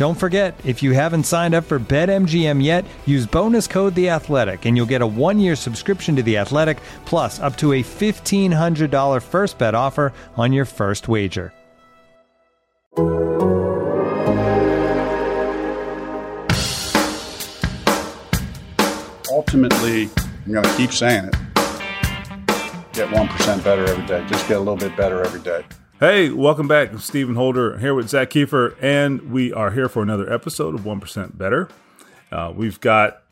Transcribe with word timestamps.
Don't 0.00 0.14
forget, 0.14 0.58
if 0.64 0.82
you 0.82 0.92
haven't 0.92 1.24
signed 1.24 1.54
up 1.54 1.64
for 1.64 1.78
BetMGM 1.78 2.64
yet, 2.64 2.86
use 3.04 3.26
bonus 3.26 3.66
code 3.66 3.94
The 3.94 4.08
Athletic, 4.08 4.64
and 4.64 4.74
you'll 4.74 4.86
get 4.86 5.02
a 5.02 5.06
one-year 5.06 5.54
subscription 5.54 6.16
to 6.16 6.22
The 6.22 6.38
Athletic, 6.38 6.78
plus 7.04 7.38
up 7.38 7.54
to 7.58 7.74
a 7.74 7.82
fifteen 7.82 8.50
hundred 8.50 8.90
dollar 8.90 9.20
first 9.20 9.58
bet 9.58 9.74
offer 9.74 10.14
on 10.38 10.54
your 10.54 10.64
first 10.64 11.06
wager. 11.06 11.52
Ultimately, 19.30 20.08
I'm 20.46 20.52
going 20.52 20.64
to 20.64 20.76
keep 20.78 20.92
saying 20.92 21.26
it. 21.26 21.36
Get 22.94 23.10
1% 23.10 23.62
better 23.62 23.84
every 23.84 24.06
day. 24.06 24.24
Just 24.28 24.48
get 24.48 24.56
a 24.56 24.60
little 24.60 24.76
bit 24.76 24.96
better 24.96 25.22
every 25.22 25.40
day. 25.40 25.62
Hey, 26.00 26.30
welcome 26.30 26.66
back. 26.66 26.98
Stephen 26.98 27.34
Holder 27.34 27.76
here 27.76 27.94
with 27.94 28.08
Zak 28.08 28.30
Keefer, 28.30 28.74
and 28.80 29.30
we 29.30 29.52
are 29.52 29.72
here 29.72 29.86
for 29.86 30.02
another 30.02 30.32
episode 30.32 30.74
of 30.74 30.80
1% 30.80 31.36
Better. 31.36 31.68
Uh, 32.32 32.50
we've 32.56 32.80
got 32.80 33.22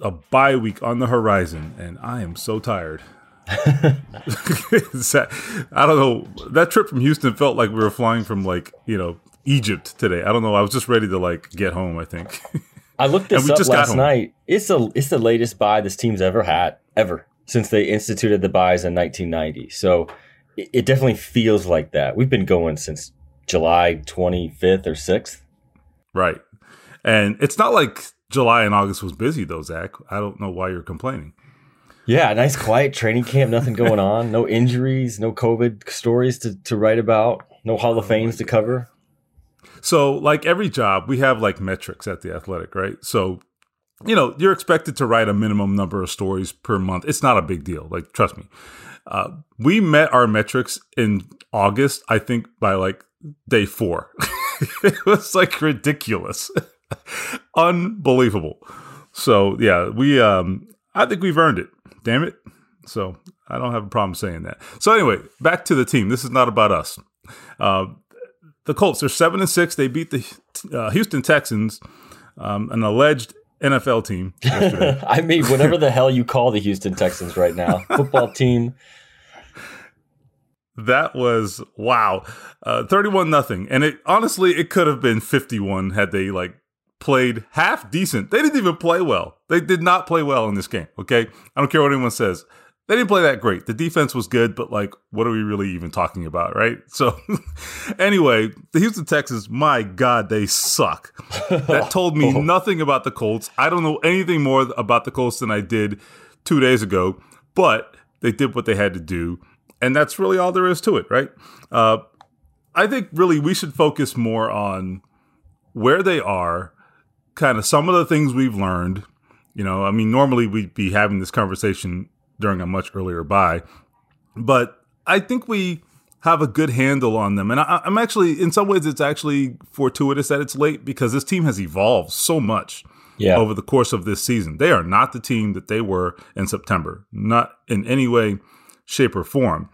a 0.00 0.10
bye 0.10 0.56
week 0.56 0.82
on 0.82 1.00
the 1.00 1.08
horizon, 1.08 1.74
and 1.78 1.98
I 2.00 2.22
am 2.22 2.34
so 2.34 2.58
tired. 2.60 3.02
I 3.46 3.98
don't 4.62 5.98
know. 5.98 6.26
That 6.48 6.68
trip 6.70 6.88
from 6.88 7.00
Houston 7.00 7.34
felt 7.34 7.58
like 7.58 7.68
we 7.68 7.76
were 7.76 7.90
flying 7.90 8.24
from 8.24 8.42
like, 8.42 8.72
you 8.86 8.96
know, 8.96 9.20
Egypt 9.44 9.98
today. 9.98 10.22
I 10.22 10.32
don't 10.32 10.42
know. 10.42 10.54
I 10.54 10.62
was 10.62 10.70
just 10.70 10.88
ready 10.88 11.06
to 11.06 11.18
like 11.18 11.50
get 11.50 11.74
home, 11.74 11.98
I 11.98 12.06
think. 12.06 12.40
I 12.98 13.06
looked 13.06 13.28
this 13.28 13.50
up 13.50 13.68
last 13.68 13.94
night. 13.94 14.32
It's 14.46 14.70
a 14.70 14.88
it's 14.94 15.10
the 15.10 15.18
latest 15.18 15.58
bye 15.58 15.82
this 15.82 15.94
team's 15.94 16.22
ever 16.22 16.44
had, 16.44 16.78
ever, 16.96 17.26
since 17.44 17.68
they 17.68 17.84
instituted 17.84 18.40
the 18.40 18.48
byes 18.48 18.82
in 18.82 18.94
1990. 18.94 19.68
So 19.68 20.08
it 20.56 20.86
definitely 20.86 21.14
feels 21.14 21.66
like 21.66 21.92
that. 21.92 22.16
We've 22.16 22.30
been 22.30 22.44
going 22.44 22.76
since 22.76 23.12
July 23.46 24.02
25th 24.06 24.86
or 24.86 24.92
6th. 24.92 25.40
Right. 26.12 26.40
And 27.04 27.36
it's 27.40 27.58
not 27.58 27.72
like 27.72 28.02
July 28.30 28.64
and 28.64 28.74
August 28.74 29.02
was 29.02 29.12
busy 29.12 29.44
though, 29.44 29.62
Zach. 29.62 29.92
I 30.10 30.18
don't 30.18 30.40
know 30.40 30.50
why 30.50 30.70
you're 30.70 30.82
complaining. 30.82 31.34
Yeah, 32.06 32.32
nice 32.34 32.56
quiet 32.56 32.92
training 32.92 33.24
camp, 33.24 33.50
nothing 33.50 33.74
going 33.74 33.98
on, 33.98 34.30
no 34.30 34.46
injuries, 34.46 35.18
no 35.18 35.32
COVID 35.32 35.88
stories 35.88 36.38
to, 36.40 36.54
to 36.64 36.76
write 36.76 36.98
about, 36.98 37.46
no 37.64 37.76
Hall 37.76 37.98
of 37.98 38.06
Fames 38.06 38.36
to 38.36 38.44
cover. 38.44 38.88
So, 39.80 40.14
like 40.14 40.46
every 40.46 40.68
job, 40.68 41.08
we 41.08 41.18
have 41.18 41.40
like 41.40 41.60
metrics 41.60 42.06
at 42.06 42.22
the 42.22 42.34
athletic, 42.34 42.74
right? 42.74 42.96
So, 43.02 43.40
you 44.04 44.14
know, 44.14 44.34
you're 44.38 44.52
expected 44.52 44.96
to 44.96 45.06
write 45.06 45.28
a 45.28 45.34
minimum 45.34 45.76
number 45.76 46.02
of 46.02 46.10
stories 46.10 46.52
per 46.52 46.78
month. 46.78 47.04
It's 47.06 47.22
not 47.22 47.38
a 47.38 47.42
big 47.42 47.64
deal. 47.64 47.88
Like, 47.90 48.12
trust 48.12 48.36
me. 48.36 48.44
Uh, 49.06 49.30
we 49.58 49.80
met 49.80 50.12
our 50.12 50.26
metrics 50.26 50.78
in 50.96 51.22
August, 51.52 52.02
I 52.08 52.18
think 52.18 52.46
by 52.58 52.74
like 52.74 53.04
day 53.48 53.66
four. 53.66 54.10
it 54.82 55.04
was 55.06 55.34
like 55.34 55.60
ridiculous, 55.60 56.50
unbelievable. 57.56 58.58
So 59.12 59.56
yeah, 59.60 59.88
we 59.88 60.20
um, 60.20 60.68
I 60.94 61.06
think 61.06 61.22
we've 61.22 61.38
earned 61.38 61.58
it. 61.58 61.68
Damn 62.02 62.24
it. 62.24 62.36
So 62.86 63.16
I 63.48 63.58
don't 63.58 63.72
have 63.72 63.84
a 63.84 63.88
problem 63.88 64.14
saying 64.14 64.42
that. 64.42 64.58
So 64.80 64.92
anyway, 64.92 65.18
back 65.40 65.64
to 65.66 65.74
the 65.74 65.84
team. 65.84 66.08
This 66.08 66.24
is 66.24 66.30
not 66.30 66.48
about 66.48 66.72
us. 66.72 66.98
Uh, 67.58 67.86
the 68.66 68.74
Colts 68.74 69.02
are 69.02 69.08
seven 69.08 69.40
and 69.40 69.48
six. 69.48 69.74
They 69.74 69.88
beat 69.88 70.10
the 70.10 70.24
uh, 70.72 70.90
Houston 70.90 71.22
Texans, 71.22 71.80
um, 72.38 72.70
an 72.70 72.82
alleged 72.82 73.34
NFL 73.62 74.06
team. 74.06 74.34
I 74.44 75.20
mean, 75.20 75.46
whatever 75.46 75.76
the 75.76 75.90
hell 75.90 76.10
you 76.10 76.24
call 76.24 76.50
the 76.50 76.60
Houston 76.60 76.94
Texans 76.94 77.36
right 77.36 77.54
now, 77.54 77.78
football 77.96 78.32
team. 78.32 78.74
That 80.76 81.14
was 81.14 81.62
wow, 81.76 82.24
uh, 82.64 82.84
thirty-one 82.86 83.30
nothing, 83.30 83.68
and 83.70 83.84
it 83.84 83.98
honestly 84.06 84.56
it 84.56 84.70
could 84.70 84.88
have 84.88 85.00
been 85.00 85.20
fifty-one 85.20 85.90
had 85.90 86.10
they 86.10 86.32
like 86.32 86.56
played 86.98 87.44
half 87.52 87.90
decent. 87.90 88.32
They 88.32 88.42
didn't 88.42 88.58
even 88.58 88.76
play 88.76 89.00
well. 89.00 89.38
They 89.48 89.60
did 89.60 89.82
not 89.82 90.06
play 90.06 90.24
well 90.24 90.48
in 90.48 90.54
this 90.56 90.66
game. 90.66 90.88
Okay, 90.98 91.28
I 91.54 91.60
don't 91.60 91.70
care 91.70 91.80
what 91.80 91.92
anyone 91.92 92.10
says. 92.10 92.44
They 92.86 92.96
didn't 92.96 93.08
play 93.08 93.22
that 93.22 93.40
great. 93.40 93.64
The 93.64 93.72
defense 93.72 94.14
was 94.14 94.26
good, 94.26 94.54
but 94.54 94.70
like, 94.70 94.92
what 95.10 95.26
are 95.26 95.30
we 95.30 95.42
really 95.42 95.70
even 95.70 95.90
talking 95.90 96.26
about, 96.26 96.54
right? 96.54 96.78
So, 96.88 97.18
anyway, 97.98 98.50
the 98.72 98.78
Houston 98.78 99.04
Texans, 99.04 99.48
my 99.48 99.82
God, 99.82 100.28
they 100.28 100.46
suck. 100.46 101.12
That 101.48 101.90
told 101.90 102.16
me 102.16 102.32
nothing 102.40 102.80
about 102.80 103.04
the 103.04 103.10
Colts. 103.10 103.50
I 103.56 103.70
don't 103.70 103.82
know 103.82 103.96
anything 103.96 104.42
more 104.42 104.68
about 104.76 105.04
the 105.04 105.10
Colts 105.10 105.38
than 105.38 105.50
I 105.50 105.60
did 105.60 106.00
two 106.44 106.60
days 106.60 106.82
ago, 106.82 107.20
but 107.54 107.96
they 108.20 108.32
did 108.32 108.54
what 108.54 108.66
they 108.66 108.74
had 108.74 108.94
to 108.94 109.00
do. 109.00 109.40
And 109.80 109.96
that's 109.96 110.18
really 110.18 110.38
all 110.38 110.52
there 110.52 110.66
is 110.66 110.80
to 110.82 110.96
it, 110.96 111.06
right? 111.10 111.30
Uh, 111.72 111.98
I 112.74 112.86
think 112.86 113.08
really 113.12 113.38
we 113.38 113.54
should 113.54 113.74
focus 113.74 114.16
more 114.16 114.50
on 114.50 115.02
where 115.72 116.02
they 116.02 116.20
are, 116.20 116.72
kind 117.34 117.58
of 117.58 117.66
some 117.66 117.88
of 117.88 117.94
the 117.94 118.04
things 118.04 118.32
we've 118.32 118.54
learned. 118.54 119.04
You 119.54 119.64
know, 119.64 119.84
I 119.84 119.90
mean, 119.90 120.10
normally 120.10 120.46
we'd 120.46 120.74
be 120.74 120.92
having 120.92 121.18
this 121.20 121.30
conversation 121.30 122.08
during 122.40 122.60
a 122.60 122.66
much 122.66 122.90
earlier 122.94 123.22
bye. 123.24 123.62
But 124.36 124.80
I 125.06 125.20
think 125.20 125.48
we 125.48 125.82
have 126.20 126.40
a 126.40 126.46
good 126.46 126.70
handle 126.70 127.16
on 127.16 127.34
them. 127.34 127.50
And 127.50 127.60
I, 127.60 127.82
am 127.84 127.98
actually, 127.98 128.40
in 128.40 128.50
some 128.50 128.66
ways, 128.66 128.86
it's 128.86 129.00
actually 129.00 129.58
fortuitous 129.70 130.28
that 130.28 130.40
it's 130.40 130.56
late 130.56 130.84
because 130.84 131.12
this 131.12 131.24
team 131.24 131.44
has 131.44 131.60
evolved 131.60 132.12
so 132.12 132.40
much 132.40 132.82
yeah. 133.18 133.36
over 133.36 133.52
the 133.52 133.62
course 133.62 133.92
of 133.92 134.06
this 134.06 134.22
season. 134.22 134.56
They 134.56 134.70
are 134.70 134.82
not 134.82 135.12
the 135.12 135.20
team 135.20 135.52
that 135.52 135.68
they 135.68 135.82
were 135.82 136.16
in 136.34 136.46
September, 136.46 137.06
not 137.12 137.52
in 137.68 137.86
any 137.86 138.08
way, 138.08 138.38
shape, 138.86 139.14
or 139.14 139.22
form. 139.22 139.68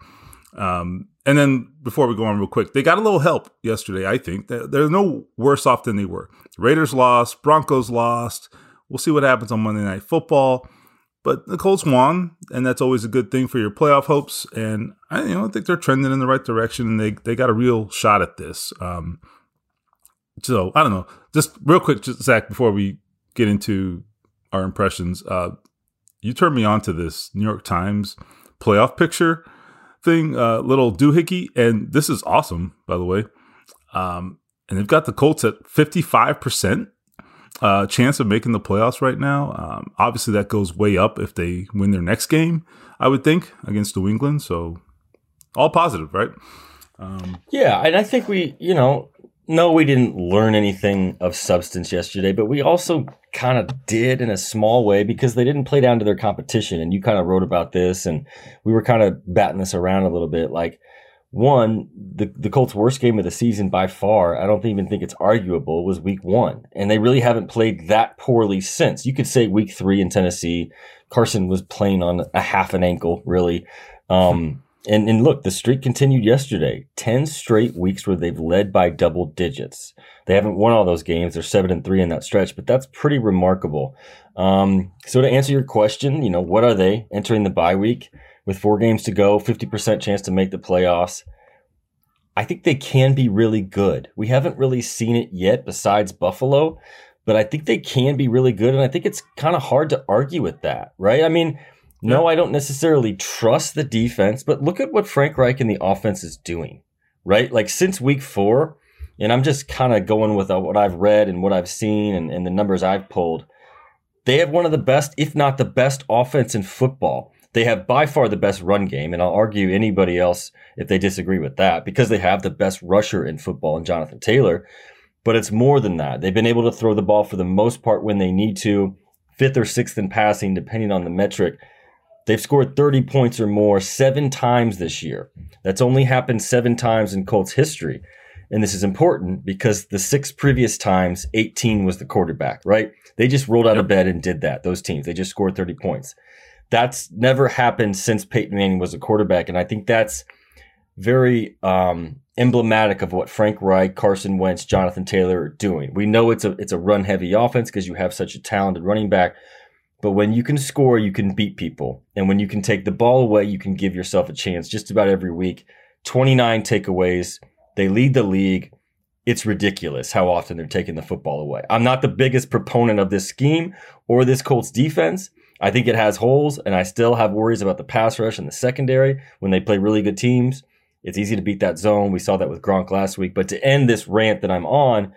Um, 0.57 1.07
and 1.25 1.37
then 1.37 1.71
before 1.83 2.07
we 2.07 2.15
go 2.15 2.25
on 2.25 2.37
real 2.37 2.47
quick, 2.47 2.73
they 2.73 2.83
got 2.83 2.97
a 2.97 3.01
little 3.01 3.19
help 3.19 3.49
yesterday, 3.63 4.05
I 4.05 4.17
think. 4.17 4.47
They're, 4.47 4.67
they're 4.67 4.89
no 4.89 5.27
worse 5.37 5.65
off 5.65 5.83
than 5.83 5.95
they 5.95 6.05
were. 6.05 6.29
Raiders 6.57 6.93
lost, 6.93 7.41
Broncos 7.41 7.89
lost. 7.89 8.49
We'll 8.89 8.97
see 8.97 9.11
what 9.11 9.23
happens 9.23 9.51
on 9.51 9.61
Monday 9.61 9.83
Night 9.83 10.03
Football. 10.03 10.67
But 11.23 11.45
the 11.45 11.57
Colts 11.57 11.85
won, 11.85 12.31
and 12.49 12.65
that's 12.65 12.81
always 12.81 13.03
a 13.03 13.07
good 13.07 13.29
thing 13.29 13.47
for 13.47 13.59
your 13.59 13.69
playoff 13.69 14.05
hopes. 14.05 14.47
And 14.55 14.93
I, 15.11 15.21
you 15.21 15.35
know, 15.35 15.45
I 15.45 15.49
think 15.49 15.67
they're 15.67 15.75
trending 15.75 16.11
in 16.11 16.19
the 16.19 16.25
right 16.25 16.43
direction, 16.43 16.87
and 16.87 16.99
they 16.99 17.11
they 17.11 17.35
got 17.35 17.49
a 17.49 17.53
real 17.53 17.89
shot 17.89 18.21
at 18.21 18.37
this. 18.37 18.73
Um, 18.81 19.19
so 20.41 20.71
I 20.73 20.81
don't 20.81 20.91
know. 20.91 21.05
Just 21.33 21.51
real 21.63 21.79
quick, 21.79 22.01
just, 22.01 22.23
Zach, 22.23 22.47
before 22.49 22.71
we 22.71 22.97
get 23.35 23.47
into 23.47 24.03
our 24.51 24.63
impressions, 24.63 25.23
uh, 25.27 25.51
you 26.21 26.33
turned 26.33 26.55
me 26.55 26.63
on 26.63 26.81
to 26.81 26.93
this 26.93 27.29
New 27.35 27.45
York 27.45 27.63
Times 27.63 28.15
playoff 28.59 28.97
picture 28.97 29.45
thing, 30.03 30.35
uh, 30.35 30.59
little 30.59 30.91
doohickey, 30.91 31.47
and 31.55 31.93
this 31.93 32.09
is 32.09 32.23
awesome, 32.23 32.73
by 32.87 32.97
the 32.97 33.05
way. 33.05 33.25
Um, 33.93 34.39
and 34.67 34.79
they've 34.79 34.87
got 34.87 35.05
the 35.05 35.13
Colts 35.13 35.43
at 35.43 35.67
fifty 35.67 36.01
five 36.01 36.41
percent 36.41 36.89
uh, 37.61 37.85
chance 37.87 38.19
of 38.19 38.27
making 38.27 38.51
the 38.51 38.59
playoffs 38.59 39.01
right 39.01 39.19
now. 39.19 39.53
Um, 39.57 39.93
obviously, 39.97 40.33
that 40.33 40.49
goes 40.49 40.75
way 40.75 40.97
up 40.97 41.19
if 41.19 41.35
they 41.35 41.67
win 41.73 41.91
their 41.91 42.01
next 42.01 42.27
game, 42.27 42.65
I 42.99 43.07
would 43.07 43.23
think, 43.23 43.51
against 43.65 43.95
New 43.95 44.07
England. 44.07 44.41
So, 44.41 44.79
all 45.55 45.69
positive, 45.69 46.13
right? 46.13 46.29
Um, 46.97 47.39
yeah, 47.51 47.81
and 47.81 47.95
I 47.95 48.03
think 48.03 48.27
we, 48.27 48.55
you 48.59 48.73
know, 48.73 49.09
no, 49.47 49.71
we 49.71 49.85
didn't 49.85 50.15
learn 50.15 50.55
anything 50.55 51.17
of 51.19 51.35
substance 51.35 51.91
yesterday, 51.91 52.31
but 52.31 52.45
we 52.45 52.61
also 52.61 53.05
kind 53.33 53.57
of 53.57 53.85
did 53.85 54.21
in 54.21 54.29
a 54.29 54.37
small 54.37 54.85
way 54.85 55.03
because 55.03 55.35
they 55.35 55.43
didn't 55.43 55.65
play 55.65 55.81
down 55.81 55.99
to 55.99 56.05
their 56.05 56.15
competition. 56.15 56.79
And 56.79 56.93
you 56.93 57.01
kind 57.01 57.17
of 57.17 57.25
wrote 57.25 57.43
about 57.43 57.71
this, 57.71 58.05
and 58.05 58.25
we 58.63 58.71
were 58.71 58.83
kind 58.83 59.03
of 59.03 59.21
batting 59.25 59.57
this 59.57 59.73
around 59.73 60.03
a 60.03 60.09
little 60.09 60.29
bit. 60.29 60.51
Like, 60.51 60.79
one, 61.31 61.87
the, 61.95 62.31
the 62.35 62.49
Colts' 62.49 62.75
worst 62.75 62.99
game 62.99 63.17
of 63.17 63.23
the 63.23 63.31
season 63.31 63.69
by 63.69 63.87
far, 63.87 64.39
I 64.39 64.45
don't 64.45 64.65
even 64.65 64.87
think 64.87 65.01
it's 65.01 65.15
arguable, 65.19 65.85
was 65.85 65.99
week 65.99 66.23
one. 66.23 66.65
And 66.73 66.91
they 66.91 66.99
really 66.99 67.21
haven't 67.21 67.47
played 67.47 67.87
that 67.87 68.17
poorly 68.17 68.59
since. 68.59 69.05
You 69.05 69.13
could 69.13 69.27
say 69.27 69.47
week 69.47 69.71
three 69.71 70.01
in 70.01 70.09
Tennessee, 70.09 70.71
Carson 71.09 71.47
was 71.47 71.61
playing 71.61 72.03
on 72.03 72.25
a 72.33 72.41
half 72.41 72.73
an 72.73 72.83
ankle, 72.83 73.23
really. 73.25 73.65
Um, 74.09 74.61
and, 74.87 75.07
and 75.07 75.23
look, 75.23 75.43
the 75.43 75.51
streak 75.51 75.81
continued 75.81 76.25
yesterday. 76.25 76.87
10 76.97 77.25
straight 77.27 77.75
weeks 77.75 78.05
where 78.05 78.17
they've 78.17 78.39
led 78.39 78.73
by 78.73 78.89
double 78.89 79.27
digits. 79.27 79.93
They 80.27 80.35
haven't 80.35 80.57
won 80.57 80.73
all 80.73 80.83
those 80.83 81.03
games. 81.03 81.35
They're 81.35 81.43
seven 81.43 81.71
and 81.71 81.83
three 81.83 82.01
in 82.01 82.09
that 82.09 82.25
stretch, 82.25 82.57
but 82.57 82.67
that's 82.67 82.87
pretty 82.91 83.19
remarkable. 83.19 83.95
Um, 84.35 84.91
so 85.05 85.21
to 85.21 85.29
answer 85.29 85.53
your 85.53 85.63
question, 85.63 86.23
you 86.23 86.29
know, 86.29 86.41
what 86.41 86.65
are 86.65 86.73
they 86.73 87.07
entering 87.13 87.43
the 87.43 87.49
bye 87.49 87.75
week 87.75 88.09
with 88.45 88.59
four 88.59 88.77
games 88.77 89.03
to 89.03 89.11
go, 89.11 89.39
50% 89.39 90.01
chance 90.01 90.21
to 90.21 90.31
make 90.31 90.51
the 90.51 90.57
playoffs? 90.57 91.23
I 92.35 92.45
think 92.45 92.63
they 92.63 92.75
can 92.75 93.13
be 93.13 93.27
really 93.27 93.61
good. 93.61 94.09
We 94.15 94.27
haven't 94.27 94.57
really 94.57 94.81
seen 94.81 95.15
it 95.15 95.29
yet 95.31 95.65
besides 95.65 96.11
Buffalo, 96.11 96.79
but 97.25 97.35
I 97.35 97.43
think 97.43 97.65
they 97.65 97.77
can 97.77 98.15
be 98.15 98.27
really 98.27 98.53
good. 98.53 98.73
And 98.73 98.83
I 98.83 98.87
think 98.87 99.05
it's 99.05 99.21
kind 99.35 99.55
of 99.55 99.63
hard 99.63 99.89
to 99.89 100.03
argue 100.07 100.41
with 100.41 100.61
that, 100.61 100.93
right? 100.97 101.23
I 101.23 101.29
mean, 101.29 101.59
no, 102.01 102.25
I 102.25 102.35
don't 102.35 102.51
necessarily 102.51 103.13
trust 103.15 103.75
the 103.75 103.83
defense, 103.83 104.43
but 104.43 104.63
look 104.63 104.79
at 104.79 104.91
what 104.91 105.07
Frank 105.07 105.37
Reich 105.37 105.59
and 105.59 105.69
the 105.69 105.77
offense 105.81 106.23
is 106.23 106.37
doing, 106.37 106.81
right? 107.23 107.51
Like 107.51 107.69
since 107.69 108.01
week 108.01 108.21
four, 108.21 108.77
and 109.19 109.31
I'm 109.31 109.43
just 109.43 109.67
kind 109.67 109.93
of 109.93 110.07
going 110.07 110.35
with 110.35 110.49
uh, 110.49 110.59
what 110.59 110.77
I've 110.77 110.95
read 110.95 111.29
and 111.29 111.43
what 111.43 111.53
I've 111.53 111.69
seen 111.69 112.15
and, 112.15 112.31
and 112.31 112.45
the 112.45 112.49
numbers 112.49 112.81
I've 112.81 113.07
pulled. 113.07 113.45
They 114.25 114.39
have 114.39 114.49
one 114.49 114.65
of 114.65 114.71
the 114.71 114.79
best, 114.79 115.13
if 115.15 115.35
not 115.35 115.57
the 115.57 115.65
best, 115.65 116.03
offense 116.09 116.55
in 116.55 116.63
football. 116.63 117.33
They 117.53 117.65
have 117.65 117.87
by 117.87 118.05
far 118.05 118.29
the 118.29 118.37
best 118.37 118.61
run 118.61 118.85
game, 118.85 119.13
and 119.13 119.21
I'll 119.21 119.33
argue 119.33 119.69
anybody 119.69 120.17
else 120.17 120.51
if 120.77 120.87
they 120.87 120.97
disagree 120.97 121.39
with 121.39 121.57
that 121.57 121.83
because 121.83 122.09
they 122.09 122.19
have 122.19 122.41
the 122.41 122.49
best 122.49 122.81
rusher 122.81 123.25
in 123.25 123.37
football 123.37 123.77
in 123.77 123.83
Jonathan 123.83 124.19
Taylor. 124.19 124.65
But 125.23 125.35
it's 125.35 125.51
more 125.51 125.79
than 125.79 125.97
that. 125.97 126.21
They've 126.21 126.33
been 126.33 126.45
able 126.45 126.63
to 126.63 126.75
throw 126.75 126.93
the 126.93 127.01
ball 127.01 127.23
for 127.23 127.35
the 127.35 127.43
most 127.43 127.83
part 127.83 128.03
when 128.03 128.17
they 128.17 128.31
need 128.31 128.57
to, 128.57 128.95
fifth 129.37 129.57
or 129.57 129.65
sixth 129.65 129.97
in 129.97 130.09
passing, 130.09 130.53
depending 130.53 130.91
on 130.91 131.03
the 131.03 131.09
metric. 131.09 131.59
They've 132.25 132.39
scored 132.39 132.75
30 132.75 133.03
points 133.03 133.39
or 133.39 133.47
more 133.47 133.79
seven 133.79 134.29
times 134.29 134.77
this 134.77 135.03
year. 135.03 135.29
That's 135.63 135.81
only 135.81 136.05
happened 136.05 136.41
seven 136.41 136.75
times 136.75 137.13
in 137.13 137.25
Colts 137.25 137.53
history. 137.53 138.01
And 138.49 138.61
this 138.61 138.73
is 138.73 138.83
important 138.83 139.45
because 139.45 139.85
the 139.85 139.99
six 139.99 140.31
previous 140.31 140.77
times, 140.77 141.25
18 141.33 141.85
was 141.85 141.97
the 141.97 142.05
quarterback, 142.05 142.61
right? 142.65 142.91
They 143.17 143.27
just 143.27 143.47
rolled 143.47 143.67
out 143.67 143.77
of 143.77 143.87
bed 143.87 144.07
and 144.07 144.21
did 144.21 144.41
that, 144.41 144.63
those 144.63 144.81
teams. 144.81 145.05
They 145.05 145.13
just 145.13 145.31
scored 145.31 145.55
30 145.55 145.75
points. 145.75 146.15
That's 146.71 147.11
never 147.11 147.47
happened 147.47 147.95
since 147.95 148.25
Peyton 148.25 148.57
Manning 148.57 148.79
was 148.79 148.93
a 148.93 148.99
quarterback. 148.99 149.47
And 149.47 149.57
I 149.57 149.63
think 149.63 149.85
that's 149.85 150.25
very 150.97 151.57
um, 151.63 152.17
emblematic 152.37 153.01
of 153.01 153.13
what 153.13 153.29
Frank 153.29 153.61
Reich, 153.61 153.95
Carson 153.95 154.37
Wentz, 154.37 154.65
Jonathan 154.65 155.05
Taylor 155.05 155.41
are 155.41 155.49
doing. 155.49 155.93
We 155.93 156.05
know 156.05 156.31
it's 156.31 156.45
a 156.45 156.51
it's 156.53 156.71
a 156.71 156.79
run 156.79 157.03
heavy 157.03 157.33
offense 157.33 157.69
because 157.69 157.87
you 157.87 157.93
have 157.95 158.13
such 158.13 158.35
a 158.35 158.41
talented 158.41 158.83
running 158.83 159.09
back, 159.09 159.35
but 160.01 160.11
when 160.11 160.33
you 160.33 160.43
can 160.43 160.57
score, 160.57 160.97
you 160.97 161.11
can 161.11 161.35
beat 161.35 161.57
people. 161.57 162.03
And 162.15 162.27
when 162.27 162.39
you 162.39 162.47
can 162.47 162.61
take 162.61 162.85
the 162.85 162.91
ball 162.91 163.21
away, 163.21 163.43
you 163.43 163.59
can 163.59 163.75
give 163.75 163.95
yourself 163.95 164.29
a 164.29 164.33
chance 164.33 164.67
just 164.67 164.89
about 164.89 165.09
every 165.09 165.31
week. 165.31 165.65
29 166.05 166.63
takeaways. 166.63 167.39
They 167.75 167.87
lead 167.87 168.13
the 168.13 168.23
league. 168.23 168.73
It's 169.25 169.45
ridiculous 169.45 170.11
how 170.11 170.29
often 170.29 170.57
they're 170.57 170.65
taking 170.65 170.95
the 170.95 171.03
football 171.03 171.39
away. 171.41 171.61
I'm 171.69 171.83
not 171.83 172.01
the 172.01 172.07
biggest 172.07 172.49
proponent 172.49 172.99
of 172.99 173.11
this 173.11 173.27
scheme 173.27 173.75
or 174.07 174.25
this 174.25 174.41
Colts 174.41 174.71
defense. 174.71 175.29
I 175.61 175.69
think 175.69 175.87
it 175.87 175.95
has 175.95 176.17
holes, 176.17 176.57
and 176.57 176.73
I 176.73 176.83
still 176.83 177.15
have 177.15 177.31
worries 177.31 177.61
about 177.61 177.77
the 177.77 177.83
pass 177.83 178.17
rush 178.17 178.39
and 178.39 178.47
the 178.47 178.51
secondary 178.51 179.21
when 179.39 179.51
they 179.51 179.59
play 179.59 179.77
really 179.77 180.01
good 180.01 180.17
teams. 180.17 180.63
It's 181.03 181.17
easy 181.17 181.35
to 181.35 181.41
beat 181.41 181.59
that 181.59 181.77
zone. 181.77 182.11
We 182.11 182.19
saw 182.19 182.35
that 182.37 182.49
with 182.49 182.61
Gronk 182.61 182.89
last 182.89 183.17
week. 183.17 183.33
But 183.33 183.47
to 183.49 183.63
end 183.63 183.87
this 183.87 184.07
rant 184.07 184.41
that 184.41 184.51
I'm 184.51 184.65
on, 184.65 185.13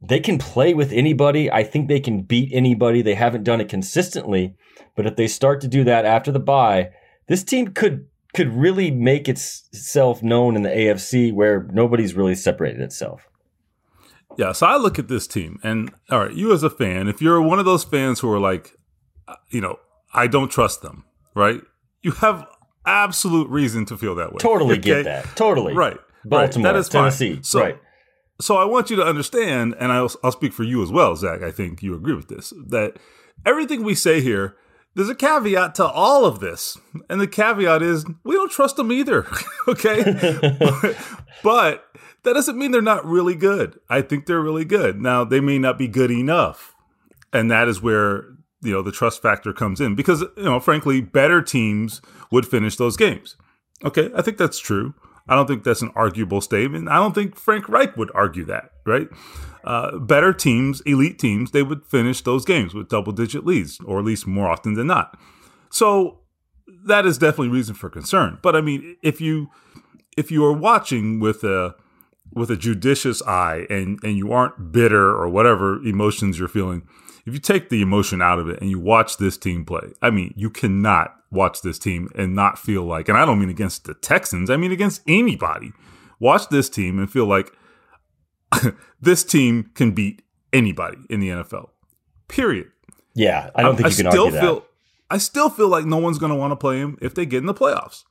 they 0.00 0.20
can 0.20 0.38
play 0.38 0.72
with 0.72 0.92
anybody. 0.92 1.50
I 1.50 1.64
think 1.64 1.88
they 1.88 2.00
can 2.00 2.22
beat 2.22 2.50
anybody. 2.52 3.02
They 3.02 3.14
haven't 3.14 3.44
done 3.44 3.60
it 3.60 3.68
consistently, 3.68 4.54
but 4.94 5.06
if 5.06 5.16
they 5.16 5.26
start 5.26 5.60
to 5.62 5.68
do 5.68 5.84
that 5.84 6.04
after 6.04 6.30
the 6.30 6.40
bye, 6.40 6.90
this 7.28 7.42
team 7.42 7.68
could 7.68 8.06
could 8.34 8.52
really 8.52 8.90
make 8.90 9.28
itself 9.28 10.22
known 10.22 10.56
in 10.56 10.62
the 10.62 10.68
AFC 10.68 11.32
where 11.32 11.66
nobody's 11.72 12.12
really 12.12 12.34
separated 12.34 12.82
itself. 12.82 13.28
Yeah, 14.36 14.52
so 14.52 14.66
I 14.66 14.76
look 14.76 14.98
at 14.98 15.08
this 15.08 15.26
team 15.26 15.58
and 15.62 15.90
all 16.10 16.18
right, 16.18 16.34
you 16.34 16.52
as 16.52 16.62
a 16.62 16.68
fan, 16.68 17.08
if 17.08 17.22
you're 17.22 17.40
one 17.40 17.58
of 17.58 17.64
those 17.64 17.82
fans 17.82 18.20
who 18.20 18.30
are 18.30 18.38
like 18.38 18.76
you 19.50 19.60
know, 19.60 19.78
I 20.12 20.26
don't 20.26 20.50
trust 20.50 20.82
them, 20.82 21.04
right? 21.34 21.60
You 22.02 22.12
have 22.12 22.46
absolute 22.84 23.48
reason 23.48 23.84
to 23.86 23.96
feel 23.96 24.14
that 24.16 24.32
way. 24.32 24.38
Totally 24.38 24.78
okay? 24.78 24.80
get 24.80 25.04
that. 25.04 25.36
Totally. 25.36 25.74
Right. 25.74 25.98
Baltimore, 26.24 26.66
right. 26.66 26.72
That 26.72 26.78
is 26.78 26.88
Tennessee. 26.88 27.34
Fine. 27.34 27.42
So, 27.44 27.60
right 27.60 27.78
so 28.40 28.56
I 28.56 28.64
want 28.64 28.90
you 28.90 28.96
to 28.96 29.04
understand, 29.04 29.74
and 29.78 29.92
I'll, 29.92 30.10
I'll 30.22 30.32
speak 30.32 30.52
for 30.52 30.64
you 30.64 30.82
as 30.82 30.90
well, 30.90 31.16
Zach. 31.16 31.42
I 31.42 31.50
think 31.50 31.82
you 31.82 31.94
agree 31.94 32.14
with 32.14 32.28
this 32.28 32.52
that 32.68 32.96
everything 33.44 33.82
we 33.82 33.94
say 33.94 34.20
here, 34.20 34.56
there's 34.94 35.08
a 35.08 35.14
caveat 35.14 35.74
to 35.76 35.86
all 35.86 36.24
of 36.24 36.40
this, 36.40 36.78
and 37.08 37.20
the 37.20 37.26
caveat 37.26 37.82
is 37.82 38.04
we 38.24 38.34
don't 38.34 38.50
trust 38.50 38.76
them 38.76 38.92
either. 38.92 39.26
okay, 39.68 40.56
but, 40.58 40.96
but 41.42 41.84
that 42.24 42.34
doesn't 42.34 42.58
mean 42.58 42.72
they're 42.72 42.82
not 42.82 43.06
really 43.06 43.34
good. 43.34 43.78
I 43.88 44.02
think 44.02 44.26
they're 44.26 44.40
really 44.40 44.64
good. 44.64 45.00
Now 45.00 45.24
they 45.24 45.40
may 45.40 45.58
not 45.58 45.78
be 45.78 45.88
good 45.88 46.10
enough, 46.10 46.74
and 47.32 47.50
that 47.50 47.68
is 47.68 47.80
where 47.80 48.35
you 48.62 48.72
know 48.72 48.82
the 48.82 48.92
trust 48.92 49.22
factor 49.22 49.52
comes 49.52 49.80
in 49.80 49.94
because 49.94 50.22
you 50.36 50.44
know 50.44 50.60
frankly 50.60 51.00
better 51.00 51.42
teams 51.42 52.00
would 52.30 52.46
finish 52.46 52.76
those 52.76 52.96
games. 52.96 53.36
Okay, 53.84 54.10
I 54.16 54.22
think 54.22 54.38
that's 54.38 54.58
true. 54.58 54.94
I 55.28 55.34
don't 55.34 55.46
think 55.46 55.64
that's 55.64 55.82
an 55.82 55.92
arguable 55.94 56.40
statement. 56.40 56.88
I 56.88 56.96
don't 56.96 57.14
think 57.14 57.36
Frank 57.36 57.68
Reich 57.68 57.96
would 57.96 58.10
argue 58.14 58.44
that, 58.44 58.70
right? 58.84 59.08
Uh, 59.64 59.98
better 59.98 60.32
teams, 60.32 60.80
elite 60.82 61.18
teams, 61.18 61.50
they 61.50 61.64
would 61.64 61.84
finish 61.84 62.20
those 62.20 62.44
games 62.44 62.74
with 62.74 62.88
double 62.88 63.12
digit 63.12 63.44
leads, 63.44 63.80
or 63.80 63.98
at 63.98 64.04
least 64.04 64.26
more 64.26 64.48
often 64.48 64.74
than 64.74 64.86
not. 64.86 65.18
So 65.70 66.20
that 66.84 67.04
is 67.04 67.18
definitely 67.18 67.48
reason 67.48 67.74
for 67.74 67.90
concern. 67.90 68.38
But 68.42 68.54
I 68.54 68.60
mean, 68.60 68.96
if 69.02 69.20
you 69.20 69.48
if 70.16 70.30
you 70.30 70.44
are 70.44 70.52
watching 70.52 71.20
with 71.20 71.42
a 71.42 71.74
with 72.32 72.50
a 72.50 72.56
judicious 72.56 73.20
eye 73.22 73.66
and 73.68 73.98
and 74.04 74.16
you 74.16 74.32
aren't 74.32 74.70
bitter 74.72 75.08
or 75.10 75.28
whatever 75.28 75.82
emotions 75.82 76.38
you're 76.38 76.48
feeling, 76.48 76.86
if 77.26 77.34
you 77.34 77.40
take 77.40 77.68
the 77.68 77.82
emotion 77.82 78.22
out 78.22 78.38
of 78.38 78.48
it 78.48 78.60
and 78.60 78.70
you 78.70 78.78
watch 78.78 79.16
this 79.16 79.36
team 79.36 79.64
play, 79.64 79.92
I 80.00 80.10
mean, 80.10 80.32
you 80.36 80.48
cannot 80.48 81.14
watch 81.30 81.60
this 81.62 81.78
team 81.78 82.08
and 82.14 82.34
not 82.34 82.58
feel 82.58 82.84
like, 82.84 83.08
and 83.08 83.18
I 83.18 83.24
don't 83.24 83.40
mean 83.40 83.50
against 83.50 83.84
the 83.84 83.94
Texans, 83.94 84.48
I 84.48 84.56
mean 84.56 84.70
against 84.70 85.02
anybody. 85.08 85.72
Watch 86.20 86.48
this 86.48 86.70
team 86.70 86.98
and 86.98 87.10
feel 87.10 87.26
like 87.26 87.52
this 89.00 89.24
team 89.24 89.70
can 89.74 89.90
beat 89.90 90.22
anybody 90.52 90.98
in 91.10 91.20
the 91.20 91.28
NFL. 91.28 91.70
Period. 92.28 92.68
Yeah, 93.14 93.50
I 93.54 93.62
don't 93.62 93.76
think 93.76 93.86
I, 93.86 93.90
you 93.90 93.96
can 93.96 94.12
still 94.12 94.26
argue 94.26 94.40
feel, 94.40 94.54
that. 94.56 94.66
I 95.10 95.18
still 95.18 95.50
feel 95.50 95.68
like 95.68 95.84
no 95.84 95.98
one's 95.98 96.18
going 96.18 96.30
to 96.30 96.36
want 96.36 96.52
to 96.52 96.56
play 96.56 96.78
him 96.78 96.96
if 97.02 97.14
they 97.14 97.26
get 97.26 97.38
in 97.38 97.46
the 97.46 97.54
playoffs. 97.54 98.04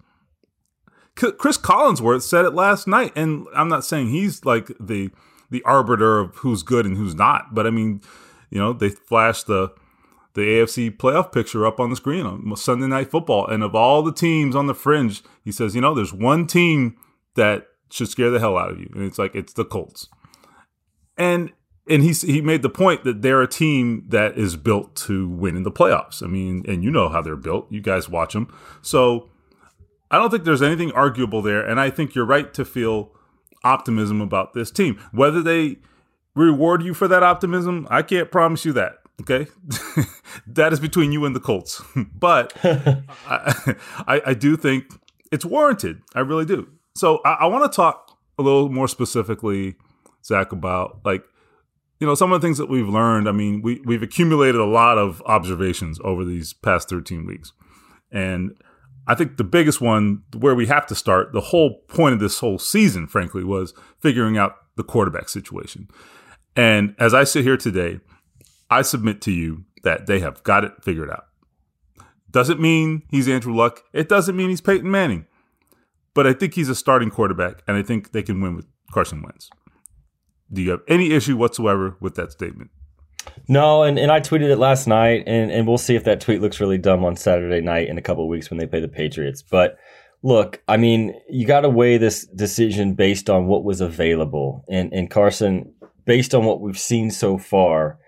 Chris 1.16 1.58
Collinsworth 1.58 2.24
said 2.24 2.44
it 2.44 2.54
last 2.54 2.88
night, 2.88 3.14
and 3.16 3.48
I'm 3.56 3.70
not 3.70 3.86
saying 3.86 4.10
he's 4.10 4.44
like 4.44 4.72
the 4.80 5.12
the 5.50 5.64
arbiter 5.64 6.20
of 6.20 6.36
who's 6.38 6.64
good 6.64 6.86
and 6.86 6.98
who's 6.98 7.16
not, 7.16 7.56
but 7.56 7.66
I 7.66 7.70
mean, 7.70 8.02
you 8.50 8.60
know, 8.60 8.74
they 8.74 8.90
flashed 8.90 9.48
the 9.48 9.74
the 10.34 10.42
AFC 10.42 10.96
playoff 10.96 11.32
picture 11.32 11.66
up 11.66 11.80
on 11.80 11.90
the 11.90 11.96
screen 11.96 12.26
on 12.26 12.56
Sunday 12.58 12.88
Night 12.88 13.10
Football. 13.10 13.48
And 13.48 13.64
of 13.64 13.74
all 13.74 14.04
the 14.04 14.12
teams 14.12 14.54
on 14.54 14.68
the 14.68 14.74
fringe, 14.74 15.24
he 15.46 15.52
says, 15.52 15.76
you 15.76 15.82
know, 15.82 15.94
there's 15.94 16.14
one 16.14 16.46
team 16.46 16.98
that 17.36 17.68
should 17.90 18.10
scare 18.10 18.30
the 18.30 18.40
hell 18.40 18.58
out 18.58 18.72
of 18.72 18.80
you, 18.80 18.90
and 18.94 19.04
it's 19.04 19.18
like 19.18 19.34
it's 19.34 19.54
the 19.54 19.66
Colts. 19.66 20.10
And 21.18 21.54
and 21.88 22.04
he 22.04 22.12
he 22.12 22.42
made 22.42 22.62
the 22.62 22.70
point 22.70 23.04
that 23.04 23.22
they're 23.22 23.42
a 23.42 23.48
team 23.48 24.06
that 24.10 24.38
is 24.38 24.56
built 24.56 24.96
to 24.96 25.30
win 25.30 25.56
in 25.56 25.64
the 25.64 25.72
playoffs. 25.72 26.22
I 26.22 26.28
mean, 26.28 26.66
and 26.68 26.84
you 26.84 26.92
know 26.92 27.10
how 27.10 27.22
they're 27.22 27.36
built. 27.36 27.72
You 27.72 27.82
guys 27.82 28.10
watch 28.10 28.34
them, 28.34 28.54
so 28.82 29.30
I 30.12 30.18
don't 30.18 30.30
think 30.30 30.44
there's 30.44 30.62
anything 30.62 30.92
arguable 30.92 31.42
there. 31.42 31.66
And 31.66 31.80
I 31.80 31.90
think 31.90 32.16
you're 32.16 32.26
right 32.26 32.54
to 32.54 32.66
feel 32.66 33.12
optimism 33.64 34.22
about 34.22 34.54
this 34.54 34.72
team. 34.72 35.00
Whether 35.12 35.42
they 35.42 35.78
reward 36.36 36.84
you 36.84 36.94
for 36.94 37.08
that 37.08 37.24
optimism, 37.24 37.88
I 37.90 38.02
can't 38.02 38.32
promise 38.32 38.66
you 38.66 38.74
that. 38.74 38.98
Okay, 39.22 39.48
that 40.48 40.74
is 40.74 40.80
between 40.80 41.14
you 41.14 41.26
and 41.26 41.36
the 41.36 41.40
Colts. 41.40 41.82
but 42.14 42.54
I, 42.64 43.76
I, 44.08 44.22
I, 44.28 44.34
do 44.34 44.58
think 44.58 44.86
it's 45.32 45.46
warranted. 45.46 46.02
I 46.14 46.20
really 46.20 46.46
do. 46.46 46.68
So 46.96 47.22
I, 47.24 47.34
I 47.42 47.46
want 47.46 47.72
to 47.72 47.74
talk 47.74 48.18
a 48.38 48.42
little 48.42 48.68
more 48.68 48.90
specifically, 48.90 49.76
Zach, 50.24 50.52
about 50.52 51.00
like 51.06 51.24
you 52.02 52.08
know 52.08 52.14
some 52.14 52.34
of 52.34 52.42
the 52.42 52.46
things 52.46 52.58
that 52.58 52.68
we've 52.68 52.90
learned. 52.90 53.30
I 53.30 53.32
mean, 53.32 53.62
we 53.62 53.82
we've 53.86 54.04
accumulated 54.04 54.60
a 54.60 54.66
lot 54.66 54.98
of 54.98 55.24
observations 55.26 55.98
over 56.04 56.26
these 56.26 56.52
past 56.52 56.90
thirteen 56.90 57.26
weeks, 57.26 57.54
and 58.12 58.52
I 59.08 59.16
think 59.16 59.38
the 59.38 59.46
biggest 59.46 59.80
one 59.80 60.24
where 60.38 60.56
we 60.56 60.66
have 60.66 60.86
to 60.88 60.96
start. 60.96 61.32
The 61.32 61.40
whole 61.40 61.80
point 61.88 62.14
of 62.14 62.20
this 62.20 62.40
whole 62.40 62.60
season, 62.60 63.08
frankly, 63.08 63.46
was 63.46 63.74
figuring 64.00 64.38
out 64.38 64.58
the 64.76 64.84
quarterback 64.84 65.30
situation. 65.30 65.88
And 66.56 66.96
as 67.00 67.14
I 67.14 67.24
sit 67.26 67.44
here 67.44 67.58
today 67.58 68.00
I 68.70 68.82
submit 68.82 69.22
to 69.22 69.32
you 69.32 69.66
that 69.84 70.08
they 70.08 70.20
have 70.20 70.44
got 70.44 70.64
it 70.64 70.84
figured 70.84 71.12
out. 71.12 71.26
Doesn't 72.32 72.60
mean 72.60 73.04
he's 73.10 73.30
Andrew 73.30 73.56
Luck. 73.56 73.84
It 73.94 74.10
doesn't 74.10 74.36
mean 74.36 74.50
he's 74.50 74.62
Peyton 74.62 74.90
Manning. 74.90 75.28
but 76.16 76.26
I 76.26 76.34
think 76.34 76.56
he's 76.56 76.70
a 76.70 76.76
starting 76.76 77.12
quarterback, 77.12 77.62
and 77.68 77.78
I 77.78 77.84
think 77.84 78.12
they 78.14 78.24
can 78.24 78.42
win 78.42 78.56
with 78.56 78.66
Carson 78.92 79.22
Wentz. 79.22 79.52
Do 80.52 80.64
you 80.64 80.72
have 80.72 80.82
any 80.88 81.12
issue 81.12 81.38
whatsoever 81.38 81.98
with 82.00 82.16
that 82.16 82.32
statement? 82.32 82.72
No, 83.48 83.84
and, 83.84 84.00
and 84.00 84.12
I 84.12 84.22
tweeted 84.22 84.50
it 84.50 84.58
last 84.58 84.88
night, 84.88 85.24
and, 85.28 85.52
and 85.52 85.68
we'll 85.68 85.78
see 85.78 85.96
if 85.96 86.06
that 86.06 86.22
tweet 86.22 86.42
looks 86.42 86.60
really 86.60 86.78
dumb 86.78 87.04
on 87.04 87.16
Saturday 87.18 87.60
night 87.62 87.90
in 87.90 87.98
a 87.98 88.02
couple 88.02 88.28
weeks 88.30 88.50
when 88.50 88.58
they 88.58 88.66
play 88.66 88.80
the 88.80 88.88
Patriots. 88.88 89.44
But 89.44 89.78
look, 90.24 90.62
I 90.68 90.78
mean, 90.78 91.14
you 91.30 91.46
got 91.46 91.62
to 91.62 91.70
weigh 91.70 91.98
this 91.98 92.26
decision 92.28 92.94
based 92.94 93.30
on 93.30 93.48
what 93.48 93.64
was 93.64 93.82
available. 93.82 94.64
And, 94.70 94.94
and 94.94 95.10
Carson, 95.10 95.74
based 96.06 96.34
on 96.34 96.46
what 96.46 96.62
we've 96.62 96.80
seen 96.80 97.12
so 97.12 97.38
far, 97.38 98.00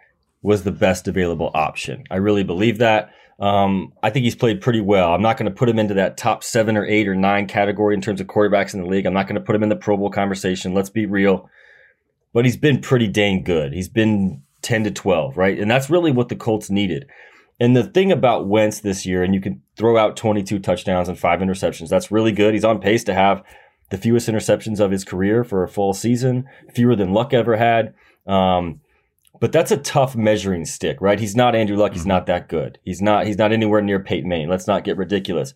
was 0.41 0.63
the 0.63 0.71
best 0.71 1.07
available 1.07 1.51
option. 1.53 2.03
I 2.09 2.17
really 2.17 2.43
believe 2.43 2.77
that. 2.77 3.11
Um, 3.39 3.93
I 4.01 4.09
think 4.09 4.23
he's 4.23 4.35
played 4.35 4.61
pretty 4.61 4.81
well. 4.81 5.13
I'm 5.13 5.21
not 5.21 5.37
going 5.37 5.49
to 5.51 5.55
put 5.55 5.69
him 5.69 5.77
into 5.77 5.93
that 5.95 6.17
top 6.17 6.43
seven 6.43 6.75
or 6.75 6.85
eight 6.85 7.07
or 7.07 7.15
nine 7.15 7.47
category 7.47 7.93
in 7.93 8.01
terms 8.01 8.19
of 8.19 8.27
quarterbacks 8.27 8.73
in 8.73 8.81
the 8.81 8.87
league. 8.87 9.05
I'm 9.05 9.13
not 9.13 9.27
going 9.27 9.35
to 9.35 9.41
put 9.41 9.55
him 9.55 9.63
in 9.63 9.69
the 9.69 9.75
Pro 9.75 9.97
Bowl 9.97 10.09
conversation. 10.09 10.73
Let's 10.73 10.89
be 10.89 11.05
real. 11.05 11.49
But 12.33 12.45
he's 12.45 12.57
been 12.57 12.81
pretty 12.81 13.07
dang 13.07 13.43
good. 13.43 13.73
He's 13.73 13.89
been 13.89 14.41
10 14.61 14.85
to 14.85 14.91
12, 14.91 15.37
right? 15.37 15.57
And 15.59 15.69
that's 15.69 15.89
really 15.89 16.11
what 16.11 16.29
the 16.29 16.35
Colts 16.35 16.69
needed. 16.69 17.07
And 17.59 17.75
the 17.75 17.83
thing 17.83 18.11
about 18.11 18.47
Wentz 18.47 18.79
this 18.81 19.05
year, 19.05 19.23
and 19.23 19.33
you 19.33 19.41
can 19.41 19.61
throw 19.75 19.97
out 19.97 20.15
22 20.15 20.59
touchdowns 20.59 21.09
and 21.09 21.17
five 21.17 21.39
interceptions, 21.39 21.89
that's 21.89 22.11
really 22.11 22.31
good. 22.31 22.53
He's 22.53 22.65
on 22.65 22.79
pace 22.79 23.03
to 23.05 23.13
have 23.13 23.43
the 23.89 23.97
fewest 23.97 24.27
interceptions 24.27 24.79
of 24.79 24.91
his 24.91 25.03
career 25.03 25.43
for 25.43 25.63
a 25.63 25.69
full 25.69 25.93
season, 25.93 26.45
fewer 26.73 26.95
than 26.95 27.13
Luck 27.13 27.33
ever 27.33 27.55
had. 27.55 27.93
Um, 28.25 28.81
but 29.39 29.51
that's 29.51 29.71
a 29.71 29.77
tough 29.77 30.15
measuring 30.15 30.65
stick, 30.65 30.99
right? 30.99 31.19
He's 31.19 31.35
not 31.35 31.55
Andrew 31.55 31.77
Luck. 31.77 31.93
He's 31.93 32.01
mm-hmm. 32.01 32.09
not 32.09 32.25
that 32.25 32.49
good. 32.49 32.79
He's 32.83 33.01
not. 33.01 33.27
He's 33.27 33.37
not 33.37 33.51
anywhere 33.51 33.81
near 33.81 33.99
Peyton 33.99 34.29
Manning. 34.29 34.49
Let's 34.49 34.67
not 34.67 34.83
get 34.83 34.97
ridiculous. 34.97 35.53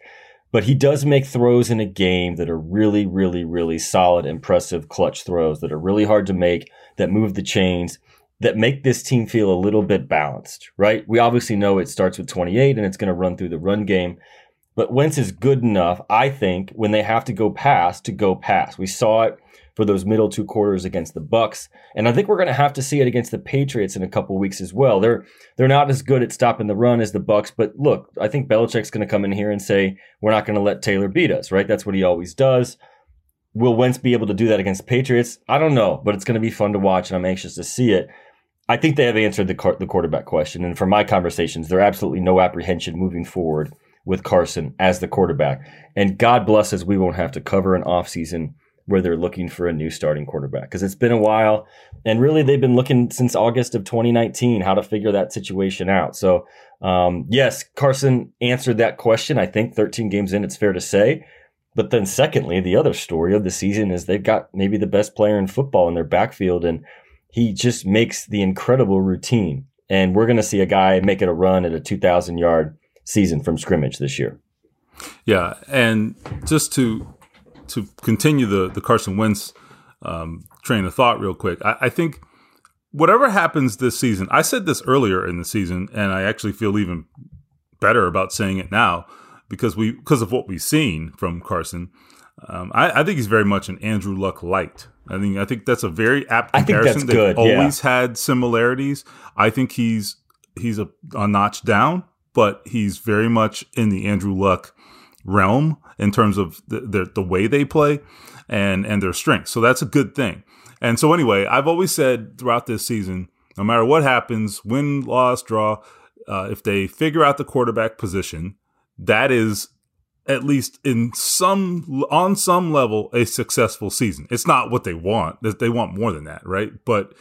But 0.51 0.65
he 0.65 0.75
does 0.75 1.05
make 1.05 1.25
throws 1.25 1.69
in 1.69 1.79
a 1.79 1.85
game 1.85 2.35
that 2.35 2.49
are 2.49 2.59
really, 2.59 3.05
really, 3.05 3.45
really 3.45 3.79
solid, 3.79 4.25
impressive, 4.25 4.89
clutch 4.89 5.23
throws 5.23 5.61
that 5.61 5.71
are 5.71 5.79
really 5.79 6.03
hard 6.03 6.27
to 6.27 6.33
make, 6.33 6.69
that 6.97 7.09
move 7.09 7.35
the 7.35 7.41
chains, 7.41 7.99
that 8.41 8.57
make 8.57 8.83
this 8.83 9.01
team 9.01 9.27
feel 9.27 9.51
a 9.51 9.55
little 9.55 9.83
bit 9.83 10.09
balanced, 10.09 10.71
right? 10.75 11.05
We 11.07 11.19
obviously 11.19 11.55
know 11.55 11.77
it 11.77 11.87
starts 11.87 12.17
with 12.17 12.27
28 12.27 12.75
and 12.75 12.85
it's 12.85 12.97
going 12.97 13.07
to 13.07 13.13
run 13.13 13.37
through 13.37 13.49
the 13.49 13.59
run 13.59 13.85
game. 13.85 14.17
But 14.75 14.93
Wentz 14.93 15.17
is 15.17 15.31
good 15.31 15.61
enough, 15.63 16.01
I 16.09 16.29
think, 16.29 16.71
when 16.71 16.91
they 16.91 17.01
have 17.03 17.25
to 17.25 17.33
go 17.33 17.49
pass 17.49 17.99
to 18.01 18.11
go 18.11 18.35
pass. 18.35 18.77
We 18.77 18.87
saw 18.87 19.23
it 19.23 19.37
for 19.75 19.85
those 19.85 20.05
middle 20.05 20.29
two 20.29 20.45
quarters 20.45 20.85
against 20.85 21.13
the 21.13 21.21
Bucs, 21.21 21.67
and 21.95 22.07
I 22.07 22.13
think 22.13 22.27
we're 22.27 22.37
going 22.37 22.47
to 22.47 22.53
have 22.53 22.73
to 22.73 22.81
see 22.81 23.01
it 23.01 23.07
against 23.07 23.31
the 23.31 23.39
Patriots 23.39 23.95
in 23.95 24.03
a 24.03 24.07
couple 24.07 24.37
weeks 24.37 24.61
as 24.61 24.73
well. 24.73 24.99
They're 24.99 25.25
they're 25.57 25.67
not 25.67 25.89
as 25.89 26.01
good 26.01 26.23
at 26.23 26.31
stopping 26.31 26.67
the 26.67 26.75
run 26.75 27.01
as 27.01 27.11
the 27.11 27.19
Bucs, 27.19 27.51
but 27.55 27.73
look, 27.77 28.09
I 28.19 28.27
think 28.27 28.49
Belichick's 28.49 28.91
going 28.91 29.05
to 29.05 29.11
come 29.11 29.25
in 29.25 29.31
here 29.31 29.51
and 29.51 29.61
say 29.61 29.97
we're 30.21 30.31
not 30.31 30.45
going 30.45 30.55
to 30.55 30.61
let 30.61 30.81
Taylor 30.81 31.07
beat 31.07 31.31
us, 31.31 31.51
right? 31.51 31.67
That's 31.67 31.85
what 31.85 31.95
he 31.95 32.03
always 32.03 32.33
does. 32.33 32.77
Will 33.53 33.75
Wentz 33.75 33.97
be 33.97 34.13
able 34.13 34.27
to 34.27 34.33
do 34.33 34.47
that 34.47 34.61
against 34.61 34.81
the 34.81 34.87
Patriots? 34.87 35.37
I 35.49 35.57
don't 35.57 35.75
know, 35.75 36.01
but 36.03 36.15
it's 36.15 36.23
going 36.23 36.35
to 36.35 36.41
be 36.41 36.51
fun 36.51 36.71
to 36.73 36.79
watch, 36.79 37.09
and 37.09 37.17
I'm 37.17 37.25
anxious 37.25 37.55
to 37.55 37.63
see 37.63 37.91
it. 37.91 38.07
I 38.69 38.77
think 38.77 38.95
they 38.95 39.05
have 39.05 39.17
answered 39.17 39.47
the 39.47 39.75
the 39.79 39.87
quarterback 39.87 40.25
question, 40.25 40.63
and 40.63 40.77
from 40.77 40.89
my 40.89 41.03
conversations, 41.03 41.67
there's 41.67 41.81
absolutely 41.81 42.21
no 42.21 42.39
apprehension 42.39 42.97
moving 42.97 43.25
forward 43.25 43.73
with 44.05 44.23
Carson 44.23 44.75
as 44.79 44.99
the 44.99 45.07
quarterback. 45.07 45.67
And 45.95 46.17
God 46.17 46.45
bless 46.45 46.73
us, 46.73 46.83
we 46.83 46.97
won't 46.97 47.15
have 47.15 47.31
to 47.33 47.41
cover 47.41 47.75
an 47.75 47.83
offseason 47.83 48.53
where 48.85 49.01
they're 49.01 49.17
looking 49.17 49.49
for 49.49 49.67
a 49.67 49.73
new 49.73 49.89
starting 49.89 50.25
quarterback 50.25 50.63
because 50.63 50.83
it's 50.83 50.95
been 50.95 51.11
a 51.11 51.17
while. 51.17 51.67
And 52.05 52.19
really 52.19 52.43
they've 52.43 52.61
been 52.61 52.75
looking 52.75 53.11
since 53.11 53.35
august 53.35 53.75
of 53.75 53.83
2019 53.83 54.61
how 54.61 54.73
to 54.73 54.83
figure 54.83 55.11
that 55.11 55.33
situation 55.33 55.89
out. 55.89 56.15
So 56.15 56.45
um, 56.81 57.25
yes 57.29 57.63
carson 57.75 58.33
answered 58.41 58.77
that 58.77 58.97
question 58.97 59.37
i 59.37 59.45
think 59.45 59.75
13 59.75 60.09
games 60.09 60.33
in 60.33 60.43
it's 60.43 60.57
fair 60.57 60.73
to 60.73 60.81
say. 60.81 61.25
But 61.75 61.91
then 61.91 62.05
secondly 62.05 62.59
the 62.59 62.75
other 62.75 62.93
story 62.93 63.33
of 63.33 63.43
the 63.43 63.51
season 63.51 63.91
is 63.91 64.05
they've 64.05 64.21
got 64.21 64.49
maybe 64.53 64.77
the 64.77 64.87
best 64.87 65.15
player 65.15 65.37
in 65.37 65.47
football 65.47 65.87
in 65.87 65.95
their 65.95 66.03
backfield 66.03 66.65
and 66.65 66.83
he 67.31 67.53
just 67.53 67.85
makes 67.85 68.25
the 68.25 68.41
incredible 68.41 69.01
routine. 69.01 69.67
And 69.89 70.15
we're 70.15 70.25
going 70.25 70.37
to 70.37 70.43
see 70.43 70.59
a 70.59 70.65
guy 70.65 70.99
make 70.99 71.21
it 71.21 71.29
a 71.29 71.33
run 71.33 71.65
at 71.65 71.73
a 71.73 71.79
2000 71.79 72.37
yard 72.37 72.77
season 73.03 73.41
from 73.41 73.57
scrimmage 73.57 73.97
this 73.97 74.19
year 74.19 74.39
yeah 75.25 75.55
and 75.67 76.15
just 76.45 76.73
to 76.73 77.07
to 77.67 77.87
continue 78.01 78.45
the 78.45 78.69
the 78.69 78.81
Carson 78.81 79.17
Wentz 79.17 79.53
um, 80.03 80.45
train 80.63 80.85
of 80.85 80.93
thought 80.93 81.19
real 81.19 81.35
quick, 81.35 81.63
I, 81.63 81.77
I, 81.81 81.89
think 81.89 82.21
whatever 82.91 83.29
happens 83.29 83.77
this 83.77 83.99
season, 83.99 84.27
I 84.31 84.41
said 84.41 84.65
this 84.65 84.81
earlier 84.83 85.25
in 85.25 85.37
the 85.37 85.45
season, 85.45 85.89
and 85.93 86.11
I 86.11 86.23
actually 86.23 86.53
feel 86.53 86.77
even 86.77 87.05
better 87.79 88.07
about 88.07 88.31
saying 88.31 88.57
it 88.57 88.71
now 88.71 89.05
because 89.49 89.75
we 89.75 89.91
because 89.91 90.21
of 90.21 90.31
what 90.31 90.47
we've 90.47 90.61
seen 90.61 91.11
from 91.11 91.41
Carson. 91.41 91.89
Um, 92.47 92.71
I, 92.73 93.01
I, 93.01 93.03
think 93.03 93.17
he's 93.17 93.27
very 93.27 93.45
much 93.45 93.69
an 93.69 93.77
Andrew 93.79 94.15
Luck 94.15 94.41
light. 94.41 94.87
I 95.07 95.19
think 95.19 95.37
I 95.37 95.45
think 95.45 95.65
that's 95.65 95.83
a 95.83 95.89
very 95.89 96.27
apt 96.29 96.53
comparison. 96.53 97.05
They've 97.05 97.15
good, 97.15 97.37
always 97.37 97.83
yeah. 97.83 98.01
had 98.01 98.17
similarities. 98.17 99.05
I 99.37 99.49
think 99.49 99.73
he's 99.73 100.15
he's 100.59 100.79
a, 100.79 100.89
a 101.13 101.27
notch 101.27 101.63
down, 101.63 102.03
but 102.33 102.61
he's 102.65 102.97
very 102.97 103.29
much 103.29 103.65
in 103.73 103.89
the 103.89 104.05
Andrew 104.05 104.33
Luck 104.33 104.75
realm 105.23 105.77
in 105.97 106.11
terms 106.11 106.37
of 106.37 106.61
the, 106.67 106.81
the, 106.81 107.11
the 107.13 107.23
way 107.23 107.47
they 107.47 107.65
play 107.65 107.99
and 108.49 108.85
and 108.85 109.01
their 109.01 109.13
strengths. 109.13 109.51
So 109.51 109.61
that's 109.61 109.81
a 109.81 109.85
good 109.85 110.15
thing. 110.15 110.43
And 110.81 110.99
so 110.99 111.13
anyway, 111.13 111.45
I've 111.45 111.67
always 111.67 111.93
said 111.93 112.37
throughout 112.37 112.65
this 112.65 112.85
season, 112.85 113.29
no 113.57 113.63
matter 113.63 113.85
what 113.85 114.01
happens, 114.01 114.65
win, 114.65 115.01
loss, 115.01 115.43
draw, 115.43 115.77
uh, 116.27 116.47
if 116.51 116.63
they 116.63 116.87
figure 116.87 117.23
out 117.23 117.37
the 117.37 117.45
quarterback 117.45 117.97
position, 117.97 118.55
that 118.97 119.31
is 119.31 119.69
at 120.27 120.43
least 120.43 120.79
in 120.83 121.11
some 121.13 122.03
on 122.09 122.35
some 122.35 122.71
level 122.71 123.09
a 123.13 123.25
successful 123.25 123.89
season. 123.89 124.27
It's 124.29 124.47
not 124.47 124.71
what 124.71 124.83
they 124.83 124.93
want; 124.93 125.37
they 125.59 125.69
want 125.69 125.97
more 125.97 126.11
than 126.11 126.25
that, 126.25 126.45
right? 126.45 126.71
But 126.85 127.13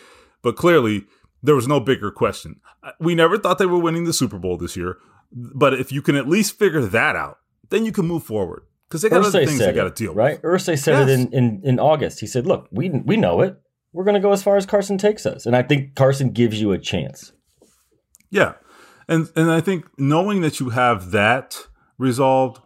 but 0.43 0.57
clearly 0.57 1.07
there 1.43 1.55
was 1.55 1.69
no 1.69 1.81
bigger 1.81 2.11
question. 2.11 2.61
Uh, 2.83 2.93
we 3.01 3.15
never 3.15 3.39
thought 3.39 3.59
they 3.59 3.67
were 3.67 3.79
winning 3.79 4.05
the 4.05 4.13
Super 4.13 4.39
Bowl 4.39 4.57
this 4.57 4.77
year, 4.77 4.99
but 5.33 5.75
if 5.75 5.93
you 5.93 6.03
can 6.03 6.17
at 6.17 6.29
least 6.29 6.59
figure 6.59 6.83
that 6.83 7.17
out, 7.17 7.39
then 7.71 7.85
you 7.85 7.93
can 7.93 8.07
move 8.07 8.25
forward 8.25 8.65
because 8.89 9.03
they 9.03 9.09
got 9.09 9.23
Irsay 9.23 9.27
other 9.27 9.47
things 9.47 9.59
they 9.59 9.73
got 9.73 9.85
to 9.85 9.91
deal 9.91 10.15
right? 10.15 10.43
with. 10.43 10.45
Right? 10.45 10.61
Irsay 10.61 10.79
said 10.79 11.09
yes. 11.09 11.09
it 11.09 11.13
in, 11.13 11.33
in, 11.33 11.61
in 11.65 11.81
August. 11.81 12.21
He 12.21 12.27
said, 12.27 12.47
"Look, 12.47 12.69
we 12.71 12.91
we 12.91 13.17
know 13.17 13.41
it. 13.41 13.61
We're 13.93 14.05
going 14.05 14.15
to 14.15 14.21
go 14.21 14.33
as 14.33 14.43
far 14.43 14.57
as 14.57 14.67
Carson 14.67 14.99
takes 14.99 15.27
us, 15.27 15.47
and 15.47 15.57
I 15.57 15.63
think 15.63 15.95
Carson 15.95 16.31
gives 16.31 16.61
you 16.61 16.73
a 16.73 16.79
chance." 16.79 17.33
Yeah, 18.31 18.55
and 19.09 19.31
and 19.37 19.51
I 19.51 19.61
think 19.61 19.87
knowing 19.99 20.41
that 20.43 20.61
you 20.61 20.71
have 20.71 21.13
that 21.13 21.67
resolved. 21.99 22.63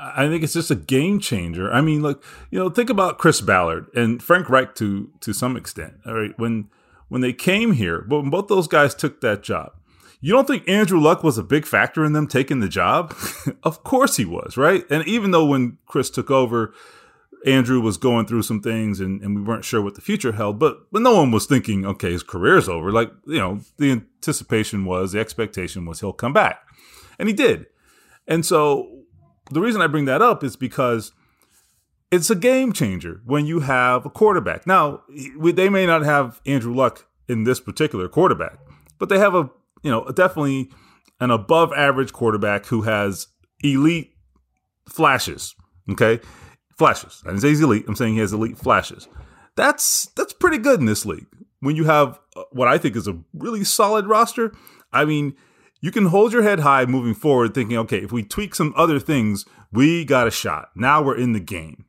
I 0.00 0.28
think 0.28 0.44
it's 0.44 0.52
just 0.52 0.70
a 0.70 0.76
game 0.76 1.18
changer. 1.18 1.72
I 1.72 1.80
mean, 1.80 2.02
like 2.02 2.18
you 2.52 2.58
know, 2.58 2.70
think 2.70 2.88
about 2.88 3.18
Chris 3.18 3.40
Ballard 3.40 3.88
and 3.96 4.22
Frank 4.22 4.48
Reich 4.48 4.76
to 4.76 5.10
to 5.20 5.32
some 5.32 5.56
extent. 5.56 5.94
All 6.06 6.14
right, 6.14 6.38
when 6.38 6.68
when 7.08 7.20
they 7.20 7.32
came 7.32 7.72
here, 7.72 8.04
but 8.08 8.20
when 8.20 8.30
both 8.30 8.48
those 8.48 8.68
guys 8.68 8.94
took 8.94 9.20
that 9.20 9.42
job, 9.42 9.72
you 10.20 10.32
don't 10.32 10.46
think 10.46 10.68
Andrew 10.68 11.00
Luck 11.00 11.22
was 11.22 11.38
a 11.38 11.44
big 11.44 11.64
factor 11.64 12.04
in 12.04 12.12
them 12.12 12.26
taking 12.26 12.60
the 12.60 12.68
job? 12.68 13.14
of 13.62 13.84
course 13.84 14.16
he 14.16 14.24
was, 14.24 14.56
right? 14.56 14.84
And 14.90 15.06
even 15.06 15.30
though 15.30 15.46
when 15.46 15.78
Chris 15.86 16.10
took 16.10 16.30
over, 16.30 16.74
Andrew 17.46 17.80
was 17.80 17.96
going 17.96 18.26
through 18.26 18.42
some 18.42 18.60
things 18.60 18.98
and, 18.98 19.22
and 19.22 19.36
we 19.36 19.42
weren't 19.42 19.64
sure 19.64 19.80
what 19.80 19.94
the 19.94 20.00
future 20.00 20.32
held, 20.32 20.58
but 20.58 20.90
but 20.90 21.02
no 21.02 21.14
one 21.14 21.30
was 21.30 21.46
thinking, 21.46 21.86
okay, 21.86 22.10
his 22.10 22.24
career's 22.24 22.68
over. 22.68 22.90
Like, 22.90 23.12
you 23.26 23.38
know, 23.38 23.60
the 23.76 23.92
anticipation 23.92 24.84
was, 24.84 25.12
the 25.12 25.20
expectation 25.20 25.84
was 25.84 26.00
he'll 26.00 26.12
come 26.12 26.32
back. 26.32 26.62
And 27.18 27.28
he 27.28 27.34
did. 27.34 27.66
And 28.26 28.44
so 28.44 29.04
the 29.50 29.60
reason 29.60 29.80
I 29.80 29.86
bring 29.86 30.06
that 30.06 30.22
up 30.22 30.42
is 30.42 30.56
because 30.56 31.12
it's 32.10 32.30
a 32.30 32.34
game 32.34 32.72
changer 32.72 33.20
when 33.24 33.46
you 33.46 33.60
have 33.60 34.06
a 34.06 34.10
quarterback. 34.10 34.66
Now, 34.66 35.02
they 35.42 35.68
may 35.68 35.86
not 35.86 36.02
have 36.02 36.40
Andrew 36.46 36.74
Luck 36.74 37.06
in 37.28 37.44
this 37.44 37.60
particular 37.60 38.08
quarterback, 38.08 38.58
but 38.98 39.08
they 39.08 39.18
have 39.18 39.34
a 39.34 39.50
you 39.82 39.90
know, 39.90 40.04
definitely 40.10 40.70
an 41.20 41.30
above 41.30 41.72
average 41.72 42.12
quarterback 42.12 42.66
who 42.66 42.82
has 42.82 43.28
elite 43.62 44.12
flashes. 44.88 45.54
Okay. 45.90 46.20
Flashes. 46.76 47.22
I 47.24 47.30
didn't 47.30 47.42
say 47.42 47.48
he's 47.48 47.60
elite. 47.60 47.84
I'm 47.88 47.96
saying 47.96 48.14
he 48.14 48.20
has 48.20 48.32
elite 48.32 48.58
flashes. 48.58 49.08
That's 49.56 50.06
that's 50.16 50.32
pretty 50.32 50.58
good 50.58 50.78
in 50.80 50.86
this 50.86 51.04
league. 51.04 51.26
When 51.60 51.74
you 51.74 51.84
have 51.84 52.20
uh, 52.36 52.44
what 52.52 52.68
I 52.68 52.78
think 52.78 52.94
is 52.94 53.08
a 53.08 53.18
really 53.34 53.64
solid 53.64 54.06
roster, 54.06 54.54
I 54.92 55.04
mean, 55.04 55.34
you 55.80 55.90
can 55.90 56.06
hold 56.06 56.32
your 56.32 56.42
head 56.42 56.60
high 56.60 56.86
moving 56.86 57.14
forward, 57.14 57.54
thinking, 57.54 57.76
okay, 57.78 57.98
if 57.98 58.12
we 58.12 58.22
tweak 58.22 58.54
some 58.54 58.72
other 58.76 59.00
things, 59.00 59.44
we 59.72 60.04
got 60.04 60.28
a 60.28 60.30
shot. 60.30 60.68
Now 60.76 61.02
we're 61.02 61.18
in 61.18 61.32
the 61.32 61.40
game. 61.40 61.84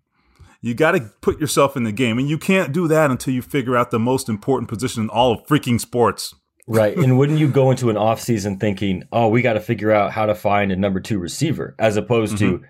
You 0.61 0.73
got 0.73 0.91
to 0.91 1.11
put 1.21 1.39
yourself 1.39 1.77
in 1.77 1.83
the 1.83 1.91
game, 1.91 2.17
and 2.17 2.27
you 2.27 2.37
can't 2.37 2.73
do 2.73 2.87
that 2.89 3.11
until 3.11 3.33
you 3.33 3.41
figure 3.41 3.77
out 3.77 3.91
the 3.91 3.99
most 3.99 4.27
important 4.27 4.69
position 4.69 5.03
in 5.03 5.09
all 5.09 5.31
of 5.31 5.45
freaking 5.47 5.79
sports. 5.79 6.35
Right. 6.67 6.95
And 6.97 7.17
wouldn't 7.17 7.39
you 7.39 7.47
go 7.47 7.71
into 7.71 7.89
an 7.89 7.95
offseason 7.95 8.59
thinking, 8.59 9.03
oh, 9.11 9.29
we 9.29 9.41
got 9.41 9.53
to 9.53 9.61
figure 9.61 9.91
out 9.91 10.11
how 10.11 10.25
to 10.25 10.35
find 10.35 10.71
a 10.71 10.75
number 10.75 10.99
two 10.99 11.17
receiver, 11.17 11.75
as 11.79 11.95
opposed 11.95 12.35
mm-hmm. 12.35 12.61
to, 12.61 12.67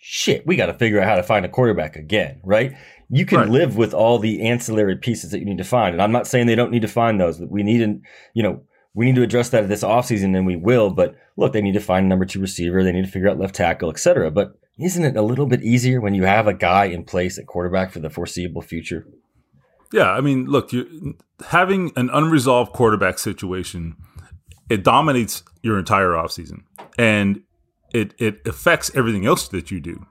shit, 0.00 0.46
we 0.46 0.56
got 0.56 0.66
to 0.66 0.74
figure 0.74 1.00
out 1.00 1.08
how 1.08 1.16
to 1.16 1.22
find 1.22 1.46
a 1.46 1.48
quarterback 1.48 1.96
again, 1.96 2.40
right? 2.44 2.74
You 3.08 3.24
can 3.24 3.38
right. 3.38 3.48
live 3.48 3.76
with 3.76 3.94
all 3.94 4.18
the 4.18 4.42
ancillary 4.42 4.96
pieces 4.96 5.30
that 5.30 5.40
you 5.40 5.44
need 5.46 5.58
to 5.58 5.64
find. 5.64 5.94
And 5.94 6.02
I'm 6.02 6.12
not 6.12 6.26
saying 6.26 6.46
they 6.46 6.54
don't 6.54 6.70
need 6.70 6.82
to 6.82 6.88
find 6.88 7.20
those. 7.20 7.40
We 7.40 7.62
need 7.62 7.78
to, 7.78 8.00
you 8.34 8.42
know, 8.42 8.62
we 8.94 9.06
need 9.06 9.16
to 9.16 9.22
address 9.22 9.50
that 9.50 9.68
this 9.68 9.82
offseason 9.82 10.36
and 10.36 10.46
we 10.46 10.56
will. 10.56 10.90
But 10.90 11.16
look, 11.36 11.52
they 11.52 11.62
need 11.62 11.74
to 11.74 11.80
find 11.80 12.06
a 12.06 12.08
number 12.08 12.24
two 12.24 12.40
receiver. 12.40 12.84
They 12.84 12.92
need 12.92 13.04
to 13.04 13.10
figure 13.10 13.28
out 13.28 13.38
left 13.38 13.54
tackle, 13.54 13.90
et 13.90 13.98
cetera. 13.98 14.30
But 14.30 14.59
isn't 14.82 15.04
it 15.04 15.16
a 15.16 15.22
little 15.22 15.46
bit 15.46 15.62
easier 15.62 16.00
when 16.00 16.14
you 16.14 16.24
have 16.24 16.46
a 16.46 16.54
guy 16.54 16.86
in 16.86 17.04
place 17.04 17.38
at 17.38 17.46
quarterback 17.46 17.92
for 17.92 18.00
the 18.00 18.10
foreseeable 18.10 18.62
future? 18.62 19.06
Yeah, 19.92 20.10
I 20.10 20.20
mean, 20.20 20.46
look, 20.46 20.72
you 20.72 21.16
having 21.48 21.92
an 21.96 22.10
unresolved 22.12 22.72
quarterback 22.72 23.18
situation, 23.18 23.96
it 24.68 24.84
dominates 24.84 25.42
your 25.62 25.78
entire 25.78 26.10
offseason. 26.10 26.62
And 26.98 27.42
it 27.92 28.14
it 28.18 28.46
affects 28.46 28.90
everything 28.94 29.26
else 29.26 29.48
that 29.48 29.70
you 29.70 29.80
do. 29.80 30.06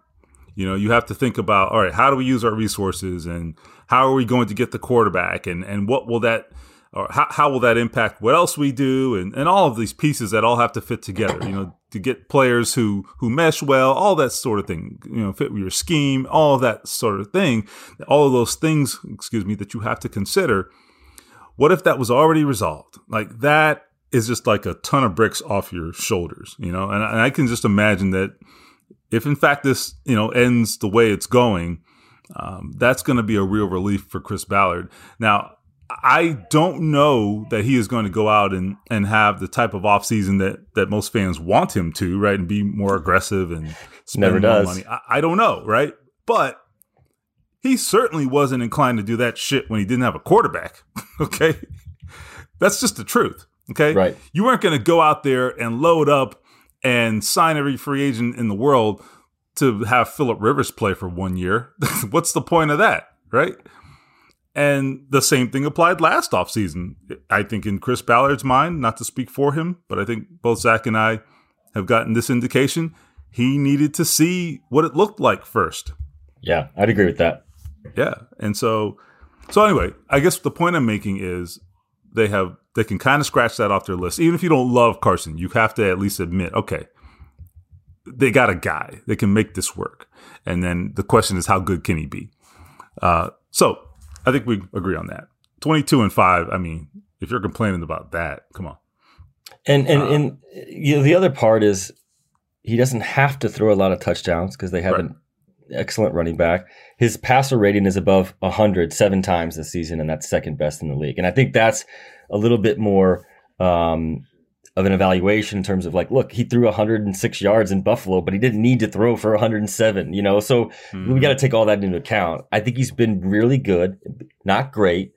You 0.56 0.68
know, 0.68 0.76
you 0.76 0.92
have 0.92 1.06
to 1.06 1.16
think 1.16 1.38
about, 1.38 1.72
all 1.72 1.82
right, 1.82 1.94
how 1.94 2.10
do 2.10 2.18
we 2.18 2.26
use 2.26 2.44
our 2.44 2.54
resources 2.54 3.26
and 3.26 3.56
how 3.88 4.06
are 4.06 4.14
we 4.14 4.26
going 4.26 4.48
to 4.48 4.54
get 4.54 4.72
the 4.72 4.80
quarterback 4.80 5.48
and, 5.48 5.64
and 5.64 5.88
what 5.88 6.06
will 6.06 6.20
that 6.20 6.50
or 6.92 7.08
how, 7.12 7.28
how 7.30 7.50
will 7.50 7.60
that 7.62 7.78
impact 7.78 8.22
what 8.22 8.36
else 8.36 8.58
we 8.58 8.72
do 8.72 9.16
and, 9.16 9.34
and 9.36 9.48
all 9.48 9.68
of 9.68 9.78
these 9.78 9.94
pieces 9.94 10.32
that 10.32 10.44
all 10.44 10.58
have 10.58 10.72
to 10.72 10.82
fit 10.82 11.02
together 11.02 11.38
you 11.48 11.54
know 11.54 11.76
to 11.92 12.00
get 12.00 12.30
players 12.30 12.76
who 12.76 13.06
who 13.18 13.30
mesh 13.30 13.62
well 13.62 13.92
all 13.92 14.16
that 14.16 14.32
sort 14.32 14.60
of 14.60 14.68
thing 14.68 15.00
you 15.06 15.18
know 15.24 15.34
fit 15.34 15.52
with 15.52 15.62
your 15.62 15.70
scheme 15.70 16.28
all 16.30 16.56
of 16.56 16.62
that 16.62 16.88
sort 16.88 17.20
of 17.20 17.32
thing 17.32 17.68
all 18.08 18.28
of 18.28 18.34
those 18.34 18.56
things 18.56 19.00
excuse 19.12 19.46
me 19.46 19.56
that 19.56 19.74
you 19.74 19.82
have 19.82 20.00
to 20.00 20.10
consider. 20.10 20.70
What 21.56 21.72
if 21.74 21.84
that 21.84 22.00
was 22.00 22.10
already 22.10 22.46
resolved? 22.46 22.98
Like 23.10 23.40
that 23.40 23.88
is 24.12 24.28
just 24.28 24.48
like 24.48 24.66
a 24.66 24.76
ton 24.76 25.04
of 25.04 25.14
bricks 25.14 25.42
off 25.42 25.74
your 25.74 25.94
shoulders 25.94 26.56
you 26.60 26.72
know? 26.72 26.90
And, 26.90 27.04
and 27.04 27.20
i 27.22 27.30
can 27.30 27.48
just 27.48 27.66
imagine 27.66 28.12
that 28.12 28.36
if 29.12 29.26
in 29.26 29.36
fact 29.36 29.64
this 29.64 29.96
you 30.06 30.16
know 30.16 30.30
ends 30.30 30.78
the 30.78 30.88
way 30.88 31.12
it's 31.12 31.28
going 31.28 31.82
um, 32.36 32.74
that's 32.78 33.02
going 33.02 33.18
to 33.18 33.24
be 33.24 33.36
a 33.36 33.42
real 33.42 33.68
relief 33.68 34.04
for 34.04 34.20
chris 34.20 34.46
ballard. 34.46 34.90
Now 35.18 35.56
I 35.90 36.38
don't 36.50 36.92
know 36.92 37.46
that 37.50 37.66
he 37.66 37.76
is 37.76 37.88
going 37.88 38.06
to 38.06 38.12
go 38.12 38.30
out 38.30 38.54
and, 38.54 38.78
and 38.90 39.08
have 39.08 39.40
the 39.40 39.48
type 39.48 39.74
of 39.74 39.84
offseason 39.84 40.40
that, 40.40 40.74
that 40.76 40.90
most 40.90 41.12
fans 41.12 41.40
want 41.40 41.76
him 41.76 41.92
to, 41.94 42.20
right? 42.20 42.38
And 42.38 42.48
be 42.48 42.62
more 42.62 42.96
aggressive 42.96 43.52
and 43.52 43.76
spend 44.06 44.22
Never 44.22 44.40
does. 44.40 44.66
money. 44.66 44.86
I, 44.88 45.00
I 45.10 45.22
don't 45.22 45.38
know, 45.38 45.64
right? 45.66 45.94
But 46.26 46.62
he 47.62 47.76
certainly 47.76 48.26
wasn't 48.26 48.64
inclined 48.64 49.00
to 49.00 49.04
do 49.04 49.18
that 49.18 49.38
shit 49.38 49.70
when 49.70 49.80
he 49.80 49.86
didn't 49.86 50.04
have 50.04 50.16
a 50.16 50.20
quarterback. 50.20 50.84
okay. 51.22 51.58
That's 52.60 52.80
just 52.80 52.96
the 52.96 53.04
truth. 53.04 53.46
Okay. 53.72 53.94
Right. 53.94 54.18
You 54.32 54.44
weren't 54.44 54.62
going 54.62 54.78
to 54.78 54.84
go 54.84 55.02
out 55.02 55.24
there 55.24 55.50
and 55.50 55.82
load 55.82 56.08
up 56.08 56.42
and 56.84 57.24
sign 57.24 57.58
every 57.58 57.78
free 57.78 58.04
agent 58.04 58.38
in 58.38 58.48
the 58.48 58.56
world 58.56 59.04
to 59.56 59.84
have 59.84 60.10
Philip 60.10 60.38
Rivers 60.40 60.72
play 60.72 60.94
for 60.94 61.10
one 61.10 61.36
year. 61.36 61.72
What's 62.10 62.32
the 62.32 62.42
point 62.42 62.72
of 62.72 62.78
that? 62.78 63.08
Right. 63.32 63.56
And 64.56 65.06
the 65.10 65.22
same 65.22 65.50
thing 65.50 65.66
applied 65.66 66.02
last 66.02 66.32
offseason. 66.32 66.96
I 67.30 67.44
think 67.44 67.66
in 67.66 67.80
Chris 67.80 68.02
Ballard's 68.02 68.44
mind, 68.44 68.82
not 68.82 68.98
to 68.98 69.06
speak 69.06 69.30
for 69.30 69.54
him, 69.54 69.78
but 69.88 70.00
I 70.00 70.06
think 70.06 70.28
both 70.42 70.60
Zach 70.60 70.86
and 70.86 70.98
I 70.98 71.22
have 71.76 71.86
gotten 71.86 72.14
this 72.14 72.30
indication. 72.30 72.96
He 73.32 73.58
needed 73.58 73.94
to 73.96 74.06
see 74.06 74.62
what 74.70 74.86
it 74.86 74.96
looked 74.96 75.20
like 75.20 75.46
first. 75.46 75.94
Yeah, 76.42 76.68
I'd 76.76 76.90
agree 76.90 77.06
with 77.06 77.18
that. 77.18 77.46
Yeah. 77.96 78.16
And 78.40 78.58
so 78.58 78.98
so 79.52 79.66
anyway, 79.66 79.92
I 80.10 80.20
guess 80.20 80.38
the 80.40 80.52
point 80.52 80.76
I'm 80.76 80.86
making 80.86 81.20
is 81.22 81.60
they 82.14 82.28
have 82.28 82.56
they 82.76 82.84
can 82.84 83.00
kind 83.00 83.20
of 83.20 83.26
scratch 83.26 83.58
that 83.58 83.72
off 83.72 83.86
their 83.86 83.96
list. 83.96 84.20
Even 84.20 84.36
if 84.36 84.44
you 84.44 84.50
don't 84.50 84.74
love 84.74 85.02
Carson, 85.02 85.38
you 85.38 85.50
have 85.50 85.74
to 85.76 85.90
at 85.90 86.00
least 86.00 86.20
admit, 86.20 86.54
okay, 86.54 86.86
they 88.06 88.32
got 88.32 88.50
a 88.50 88.56
guy. 88.56 89.02
They 89.08 89.16
can 89.16 89.34
make 89.34 89.56
this 89.56 89.76
work. 89.76 90.08
And 90.46 90.64
then 90.64 90.94
the 90.96 91.04
question 91.04 91.38
is 91.38 91.48
how 91.48 91.60
good 91.60 91.84
can 91.84 91.98
he 91.98 92.06
be? 92.06 92.30
Uh, 93.02 93.30
so 93.52 93.80
I 94.26 94.32
think 94.32 94.46
we 94.46 94.62
agree 94.74 94.96
on 94.96 95.08
that. 95.08 95.26
22 95.62 96.02
and 96.02 96.14
5, 96.14 96.48
I 96.52 96.58
mean, 96.58 96.88
if 97.20 97.32
you're 97.32 97.42
complaining 97.42 97.84
about 97.84 98.12
that, 98.12 98.44
come 98.54 98.68
on. 98.68 98.78
And 99.66 99.88
and, 99.88 100.02
uh, 100.02 100.10
and 100.10 100.38
you 100.68 100.96
know, 100.96 101.04
the 101.04 101.16
other 101.16 101.30
part 101.30 101.64
is 101.64 101.92
he 102.62 102.78
doesn't 102.78 103.02
have 103.02 103.40
to 103.40 103.50
throw 103.50 103.74
a 103.74 103.76
lot 103.76 103.92
of 103.92 104.00
touchdowns 104.00 104.56
because 104.56 104.72
they 104.72 104.82
have 104.82 104.94
right. 104.94 105.06
an 105.06 105.16
excellent 105.74 106.14
running 106.14 106.38
back. 106.38 106.68
His 106.98 107.18
passer 107.18 107.58
rating 107.58 107.86
is 107.86 107.98
above 107.98 108.34
100 108.40 108.94
seven 108.94 109.22
times 109.22 109.56
this 109.56 109.72
season, 109.72 110.00
and 110.00 110.10
that's 110.10 110.30
second 110.30 110.58
best 110.58 110.82
in 110.82 110.90
the 110.90 110.96
league. 110.96 111.18
And 111.18 111.28
I 111.28 111.32
think 111.32 111.54
that's 111.54 111.86
a 112.30 112.38
little 112.38 112.58
bit 112.58 112.78
more 112.78 113.26
um, 113.60 114.26
of 114.76 114.86
an 114.86 114.92
evaluation 114.92 115.58
in 115.58 115.64
terms 115.64 115.86
of 115.86 115.94
like, 115.94 116.12
look, 116.12 116.32
he 116.32 116.44
threw 116.44 116.66
106 116.66 117.42
yards 117.42 117.72
in 117.72 117.82
Buffalo, 117.82 118.22
but 118.22 118.34
he 118.34 118.40
didn't 118.40 118.62
need 118.62 118.80
to 118.80 118.88
throw 118.88 119.16
for 119.16 119.32
107, 119.32 120.14
you 120.14 120.22
know? 120.22 120.40
So 120.40 120.66
mm-hmm. 120.66 121.14
we 121.14 121.20
got 121.20 121.30
to 121.30 121.36
take 121.36 121.54
all 121.54 121.66
that 121.66 121.84
into 121.84 121.98
account. 121.98 122.46
I 122.52 122.60
think 122.60 122.78
he's 122.78 122.92
been 122.92 123.22
really 123.22 123.58
good, 123.58 124.00
not 124.46 124.72
great, 124.72 125.14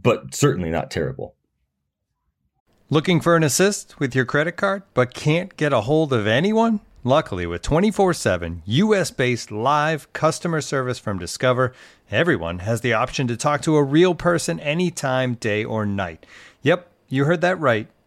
but 0.00 0.34
certainly 0.34 0.70
not 0.70 0.90
terrible. 0.90 1.34
Looking 2.88 3.20
for 3.20 3.34
an 3.34 3.42
assist 3.42 3.98
with 3.98 4.14
your 4.14 4.24
credit 4.24 4.52
card, 4.52 4.84
but 4.94 5.12
can't 5.12 5.56
get 5.56 5.72
a 5.72 5.82
hold 5.82 6.12
of 6.12 6.26
anyone? 6.26 6.80
Luckily, 7.02 7.46
with 7.46 7.62
24 7.62 8.14
7 8.14 8.62
US 8.64 9.10
based 9.10 9.50
live 9.50 10.12
customer 10.12 10.60
service 10.60 10.98
from 10.98 11.18
Discover, 11.18 11.72
everyone 12.10 12.60
has 12.60 12.80
the 12.80 12.92
option 12.92 13.26
to 13.28 13.36
talk 13.36 13.62
to 13.62 13.76
a 13.76 13.82
real 13.82 14.14
person 14.14 14.60
anytime, 14.60 15.34
day 15.34 15.64
or 15.64 15.86
night. 15.86 16.26
Yep, 16.62 16.90
you 17.08 17.24
heard 17.24 17.40
that 17.42 17.60
right 17.60 17.88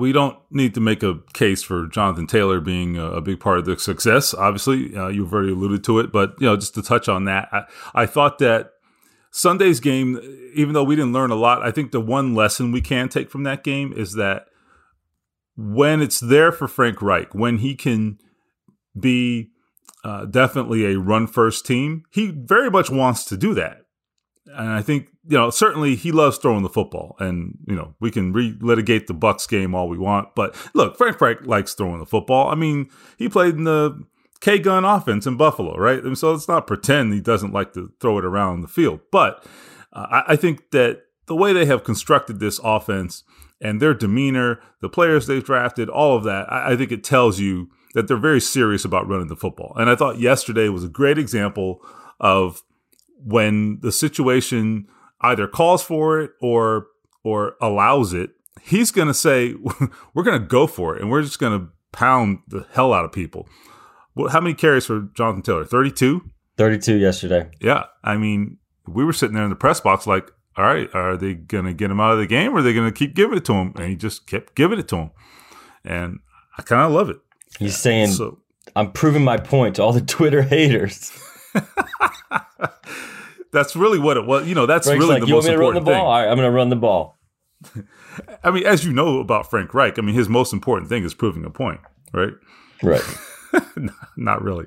we 0.00 0.12
don't 0.12 0.36
need 0.50 0.74
to 0.74 0.80
make 0.80 1.02
a 1.02 1.20
case 1.34 1.62
for 1.62 1.86
Jonathan 1.86 2.26
Taylor 2.26 2.60
being 2.60 2.96
a, 2.96 3.12
a 3.12 3.20
big 3.20 3.38
part 3.38 3.58
of 3.58 3.66
the 3.66 3.78
success. 3.78 4.34
Obviously, 4.34 4.96
uh, 4.96 5.08
you've 5.08 5.32
already 5.32 5.52
alluded 5.52 5.84
to 5.84 6.00
it, 6.00 6.10
but 6.10 6.34
you 6.40 6.46
know, 6.46 6.56
just 6.56 6.74
to 6.74 6.82
touch 6.82 7.08
on 7.08 7.26
that, 7.26 7.48
I, 7.52 7.64
I, 7.94 8.06
thought 8.06 8.38
that 8.38 8.72
Sunday's 9.30 9.78
game, 9.78 10.18
even 10.54 10.72
though 10.72 10.82
we 10.82 10.96
didn't 10.96 11.12
learn 11.12 11.30
a 11.30 11.36
lot, 11.36 11.62
I 11.62 11.70
think 11.70 11.92
the 11.92 12.00
one 12.00 12.34
lesson 12.34 12.72
we 12.72 12.80
can 12.80 13.08
take 13.08 13.30
from 13.30 13.44
that 13.44 13.62
game 13.62 13.92
is 13.92 14.14
that 14.14 14.46
when 15.56 16.00
it's 16.00 16.18
there 16.18 16.50
for 16.50 16.66
Frank 16.66 17.02
Reich, 17.02 17.34
when 17.34 17.58
he 17.58 17.76
can 17.76 18.18
be 18.98 19.50
uh, 20.02 20.24
definitely 20.24 20.86
a 20.86 20.98
run 20.98 21.26
first 21.26 21.66
team, 21.66 22.04
he 22.10 22.28
very 22.30 22.70
much 22.70 22.90
wants 22.90 23.24
to 23.26 23.36
do 23.36 23.54
that. 23.54 23.82
And 24.46 24.70
I 24.70 24.82
think 24.82 25.08
you 25.28 25.36
know 25.36 25.50
certainly 25.50 25.94
he 25.94 26.12
loves 26.12 26.38
throwing 26.38 26.62
the 26.62 26.68
football, 26.68 27.16
and 27.18 27.58
you 27.66 27.76
know 27.76 27.94
we 28.00 28.10
can 28.10 28.32
relitigate 28.32 29.06
the 29.06 29.14
Bucs 29.14 29.48
game 29.48 29.74
all 29.74 29.88
we 29.88 29.98
want, 29.98 30.34
but 30.34 30.56
look, 30.74 30.96
Frank 30.96 31.20
Reich 31.20 31.46
likes 31.46 31.74
throwing 31.74 32.00
the 32.00 32.06
football. 32.06 32.48
I 32.48 32.54
mean, 32.54 32.88
he 33.18 33.28
played 33.28 33.54
in 33.54 33.64
the 33.64 34.02
K 34.40 34.58
gun 34.58 34.84
offense 34.84 35.26
in 35.26 35.36
Buffalo, 35.36 35.76
right? 35.76 36.02
And 36.02 36.16
so 36.16 36.32
let's 36.32 36.48
not 36.48 36.66
pretend 36.66 37.12
he 37.12 37.20
doesn't 37.20 37.52
like 37.52 37.74
to 37.74 37.92
throw 38.00 38.18
it 38.18 38.24
around 38.24 38.62
the 38.62 38.68
field. 38.68 39.00
But 39.12 39.44
uh, 39.92 40.06
I, 40.10 40.32
I 40.32 40.36
think 40.36 40.70
that 40.70 41.02
the 41.26 41.36
way 41.36 41.52
they 41.52 41.66
have 41.66 41.84
constructed 41.84 42.40
this 42.40 42.58
offense 42.64 43.22
and 43.60 43.80
their 43.80 43.94
demeanor, 43.94 44.60
the 44.80 44.88
players 44.88 45.26
they've 45.26 45.44
drafted, 45.44 45.90
all 45.90 46.16
of 46.16 46.24
that, 46.24 46.50
I, 46.50 46.72
I 46.72 46.76
think 46.76 46.90
it 46.90 47.04
tells 47.04 47.38
you 47.38 47.68
that 47.94 48.08
they're 48.08 48.16
very 48.16 48.40
serious 48.40 48.84
about 48.84 49.06
running 49.06 49.28
the 49.28 49.36
football. 49.36 49.74
And 49.76 49.90
I 49.90 49.96
thought 49.96 50.18
yesterday 50.18 50.68
was 50.68 50.84
a 50.84 50.88
great 50.88 51.18
example 51.18 51.80
of 52.18 52.62
when 53.24 53.78
the 53.80 53.92
situation 53.92 54.86
either 55.20 55.46
calls 55.46 55.82
for 55.82 56.20
it 56.20 56.32
or 56.40 56.86
or 57.22 57.54
allows 57.60 58.12
it, 58.12 58.30
he's 58.62 58.90
going 58.90 59.08
to 59.08 59.14
say, 59.14 59.54
"We're 60.14 60.22
going 60.22 60.40
to 60.40 60.46
go 60.46 60.66
for 60.66 60.96
it, 60.96 61.02
and 61.02 61.10
we're 61.10 61.22
just 61.22 61.38
going 61.38 61.58
to 61.58 61.68
pound 61.92 62.38
the 62.48 62.66
hell 62.72 62.92
out 62.92 63.04
of 63.04 63.12
people." 63.12 63.48
Well, 64.14 64.28
how 64.28 64.40
many 64.40 64.54
carries 64.54 64.86
for 64.86 65.08
Jonathan 65.14 65.42
Taylor? 65.42 65.64
Thirty-two. 65.64 66.22
Thirty-two 66.56 66.96
yesterday. 66.96 67.50
Yeah, 67.60 67.84
I 68.02 68.16
mean, 68.16 68.58
we 68.86 69.04
were 69.04 69.12
sitting 69.12 69.34
there 69.34 69.44
in 69.44 69.50
the 69.50 69.56
press 69.56 69.80
box 69.80 70.06
like, 70.06 70.30
"All 70.56 70.64
right, 70.64 70.88
are 70.94 71.16
they 71.16 71.34
going 71.34 71.64
to 71.64 71.74
get 71.74 71.90
him 71.90 72.00
out 72.00 72.12
of 72.12 72.18
the 72.18 72.26
game, 72.26 72.52
or 72.52 72.58
are 72.58 72.62
they 72.62 72.74
going 72.74 72.90
to 72.90 72.96
keep 72.96 73.14
giving 73.14 73.36
it 73.36 73.44
to 73.46 73.54
him?" 73.54 73.72
And 73.76 73.88
he 73.88 73.96
just 73.96 74.26
kept 74.26 74.54
giving 74.54 74.78
it 74.78 74.88
to 74.88 74.96
him, 74.96 75.10
and 75.84 76.20
I 76.58 76.62
kind 76.62 76.82
of 76.82 76.92
love 76.92 77.10
it. 77.10 77.18
He's 77.58 77.76
saying, 77.76 78.08
so, 78.08 78.38
"I'm 78.74 78.92
proving 78.92 79.24
my 79.24 79.36
point 79.36 79.76
to 79.76 79.82
all 79.82 79.92
the 79.92 80.00
Twitter 80.00 80.42
haters." 80.56 81.12
that's 83.52 83.76
really 83.76 83.98
what 83.98 84.16
it 84.16 84.26
was. 84.26 84.46
You 84.46 84.54
know, 84.54 84.66
that's 84.66 84.86
Frank's 84.86 85.02
really 85.02 85.14
like, 85.14 85.22
the 85.22 85.28
you 85.28 85.34
most 85.34 85.44
want 85.44 85.52
me 85.52 85.56
to 85.56 85.62
run 85.62 85.74
the 85.74 85.80
ball? 85.80 85.94
Thing. 85.94 86.02
All 86.02 86.10
right, 86.10 86.28
I'm 86.28 86.36
going 86.36 86.50
to 86.50 86.56
run 86.56 86.68
the 86.68 86.76
ball. 86.76 87.18
I 88.44 88.50
mean, 88.50 88.66
as 88.66 88.84
you 88.84 88.92
know 88.92 89.18
about 89.18 89.48
Frank 89.48 89.74
Reich, 89.74 89.98
I 89.98 90.02
mean, 90.02 90.14
his 90.14 90.28
most 90.28 90.52
important 90.52 90.88
thing 90.88 91.04
is 91.04 91.14
proving 91.14 91.44
a 91.44 91.50
point, 91.50 91.80
right? 92.12 92.32
Right. 92.82 93.02
Not 94.16 94.42
really. 94.42 94.66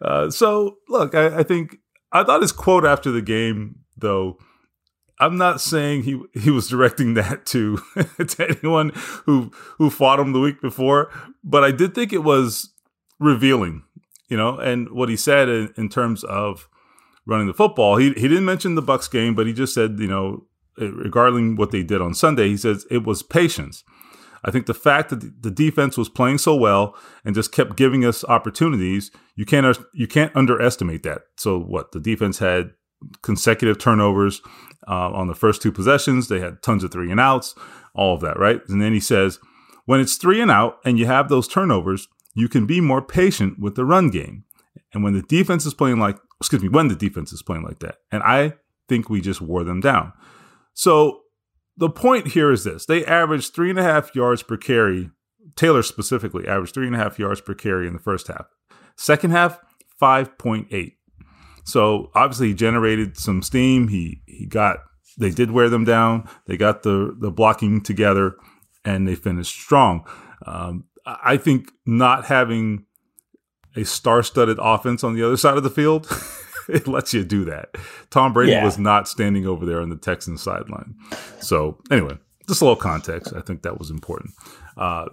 Uh, 0.00 0.30
so, 0.30 0.78
look, 0.88 1.14
I, 1.14 1.40
I, 1.40 1.42
think 1.42 1.78
I 2.12 2.24
thought 2.24 2.42
his 2.42 2.52
quote 2.52 2.84
after 2.84 3.10
the 3.10 3.22
game, 3.22 3.80
though. 3.96 4.38
I'm 5.20 5.38
not 5.38 5.60
saying 5.60 6.02
he 6.02 6.20
he 6.34 6.50
was 6.50 6.66
directing 6.66 7.14
that 7.14 7.46
to 7.46 7.76
to 8.18 8.48
anyone 8.48 8.90
who 9.26 9.52
who 9.78 9.88
fought 9.88 10.18
him 10.18 10.32
the 10.32 10.40
week 10.40 10.60
before, 10.60 11.08
but 11.44 11.62
I 11.62 11.70
did 11.70 11.94
think 11.94 12.12
it 12.12 12.24
was 12.24 12.72
revealing, 13.20 13.84
you 14.28 14.36
know. 14.36 14.58
And 14.58 14.90
what 14.90 15.08
he 15.08 15.16
said 15.16 15.48
in, 15.48 15.72
in 15.76 15.88
terms 15.88 16.24
of 16.24 16.68
running 17.26 17.46
the 17.46 17.54
football, 17.54 17.96
he 17.96 18.12
he 18.14 18.28
didn't 18.28 18.44
mention 18.44 18.74
the 18.74 18.82
Bucs 18.82 19.10
game, 19.10 19.34
but 19.34 19.46
he 19.46 19.52
just 19.52 19.74
said, 19.74 19.98
you 19.98 20.08
know, 20.08 20.46
regarding 20.76 21.56
what 21.56 21.70
they 21.70 21.82
did 21.82 22.00
on 22.00 22.14
Sunday, 22.14 22.48
he 22.48 22.56
says 22.56 22.86
it 22.90 23.04
was 23.04 23.22
patience. 23.22 23.84
I 24.46 24.50
think 24.50 24.66
the 24.66 24.74
fact 24.74 25.08
that 25.08 25.42
the 25.42 25.50
defense 25.50 25.96
was 25.96 26.10
playing 26.10 26.36
so 26.38 26.54
well 26.54 26.94
and 27.24 27.34
just 27.34 27.50
kept 27.50 27.76
giving 27.76 28.04
us 28.04 28.24
opportunities, 28.24 29.10
you 29.36 29.46
can't 29.46 29.78
you 29.94 30.06
can't 30.06 30.36
underestimate 30.36 31.02
that. 31.04 31.22
So 31.36 31.58
what 31.58 31.92
the 31.92 32.00
defense 32.00 32.38
had 32.38 32.72
consecutive 33.22 33.78
turnovers 33.78 34.42
uh, 34.88 35.10
on 35.10 35.28
the 35.28 35.34
first 35.34 35.62
two 35.62 35.72
possessions. 35.72 36.28
They 36.28 36.40
had 36.40 36.62
tons 36.62 36.84
of 36.84 36.90
three 36.90 37.10
and 37.10 37.20
outs, 37.20 37.54
all 37.94 38.14
of 38.14 38.20
that, 38.20 38.38
right? 38.38 38.60
And 38.68 38.80
then 38.80 38.92
he 38.92 39.00
says, 39.00 39.38
when 39.86 40.00
it's 40.00 40.16
three 40.16 40.40
and 40.40 40.50
out 40.50 40.78
and 40.84 40.98
you 40.98 41.06
have 41.06 41.28
those 41.28 41.48
turnovers, 41.48 42.08
you 42.34 42.48
can 42.48 42.66
be 42.66 42.80
more 42.80 43.02
patient 43.02 43.58
with 43.58 43.76
the 43.76 43.84
run 43.84 44.10
game. 44.10 44.44
And 44.92 45.02
when 45.02 45.12
the 45.12 45.22
defense 45.22 45.66
is 45.66 45.74
playing 45.74 45.98
like, 45.98 46.18
excuse 46.44 46.62
me, 46.62 46.68
when 46.68 46.88
the 46.88 46.94
defense 46.94 47.32
is 47.32 47.42
playing 47.42 47.64
like 47.64 47.80
that, 47.80 47.96
and 48.12 48.22
I 48.22 48.54
think 48.88 49.08
we 49.08 49.20
just 49.20 49.40
wore 49.40 49.64
them 49.64 49.80
down. 49.80 50.12
So 50.74 51.20
the 51.76 51.90
point 51.90 52.28
here 52.28 52.50
is 52.50 52.64
this 52.64 52.86
they 52.86 53.04
averaged 53.04 53.54
three 53.54 53.70
and 53.70 53.78
a 53.78 53.82
half 53.82 54.14
yards 54.14 54.42
per 54.42 54.56
carry. 54.56 55.10
Taylor 55.56 55.82
specifically 55.82 56.46
averaged 56.46 56.74
three 56.74 56.86
and 56.86 56.96
a 56.96 56.98
half 56.98 57.18
yards 57.18 57.40
per 57.40 57.54
carry 57.54 57.86
in 57.86 57.92
the 57.92 57.98
first 57.98 58.28
half. 58.28 58.46
Second 58.96 59.30
half, 59.32 59.58
5.8. 60.00 60.92
So 61.64 62.10
obviously 62.14 62.48
he 62.48 62.54
generated 62.54 63.16
some 63.16 63.42
steam. 63.42 63.88
He 63.88 64.22
he 64.26 64.46
got 64.46 64.78
they 65.18 65.30
did 65.30 65.50
wear 65.50 65.68
them 65.68 65.84
down. 65.84 66.28
They 66.46 66.56
got 66.56 66.82
the 66.82 67.16
the 67.18 67.30
blocking 67.30 67.80
together 67.80 68.36
and 68.84 69.08
they 69.08 69.14
finished 69.14 69.58
strong. 69.58 70.06
Um, 70.46 70.84
I 71.06 71.36
think 71.36 71.70
not 71.86 72.26
having 72.26 72.84
a 73.76 73.84
star-studded 73.84 74.58
offense 74.60 75.02
on 75.02 75.14
the 75.14 75.22
other 75.22 75.36
side 75.36 75.56
of 75.56 75.62
the 75.62 75.70
field 75.70 76.08
it 76.68 76.86
lets 76.86 77.12
you 77.12 77.24
do 77.24 77.44
that. 77.44 77.76
Tom 78.10 78.32
Brady 78.32 78.52
yeah. 78.52 78.64
was 78.64 78.78
not 78.78 79.08
standing 79.08 79.46
over 79.46 79.66
there 79.66 79.80
on 79.80 79.90
the 79.90 79.96
Texans 79.96 80.42
sideline. 80.42 80.94
So 81.40 81.78
anyway, 81.90 82.18
just 82.48 82.60
a 82.60 82.64
little 82.64 82.76
context. 82.76 83.32
I 83.34 83.40
think 83.40 83.62
that 83.62 83.78
was 83.78 83.90
important. 83.90 84.34
Uh, 84.76 85.06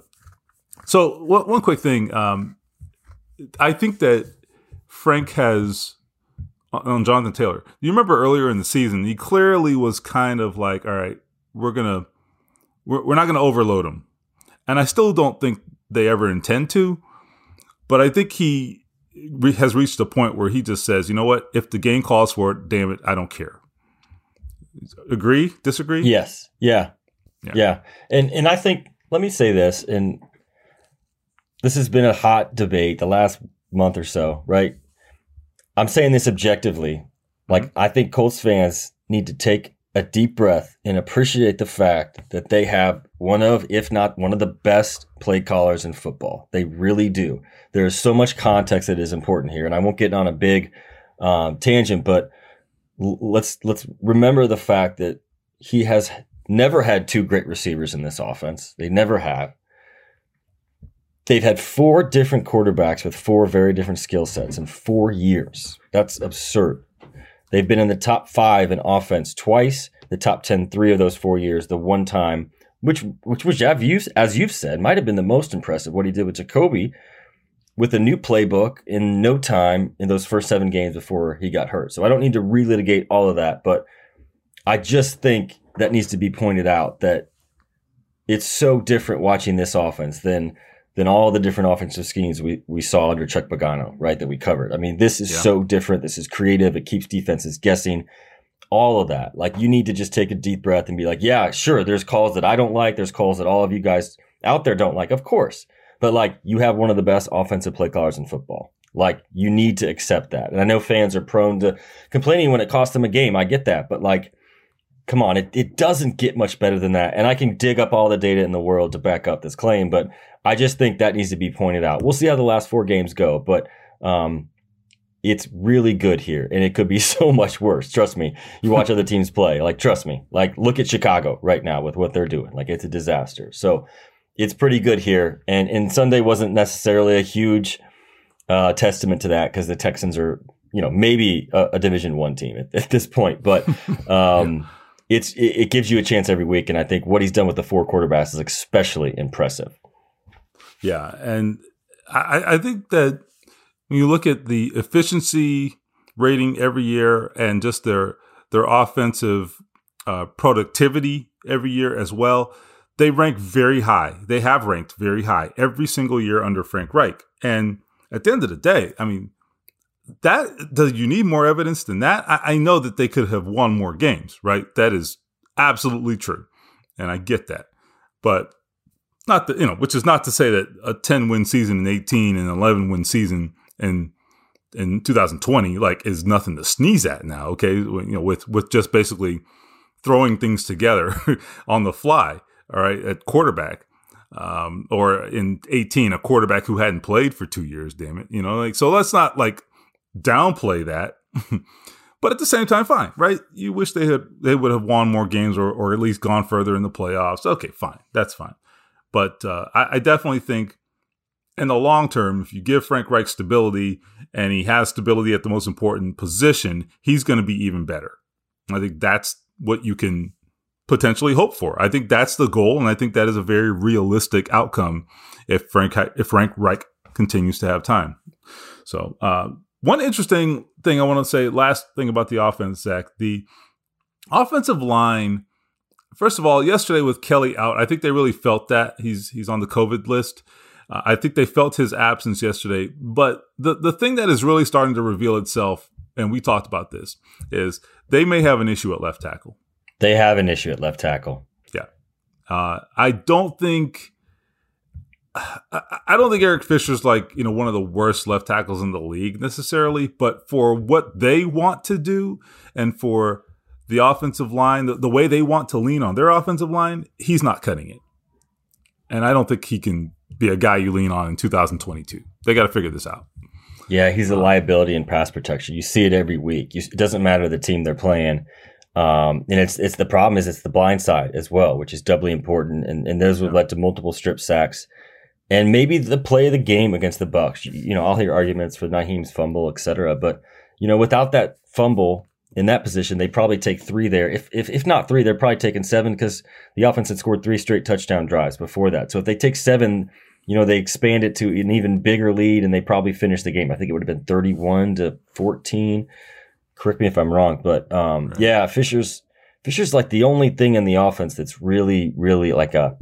so 0.85 1.23
one, 1.23 1.47
one 1.47 1.61
quick 1.61 1.79
thing. 1.79 2.13
Um, 2.13 2.57
I 3.59 3.73
think 3.73 3.99
that 3.99 4.31
Frank 4.87 5.31
has 5.31 5.95
on 6.73 7.03
Jonathan 7.03 7.33
Taylor. 7.33 7.63
You 7.81 7.91
remember 7.91 8.21
earlier 8.21 8.49
in 8.49 8.57
the 8.57 8.63
season, 8.63 9.03
he 9.03 9.15
clearly 9.15 9.75
was 9.75 9.99
kind 9.99 10.39
of 10.39 10.57
like, 10.57 10.85
all 10.85 10.95
right, 10.95 11.17
we're 11.53 11.71
gonna 11.71 12.05
we're, 12.85 13.03
we're 13.05 13.15
not 13.15 13.25
gonna 13.25 13.41
overload 13.41 13.85
him, 13.85 14.05
and 14.67 14.79
I 14.79 14.85
still 14.85 15.11
don't 15.11 15.41
think 15.41 15.59
they 15.89 16.07
ever 16.07 16.29
intend 16.29 16.69
to. 16.71 17.01
But 17.91 17.99
I 17.99 18.07
think 18.07 18.31
he 18.31 18.85
re- 19.29 19.51
has 19.51 19.75
reached 19.75 19.99
a 19.99 20.05
point 20.05 20.37
where 20.37 20.47
he 20.47 20.61
just 20.61 20.85
says, 20.85 21.09
you 21.09 21.13
know 21.13 21.25
what? 21.25 21.49
If 21.53 21.71
the 21.71 21.77
game 21.77 22.01
calls 22.01 22.31
for 22.31 22.51
it, 22.51 22.69
damn 22.69 22.89
it, 22.89 23.01
I 23.03 23.15
don't 23.15 23.29
care. 23.29 23.59
Agree? 25.09 25.51
Disagree? 25.61 25.99
Yes. 26.03 26.49
Yeah. 26.61 26.91
Yeah. 27.43 27.51
yeah. 27.53 27.79
And 28.09 28.31
and 28.31 28.47
I 28.47 28.55
think 28.55 28.87
let 29.09 29.19
me 29.19 29.29
say 29.29 29.51
this, 29.51 29.83
and 29.83 30.23
this 31.63 31.75
has 31.75 31.89
been 31.89 32.05
a 32.05 32.13
hot 32.13 32.55
debate 32.55 32.99
the 32.99 33.07
last 33.07 33.39
month 33.73 33.97
or 33.97 34.05
so, 34.05 34.45
right? 34.47 34.77
I'm 35.75 35.89
saying 35.89 36.13
this 36.13 36.29
objectively. 36.29 37.05
Like 37.49 37.63
mm-hmm. 37.63 37.79
I 37.79 37.89
think 37.89 38.13
Colts 38.13 38.39
fans 38.39 38.93
need 39.09 39.27
to 39.27 39.33
take 39.33 39.75
a 39.93 40.03
deep 40.03 40.35
breath 40.35 40.77
and 40.85 40.97
appreciate 40.97 41.57
the 41.57 41.65
fact 41.65 42.29
that 42.29 42.49
they 42.49 42.65
have 42.65 43.05
one 43.17 43.41
of, 43.41 43.65
if 43.69 43.91
not 43.91 44.17
one 44.17 44.31
of 44.31 44.39
the 44.39 44.47
best 44.47 45.05
play 45.19 45.41
callers 45.41 45.83
in 45.83 45.93
football. 45.93 46.47
They 46.51 46.63
really 46.63 47.09
do. 47.09 47.41
There 47.73 47.85
is 47.85 47.97
so 47.97 48.13
much 48.13 48.37
context 48.37 48.87
that 48.87 48.99
is 48.99 49.11
important 49.11 49.53
here, 49.53 49.65
and 49.65 49.75
I 49.75 49.79
won't 49.79 49.97
get 49.97 50.13
on 50.13 50.27
a 50.27 50.31
big 50.31 50.71
um, 51.19 51.57
tangent, 51.57 52.05
but 52.05 52.31
l- 53.01 53.17
let's 53.21 53.57
let's 53.63 53.85
remember 54.01 54.47
the 54.47 54.57
fact 54.57 54.97
that 54.97 55.21
he 55.59 55.83
has 55.83 56.09
never 56.47 56.81
had 56.81 57.07
two 57.07 57.23
great 57.23 57.47
receivers 57.47 57.93
in 57.93 58.01
this 58.01 58.19
offense. 58.19 58.73
They 58.77 58.89
never 58.89 59.19
have. 59.19 59.53
They've 61.25 61.43
had 61.43 61.59
four 61.59 62.01
different 62.03 62.45
quarterbacks 62.45 63.05
with 63.05 63.15
four 63.15 63.45
very 63.45 63.73
different 63.73 63.99
skill 63.99 64.25
sets 64.25 64.57
in 64.57 64.65
four 64.65 65.11
years. 65.11 65.77
That's 65.91 66.19
absurd. 66.19 66.83
They've 67.51 67.67
been 67.67 67.79
in 67.79 67.87
the 67.87 67.95
top 67.95 68.29
five 68.29 68.71
in 68.71 68.79
offense 68.83 69.33
twice, 69.33 69.89
the 70.09 70.17
top 70.17 70.43
10 70.43 70.69
three 70.69 70.91
of 70.91 70.99
those 70.99 71.17
four 71.17 71.37
years, 71.37 71.67
the 71.67 71.77
one 71.77 72.05
time, 72.05 72.51
which 72.79 73.05
which 73.23 73.45
which 73.45 73.61
I've 73.61 73.83
used, 73.83 74.09
as 74.15 74.37
you've 74.37 74.51
said, 74.51 74.79
might 74.79 74.97
have 74.97 75.05
been 75.05 75.15
the 75.15 75.23
most 75.23 75.53
impressive. 75.53 75.93
What 75.93 76.05
he 76.05 76.11
did 76.11 76.25
with 76.25 76.35
Jacoby 76.35 76.93
with 77.77 77.93
a 77.93 77.99
new 77.99 78.17
playbook 78.17 78.77
in 78.85 79.21
no 79.21 79.37
time 79.37 79.95
in 79.97 80.07
those 80.07 80.25
first 80.25 80.49
seven 80.49 80.69
games 80.69 80.93
before 80.93 81.35
he 81.35 81.49
got 81.49 81.69
hurt. 81.69 81.91
So 81.91 82.03
I 82.03 82.09
don't 82.09 82.19
need 82.19 82.33
to 82.33 82.41
relitigate 82.41 83.07
all 83.09 83.29
of 83.29 83.37
that, 83.37 83.63
but 83.63 83.85
I 84.67 84.77
just 84.77 85.21
think 85.21 85.55
that 85.77 85.91
needs 85.91 86.07
to 86.07 86.17
be 86.17 86.29
pointed 86.29 86.67
out 86.67 86.99
that 86.99 87.31
it's 88.27 88.45
so 88.45 88.81
different 88.81 89.21
watching 89.21 89.55
this 89.55 89.73
offense 89.73 90.19
than 90.19 90.55
than 90.95 91.07
all 91.07 91.31
the 91.31 91.39
different 91.39 91.71
offensive 91.71 92.05
schemes 92.05 92.41
we, 92.41 92.63
we 92.67 92.81
saw 92.81 93.11
under 93.11 93.25
Chuck 93.25 93.47
Pagano, 93.47 93.95
right? 93.97 94.19
That 94.19 94.27
we 94.27 94.37
covered. 94.37 94.73
I 94.73 94.77
mean, 94.77 94.97
this 94.97 95.21
is 95.21 95.31
yeah. 95.31 95.39
so 95.39 95.63
different. 95.63 96.01
This 96.01 96.17
is 96.17 96.27
creative. 96.27 96.75
It 96.75 96.85
keeps 96.85 97.07
defenses 97.07 97.57
guessing. 97.57 98.05
All 98.69 99.01
of 99.01 99.09
that. 99.09 99.35
Like 99.35 99.57
you 99.57 99.67
need 99.67 99.85
to 99.87 99.93
just 99.93 100.13
take 100.13 100.31
a 100.31 100.35
deep 100.35 100.61
breath 100.61 100.87
and 100.87 100.97
be 100.97 101.05
like, 101.05 101.21
yeah, 101.21 101.51
sure. 101.51 101.83
There's 101.83 102.05
calls 102.05 102.35
that 102.35 102.45
I 102.45 102.55
don't 102.55 102.73
like. 102.73 102.95
There's 102.95 103.11
calls 103.11 103.37
that 103.37 103.47
all 103.47 103.63
of 103.63 103.71
you 103.73 103.79
guys 103.79 104.17
out 104.43 104.63
there 104.63 104.75
don't 104.75 104.95
like. 104.95 105.11
Of 105.11 105.23
course. 105.23 105.65
But 105.99 106.13
like 106.13 106.39
you 106.43 106.59
have 106.59 106.77
one 106.77 106.89
of 106.89 106.95
the 106.95 107.03
best 107.03 107.27
offensive 107.31 107.73
play 107.73 107.89
callers 107.89 108.17
in 108.17 108.25
football. 108.25 108.73
Like 108.93 109.23
you 109.33 109.49
need 109.49 109.77
to 109.77 109.89
accept 109.89 110.31
that. 110.31 110.51
And 110.51 110.59
I 110.59 110.63
know 110.63 110.79
fans 110.79 111.15
are 111.15 111.21
prone 111.21 111.59
to 111.61 111.77
complaining 112.09 112.51
when 112.51 112.61
it 112.61 112.69
costs 112.69 112.93
them 112.93 113.03
a 113.03 113.09
game. 113.09 113.35
I 113.35 113.43
get 113.43 113.65
that. 113.65 113.89
But 113.89 114.01
like, 114.01 114.33
come 115.05 115.21
on, 115.21 115.37
it, 115.37 115.49
it 115.53 115.75
doesn't 115.77 116.17
get 116.17 116.37
much 116.37 116.59
better 116.59 116.79
than 116.79 116.93
that. 116.93 117.13
And 117.15 117.27
I 117.27 117.35
can 117.35 117.57
dig 117.57 117.79
up 117.79 117.93
all 117.93 118.09
the 118.09 118.17
data 118.17 118.41
in 118.41 118.51
the 118.51 118.59
world 118.59 118.93
to 118.93 118.99
back 118.99 119.27
up 119.27 119.41
this 119.41 119.55
claim, 119.55 119.89
but 119.89 120.09
I 120.43 120.55
just 120.55 120.77
think 120.77 120.99
that 120.99 121.15
needs 121.15 121.29
to 121.29 121.35
be 121.35 121.51
pointed 121.51 121.83
out. 121.83 122.03
We'll 122.03 122.13
see 122.13 122.27
how 122.27 122.35
the 122.35 122.41
last 122.43 122.69
four 122.69 122.83
games 122.83 123.13
go, 123.13 123.39
but 123.39 123.67
um, 124.01 124.49
it's 125.23 125.47
really 125.53 125.93
good 125.93 126.21
here, 126.21 126.47
and 126.51 126.63
it 126.63 126.73
could 126.73 126.87
be 126.87 126.99
so 126.99 127.31
much 127.31 127.61
worse. 127.61 127.91
Trust 127.91 128.17
me. 128.17 128.35
You 128.61 128.71
watch 128.71 128.89
other 128.89 129.03
teams 129.03 129.29
play, 129.29 129.61
like 129.61 129.77
trust 129.77 130.05
me. 130.05 130.23
Like 130.31 130.57
look 130.57 130.79
at 130.79 130.89
Chicago 130.89 131.39
right 131.41 131.63
now 131.63 131.81
with 131.81 131.95
what 131.95 132.13
they're 132.13 132.27
doing. 132.27 132.51
Like 132.53 132.69
it's 132.69 132.83
a 132.83 132.89
disaster. 132.89 133.51
So 133.51 133.87
it's 134.35 134.53
pretty 134.53 134.79
good 134.79 134.99
here, 134.99 135.43
and 135.47 135.69
and 135.69 135.91
Sunday 135.91 136.21
wasn't 136.21 136.53
necessarily 136.53 137.17
a 137.17 137.21
huge 137.21 137.79
uh, 138.49 138.73
testament 138.73 139.21
to 139.21 139.27
that 139.29 139.51
because 139.51 139.67
the 139.67 139.75
Texans 139.75 140.17
are 140.17 140.43
you 140.73 140.81
know 140.81 140.89
maybe 140.89 141.49
a, 141.53 141.69
a 141.73 141.79
Division 141.79 142.17
One 142.17 142.35
team 142.35 142.57
at, 142.57 142.73
at, 142.73 142.89
this 142.89 143.07
point, 143.07 143.43
but. 143.43 143.67
Um, 144.07 144.57
yeah. 144.57 144.65
It's, 145.09 145.33
it, 145.33 145.41
it 145.41 145.71
gives 145.71 145.91
you 145.91 145.99
a 145.99 146.03
chance 146.03 146.29
every 146.29 146.45
week, 146.45 146.69
and 146.69 146.77
I 146.77 146.85
think 146.85 147.05
what 147.05 147.21
he's 147.21 147.33
done 147.33 147.45
with 147.45 147.57
the 147.57 147.63
four 147.63 147.85
quarterbacks 147.85 148.33
is 148.33 148.39
especially 148.39 149.13
impressive. 149.17 149.77
Yeah, 150.81 151.15
and 151.19 151.59
I, 152.09 152.55
I 152.55 152.57
think 152.57 152.89
that 152.89 153.21
when 153.87 153.97
you 153.97 154.07
look 154.07 154.25
at 154.25 154.45
the 154.45 154.71
efficiency 154.75 155.75
rating 156.17 156.57
every 156.57 156.83
year 156.83 157.31
and 157.35 157.61
just 157.61 157.83
their 157.83 158.17
their 158.51 158.63
offensive 158.63 159.57
uh, 160.07 160.25
productivity 160.25 161.29
every 161.47 161.71
year 161.71 161.97
as 161.97 162.11
well, 162.11 162.53
they 162.97 163.11
rank 163.11 163.37
very 163.37 163.81
high. 163.81 164.17
They 164.27 164.41
have 164.41 164.65
ranked 164.65 164.95
very 164.97 165.23
high 165.23 165.51
every 165.57 165.87
single 165.87 166.21
year 166.21 166.43
under 166.43 166.63
Frank 166.63 166.93
Reich. 166.93 167.23
And 167.41 167.79
at 168.11 168.23
the 168.23 168.31
end 168.31 168.43
of 168.43 168.49
the 168.49 168.57
day, 168.57 168.93
I 168.99 169.05
mean, 169.05 169.31
that 170.21 170.73
does 170.73 170.93
you 170.93 171.07
need 171.07 171.25
more 171.25 171.45
evidence 171.45 171.83
than 171.83 171.99
that? 171.99 172.29
I, 172.29 172.39
I 172.43 172.57
know 172.57 172.79
that 172.79 172.97
they 172.97 173.07
could 173.07 173.29
have 173.29 173.47
won 173.47 173.73
more 173.73 173.95
games, 173.95 174.39
right? 174.43 174.65
That 174.75 174.93
is 174.93 175.17
absolutely 175.57 176.17
true, 176.17 176.45
and 176.97 177.09
I 177.11 177.17
get 177.17 177.47
that. 177.47 177.67
But 178.21 178.53
not 179.27 179.47
the, 179.47 179.53
you 179.55 179.65
know, 179.65 179.75
which 179.75 179.95
is 179.95 180.05
not 180.05 180.23
to 180.23 180.31
say 180.31 180.49
that 180.49 180.67
a 180.83 180.93
10 180.93 181.29
win 181.29 181.45
season 181.45 181.79
in 181.79 181.87
18 181.87 182.37
and 182.37 182.49
11 182.49 182.89
win 182.89 183.03
season 183.03 183.53
in 183.79 184.13
in 184.73 185.01
2020 185.01 185.77
like 185.77 186.05
is 186.05 186.25
nothing 186.25 186.55
to 186.55 186.63
sneeze 186.63 187.05
at 187.05 187.25
now. 187.25 187.47
Okay, 187.47 187.73
you 187.73 188.05
know, 188.07 188.21
with 188.21 188.47
with 188.47 188.71
just 188.71 188.91
basically 188.91 189.41
throwing 190.03 190.37
things 190.37 190.63
together 190.63 191.15
on 191.67 191.83
the 191.83 191.93
fly. 191.93 192.41
All 192.73 192.81
right, 192.81 193.03
at 193.03 193.25
quarterback, 193.25 193.85
um, 194.31 194.87
or 194.89 195.25
in 195.25 195.59
18, 195.69 196.13
a 196.13 196.19
quarterback 196.19 196.65
who 196.65 196.77
hadn't 196.77 197.01
played 197.01 197.35
for 197.35 197.45
two 197.45 197.65
years. 197.65 197.93
Damn 197.93 198.17
it, 198.17 198.27
you 198.29 198.41
know, 198.41 198.59
like 198.59 198.75
so. 198.75 198.89
Let's 198.89 199.11
not 199.11 199.37
like 199.37 199.61
downplay 200.17 200.85
that. 200.85 201.15
but 202.21 202.31
at 202.31 202.39
the 202.39 202.45
same 202.45 202.65
time, 202.65 202.85
fine, 202.85 203.11
right? 203.17 203.39
You 203.53 203.73
wish 203.73 203.91
they 203.91 204.05
had 204.05 204.23
they 204.39 204.55
would 204.55 204.71
have 204.71 204.83
won 204.83 205.09
more 205.09 205.27
games 205.27 205.57
or 205.57 205.69
or 205.69 205.93
at 205.93 205.99
least 205.99 206.21
gone 206.21 206.47
further 206.47 206.77
in 206.77 206.81
the 206.81 206.89
playoffs. 206.89 207.45
Okay, 207.45 207.69
fine, 207.69 207.99
that's 208.13 208.33
fine. 208.33 208.55
But 209.11 209.43
uh, 209.43 209.65
I, 209.73 209.87
I, 209.95 209.99
definitely 209.99 210.39
think 210.39 210.77
in 211.57 211.67
the 211.67 211.75
long 211.75 212.07
term, 212.07 212.41
if 212.41 212.53
you 212.53 212.61
give 212.61 212.85
Frank 212.85 213.09
Reich 213.09 213.27
stability 213.27 213.99
and 214.33 214.53
he 214.53 214.63
has 214.63 214.89
stability 214.89 215.33
at 215.33 215.43
the 215.43 215.49
most 215.49 215.67
important 215.67 216.17
position, 216.17 216.87
he's 217.01 217.23
going 217.23 217.37
to 217.37 217.45
be 217.45 217.55
even 217.65 217.85
better. 217.85 218.11
I 218.71 218.79
think 218.79 218.99
that's 218.99 219.35
what 219.59 219.83
you 219.83 219.95
can 219.95 220.33
potentially 220.87 221.33
hope 221.33 221.53
for. 221.53 221.81
I 221.81 221.89
think 221.89 222.09
that's 222.09 222.35
the 222.35 222.47
goal, 222.47 222.77
and 222.79 222.87
I 222.87 222.95
think 222.95 223.13
that 223.13 223.27
is 223.27 223.37
a 223.37 223.41
very 223.41 223.71
realistic 223.71 224.51
outcome 224.51 225.07
if 225.47 225.69
Frank 225.69 225.95
if 226.15 226.27
Frank 226.27 226.51
Reich 226.57 226.85
continues 227.13 227.59
to 227.59 227.67
have 227.67 227.83
time. 227.83 228.15
So, 228.85 229.17
uh, 229.21 229.49
one 229.81 230.01
interesting 230.01 230.65
thing 230.83 230.99
I 230.99 231.03
want 231.03 231.23
to 231.23 231.29
say, 231.29 231.49
last 231.49 231.85
thing 231.95 232.09
about 232.09 232.29
the 232.29 232.43
offense, 232.43 232.81
Zach, 232.81 233.05
the 233.17 233.45
offensive 234.31 234.81
line. 234.81 235.45
First 236.15 236.39
of 236.39 236.45
all, 236.45 236.63
yesterday 236.63 237.01
with 237.01 237.21
Kelly 237.21 237.57
out, 237.57 237.77
I 237.77 237.85
think 237.85 238.01
they 238.01 238.11
really 238.11 238.31
felt 238.31 238.67
that 238.67 238.95
he's 238.99 239.29
he's 239.29 239.49
on 239.49 239.59
the 239.59 239.67
COVID 239.67 240.07
list. 240.07 240.43
Uh, 240.89 241.01
I 241.05 241.15
think 241.15 241.35
they 241.35 241.45
felt 241.45 241.77
his 241.77 241.93
absence 241.93 242.41
yesterday. 242.41 242.91
But 242.99 243.43
the 243.57 243.75
the 243.75 243.93
thing 243.93 244.15
that 244.15 244.29
is 244.29 244.43
really 244.43 244.65
starting 244.65 244.93
to 244.95 245.01
reveal 245.01 245.37
itself, 245.37 245.89
and 246.17 246.31
we 246.31 246.41
talked 246.41 246.67
about 246.67 246.91
this, 246.91 247.17
is 247.51 247.79
they 248.09 248.25
may 248.25 248.41
have 248.41 248.59
an 248.59 248.67
issue 248.67 248.93
at 248.93 249.01
left 249.01 249.21
tackle. 249.21 249.57
They 249.99 250.15
have 250.15 250.37
an 250.37 250.49
issue 250.49 250.71
at 250.71 250.79
left 250.79 250.99
tackle. 250.99 251.47
Yeah, 251.73 251.85
uh, 252.49 252.81
I 252.97 253.11
don't 253.11 253.57
think. 253.57 254.11
I 255.33 256.17
don't 256.17 256.29
think 256.29 256.43
Eric 256.43 256.61
Fisher's 256.61 257.05
like, 257.05 257.31
you 257.37 257.45
know, 257.45 257.51
one 257.51 257.67
of 257.67 257.73
the 257.73 257.79
worst 257.79 258.27
left 258.27 258.47
tackles 258.47 258.81
in 258.81 258.91
the 258.91 258.99
league 258.99 259.39
necessarily, 259.39 260.07
but 260.07 260.49
for 260.49 260.75
what 260.75 261.17
they 261.17 261.45
want 261.45 261.85
to 261.85 261.97
do 261.97 262.41
and 262.75 262.99
for 262.99 263.45
the 263.91 264.03
offensive 264.03 264.53
line, 264.53 264.85
the, 264.85 264.95
the 264.95 265.09
way 265.09 265.27
they 265.27 265.41
want 265.41 265.67
to 265.69 265.77
lean 265.77 266.01
on 266.01 266.15
their 266.15 266.29
offensive 266.29 266.69
line, 266.69 267.05
he's 267.17 267.43
not 267.43 267.61
cutting 267.61 267.89
it. 267.89 267.99
And 269.09 269.25
I 269.25 269.33
don't 269.33 269.49
think 269.49 269.65
he 269.65 269.79
can 269.79 270.13
be 270.37 270.47
a 270.47 270.55
guy 270.55 270.77
you 270.77 270.93
lean 270.93 271.11
on 271.11 271.27
in 271.27 271.35
2022. 271.35 272.23
They 272.45 272.53
got 272.53 272.63
to 272.63 272.71
figure 272.71 272.89
this 272.89 273.05
out. 273.05 273.27
Yeah, 273.89 274.11
he's 274.11 274.29
a 274.29 274.37
liability 274.37 274.95
in 274.95 275.03
pass 275.03 275.29
protection. 275.29 275.75
You 275.75 275.81
see 275.81 276.05
it 276.05 276.13
every 276.13 276.37
week. 276.37 276.73
You, 276.73 276.81
it 276.81 276.97
doesn't 276.97 277.21
matter 277.21 277.49
the 277.49 277.59
team 277.59 277.83
they're 277.83 277.93
playing. 277.93 278.45
Um, 278.95 279.43
and 279.49 279.59
it's 279.59 279.77
it's 279.77 279.97
the 279.97 280.05
problem 280.05 280.37
is 280.37 280.47
it's 280.47 280.61
the 280.61 280.69
blind 280.69 281.01
side 281.01 281.31
as 281.33 281.51
well, 281.51 281.77
which 281.77 281.93
is 281.93 282.01
doubly 282.01 282.31
important. 282.31 282.85
And, 282.85 283.05
and 283.05 283.21
those 283.21 283.41
would 283.41 283.51
yeah. 283.51 283.57
lead 283.57 283.69
to 283.69 283.75
multiple 283.75 284.13
strip 284.13 284.39
sacks 284.39 284.87
and 285.49 285.69
maybe 285.69 285.97
the 285.97 286.17
play 286.17 286.45
of 286.45 286.53
the 286.53 286.57
game 286.57 286.93
against 286.93 287.19
the 287.19 287.27
Bucs. 287.27 287.65
You 287.65 287.93
know, 287.93 288.05
I'll 288.05 288.15
hear 288.15 288.33
arguments 288.33 288.77
for 288.77 288.87
Nyheim's 288.87 289.31
fumble, 289.31 289.69
etc. 289.69 290.15
But 290.15 290.41
you 290.79 290.87
know, 290.87 290.97
without 290.97 291.33
that 291.33 291.57
fumble 291.65 292.29
in 292.55 292.65
that 292.65 292.83
position, 292.83 293.17
they 293.17 293.27
probably 293.27 293.57
take 293.57 293.81
three 293.81 294.07
there. 294.07 294.29
If 294.29 294.49
if 294.51 294.69
if 294.69 294.85
not 294.85 295.07
three, 295.07 295.23
they're 295.23 295.35
probably 295.35 295.57
taking 295.57 295.83
seven 295.83 296.13
because 296.13 296.43
the 296.75 296.83
offense 296.83 297.09
had 297.09 297.17
scored 297.17 297.43
three 297.43 297.57
straight 297.57 297.85
touchdown 297.85 298.25
drives 298.25 298.57
before 298.57 298.91
that. 298.91 299.11
So 299.11 299.19
if 299.19 299.25
they 299.25 299.35
take 299.35 299.55
seven, 299.55 300.09
you 300.45 300.57
know, 300.57 300.65
they 300.65 300.77
expand 300.77 301.23
it 301.23 301.35
to 301.35 301.47
an 301.47 301.71
even 301.71 302.01
bigger 302.01 302.33
lead, 302.33 302.63
and 302.63 302.73
they 302.73 302.81
probably 302.81 303.13
finish 303.13 303.43
the 303.43 303.51
game. 303.51 303.71
I 303.71 303.75
think 303.75 303.89
it 303.89 303.93
would 303.93 304.01
have 304.01 304.17
been 304.17 304.25
thirty-one 304.25 304.95
to 304.95 305.17
fourteen. 305.33 306.07
Correct 306.75 306.99
me 306.99 307.07
if 307.07 307.17
I'm 307.17 307.31
wrong, 307.31 307.61
but 307.63 307.91
um, 307.91 308.29
right. 308.29 308.39
yeah, 308.39 308.67
Fisher's 308.67 309.23
Fisher's 309.63 309.93
like 309.93 310.09
the 310.09 310.23
only 310.23 310.49
thing 310.49 310.75
in 310.75 310.85
the 310.85 310.95
offense 310.95 311.35
that's 311.35 311.61
really, 311.61 312.13
really 312.17 312.51
like 312.51 312.73
a 312.73 312.97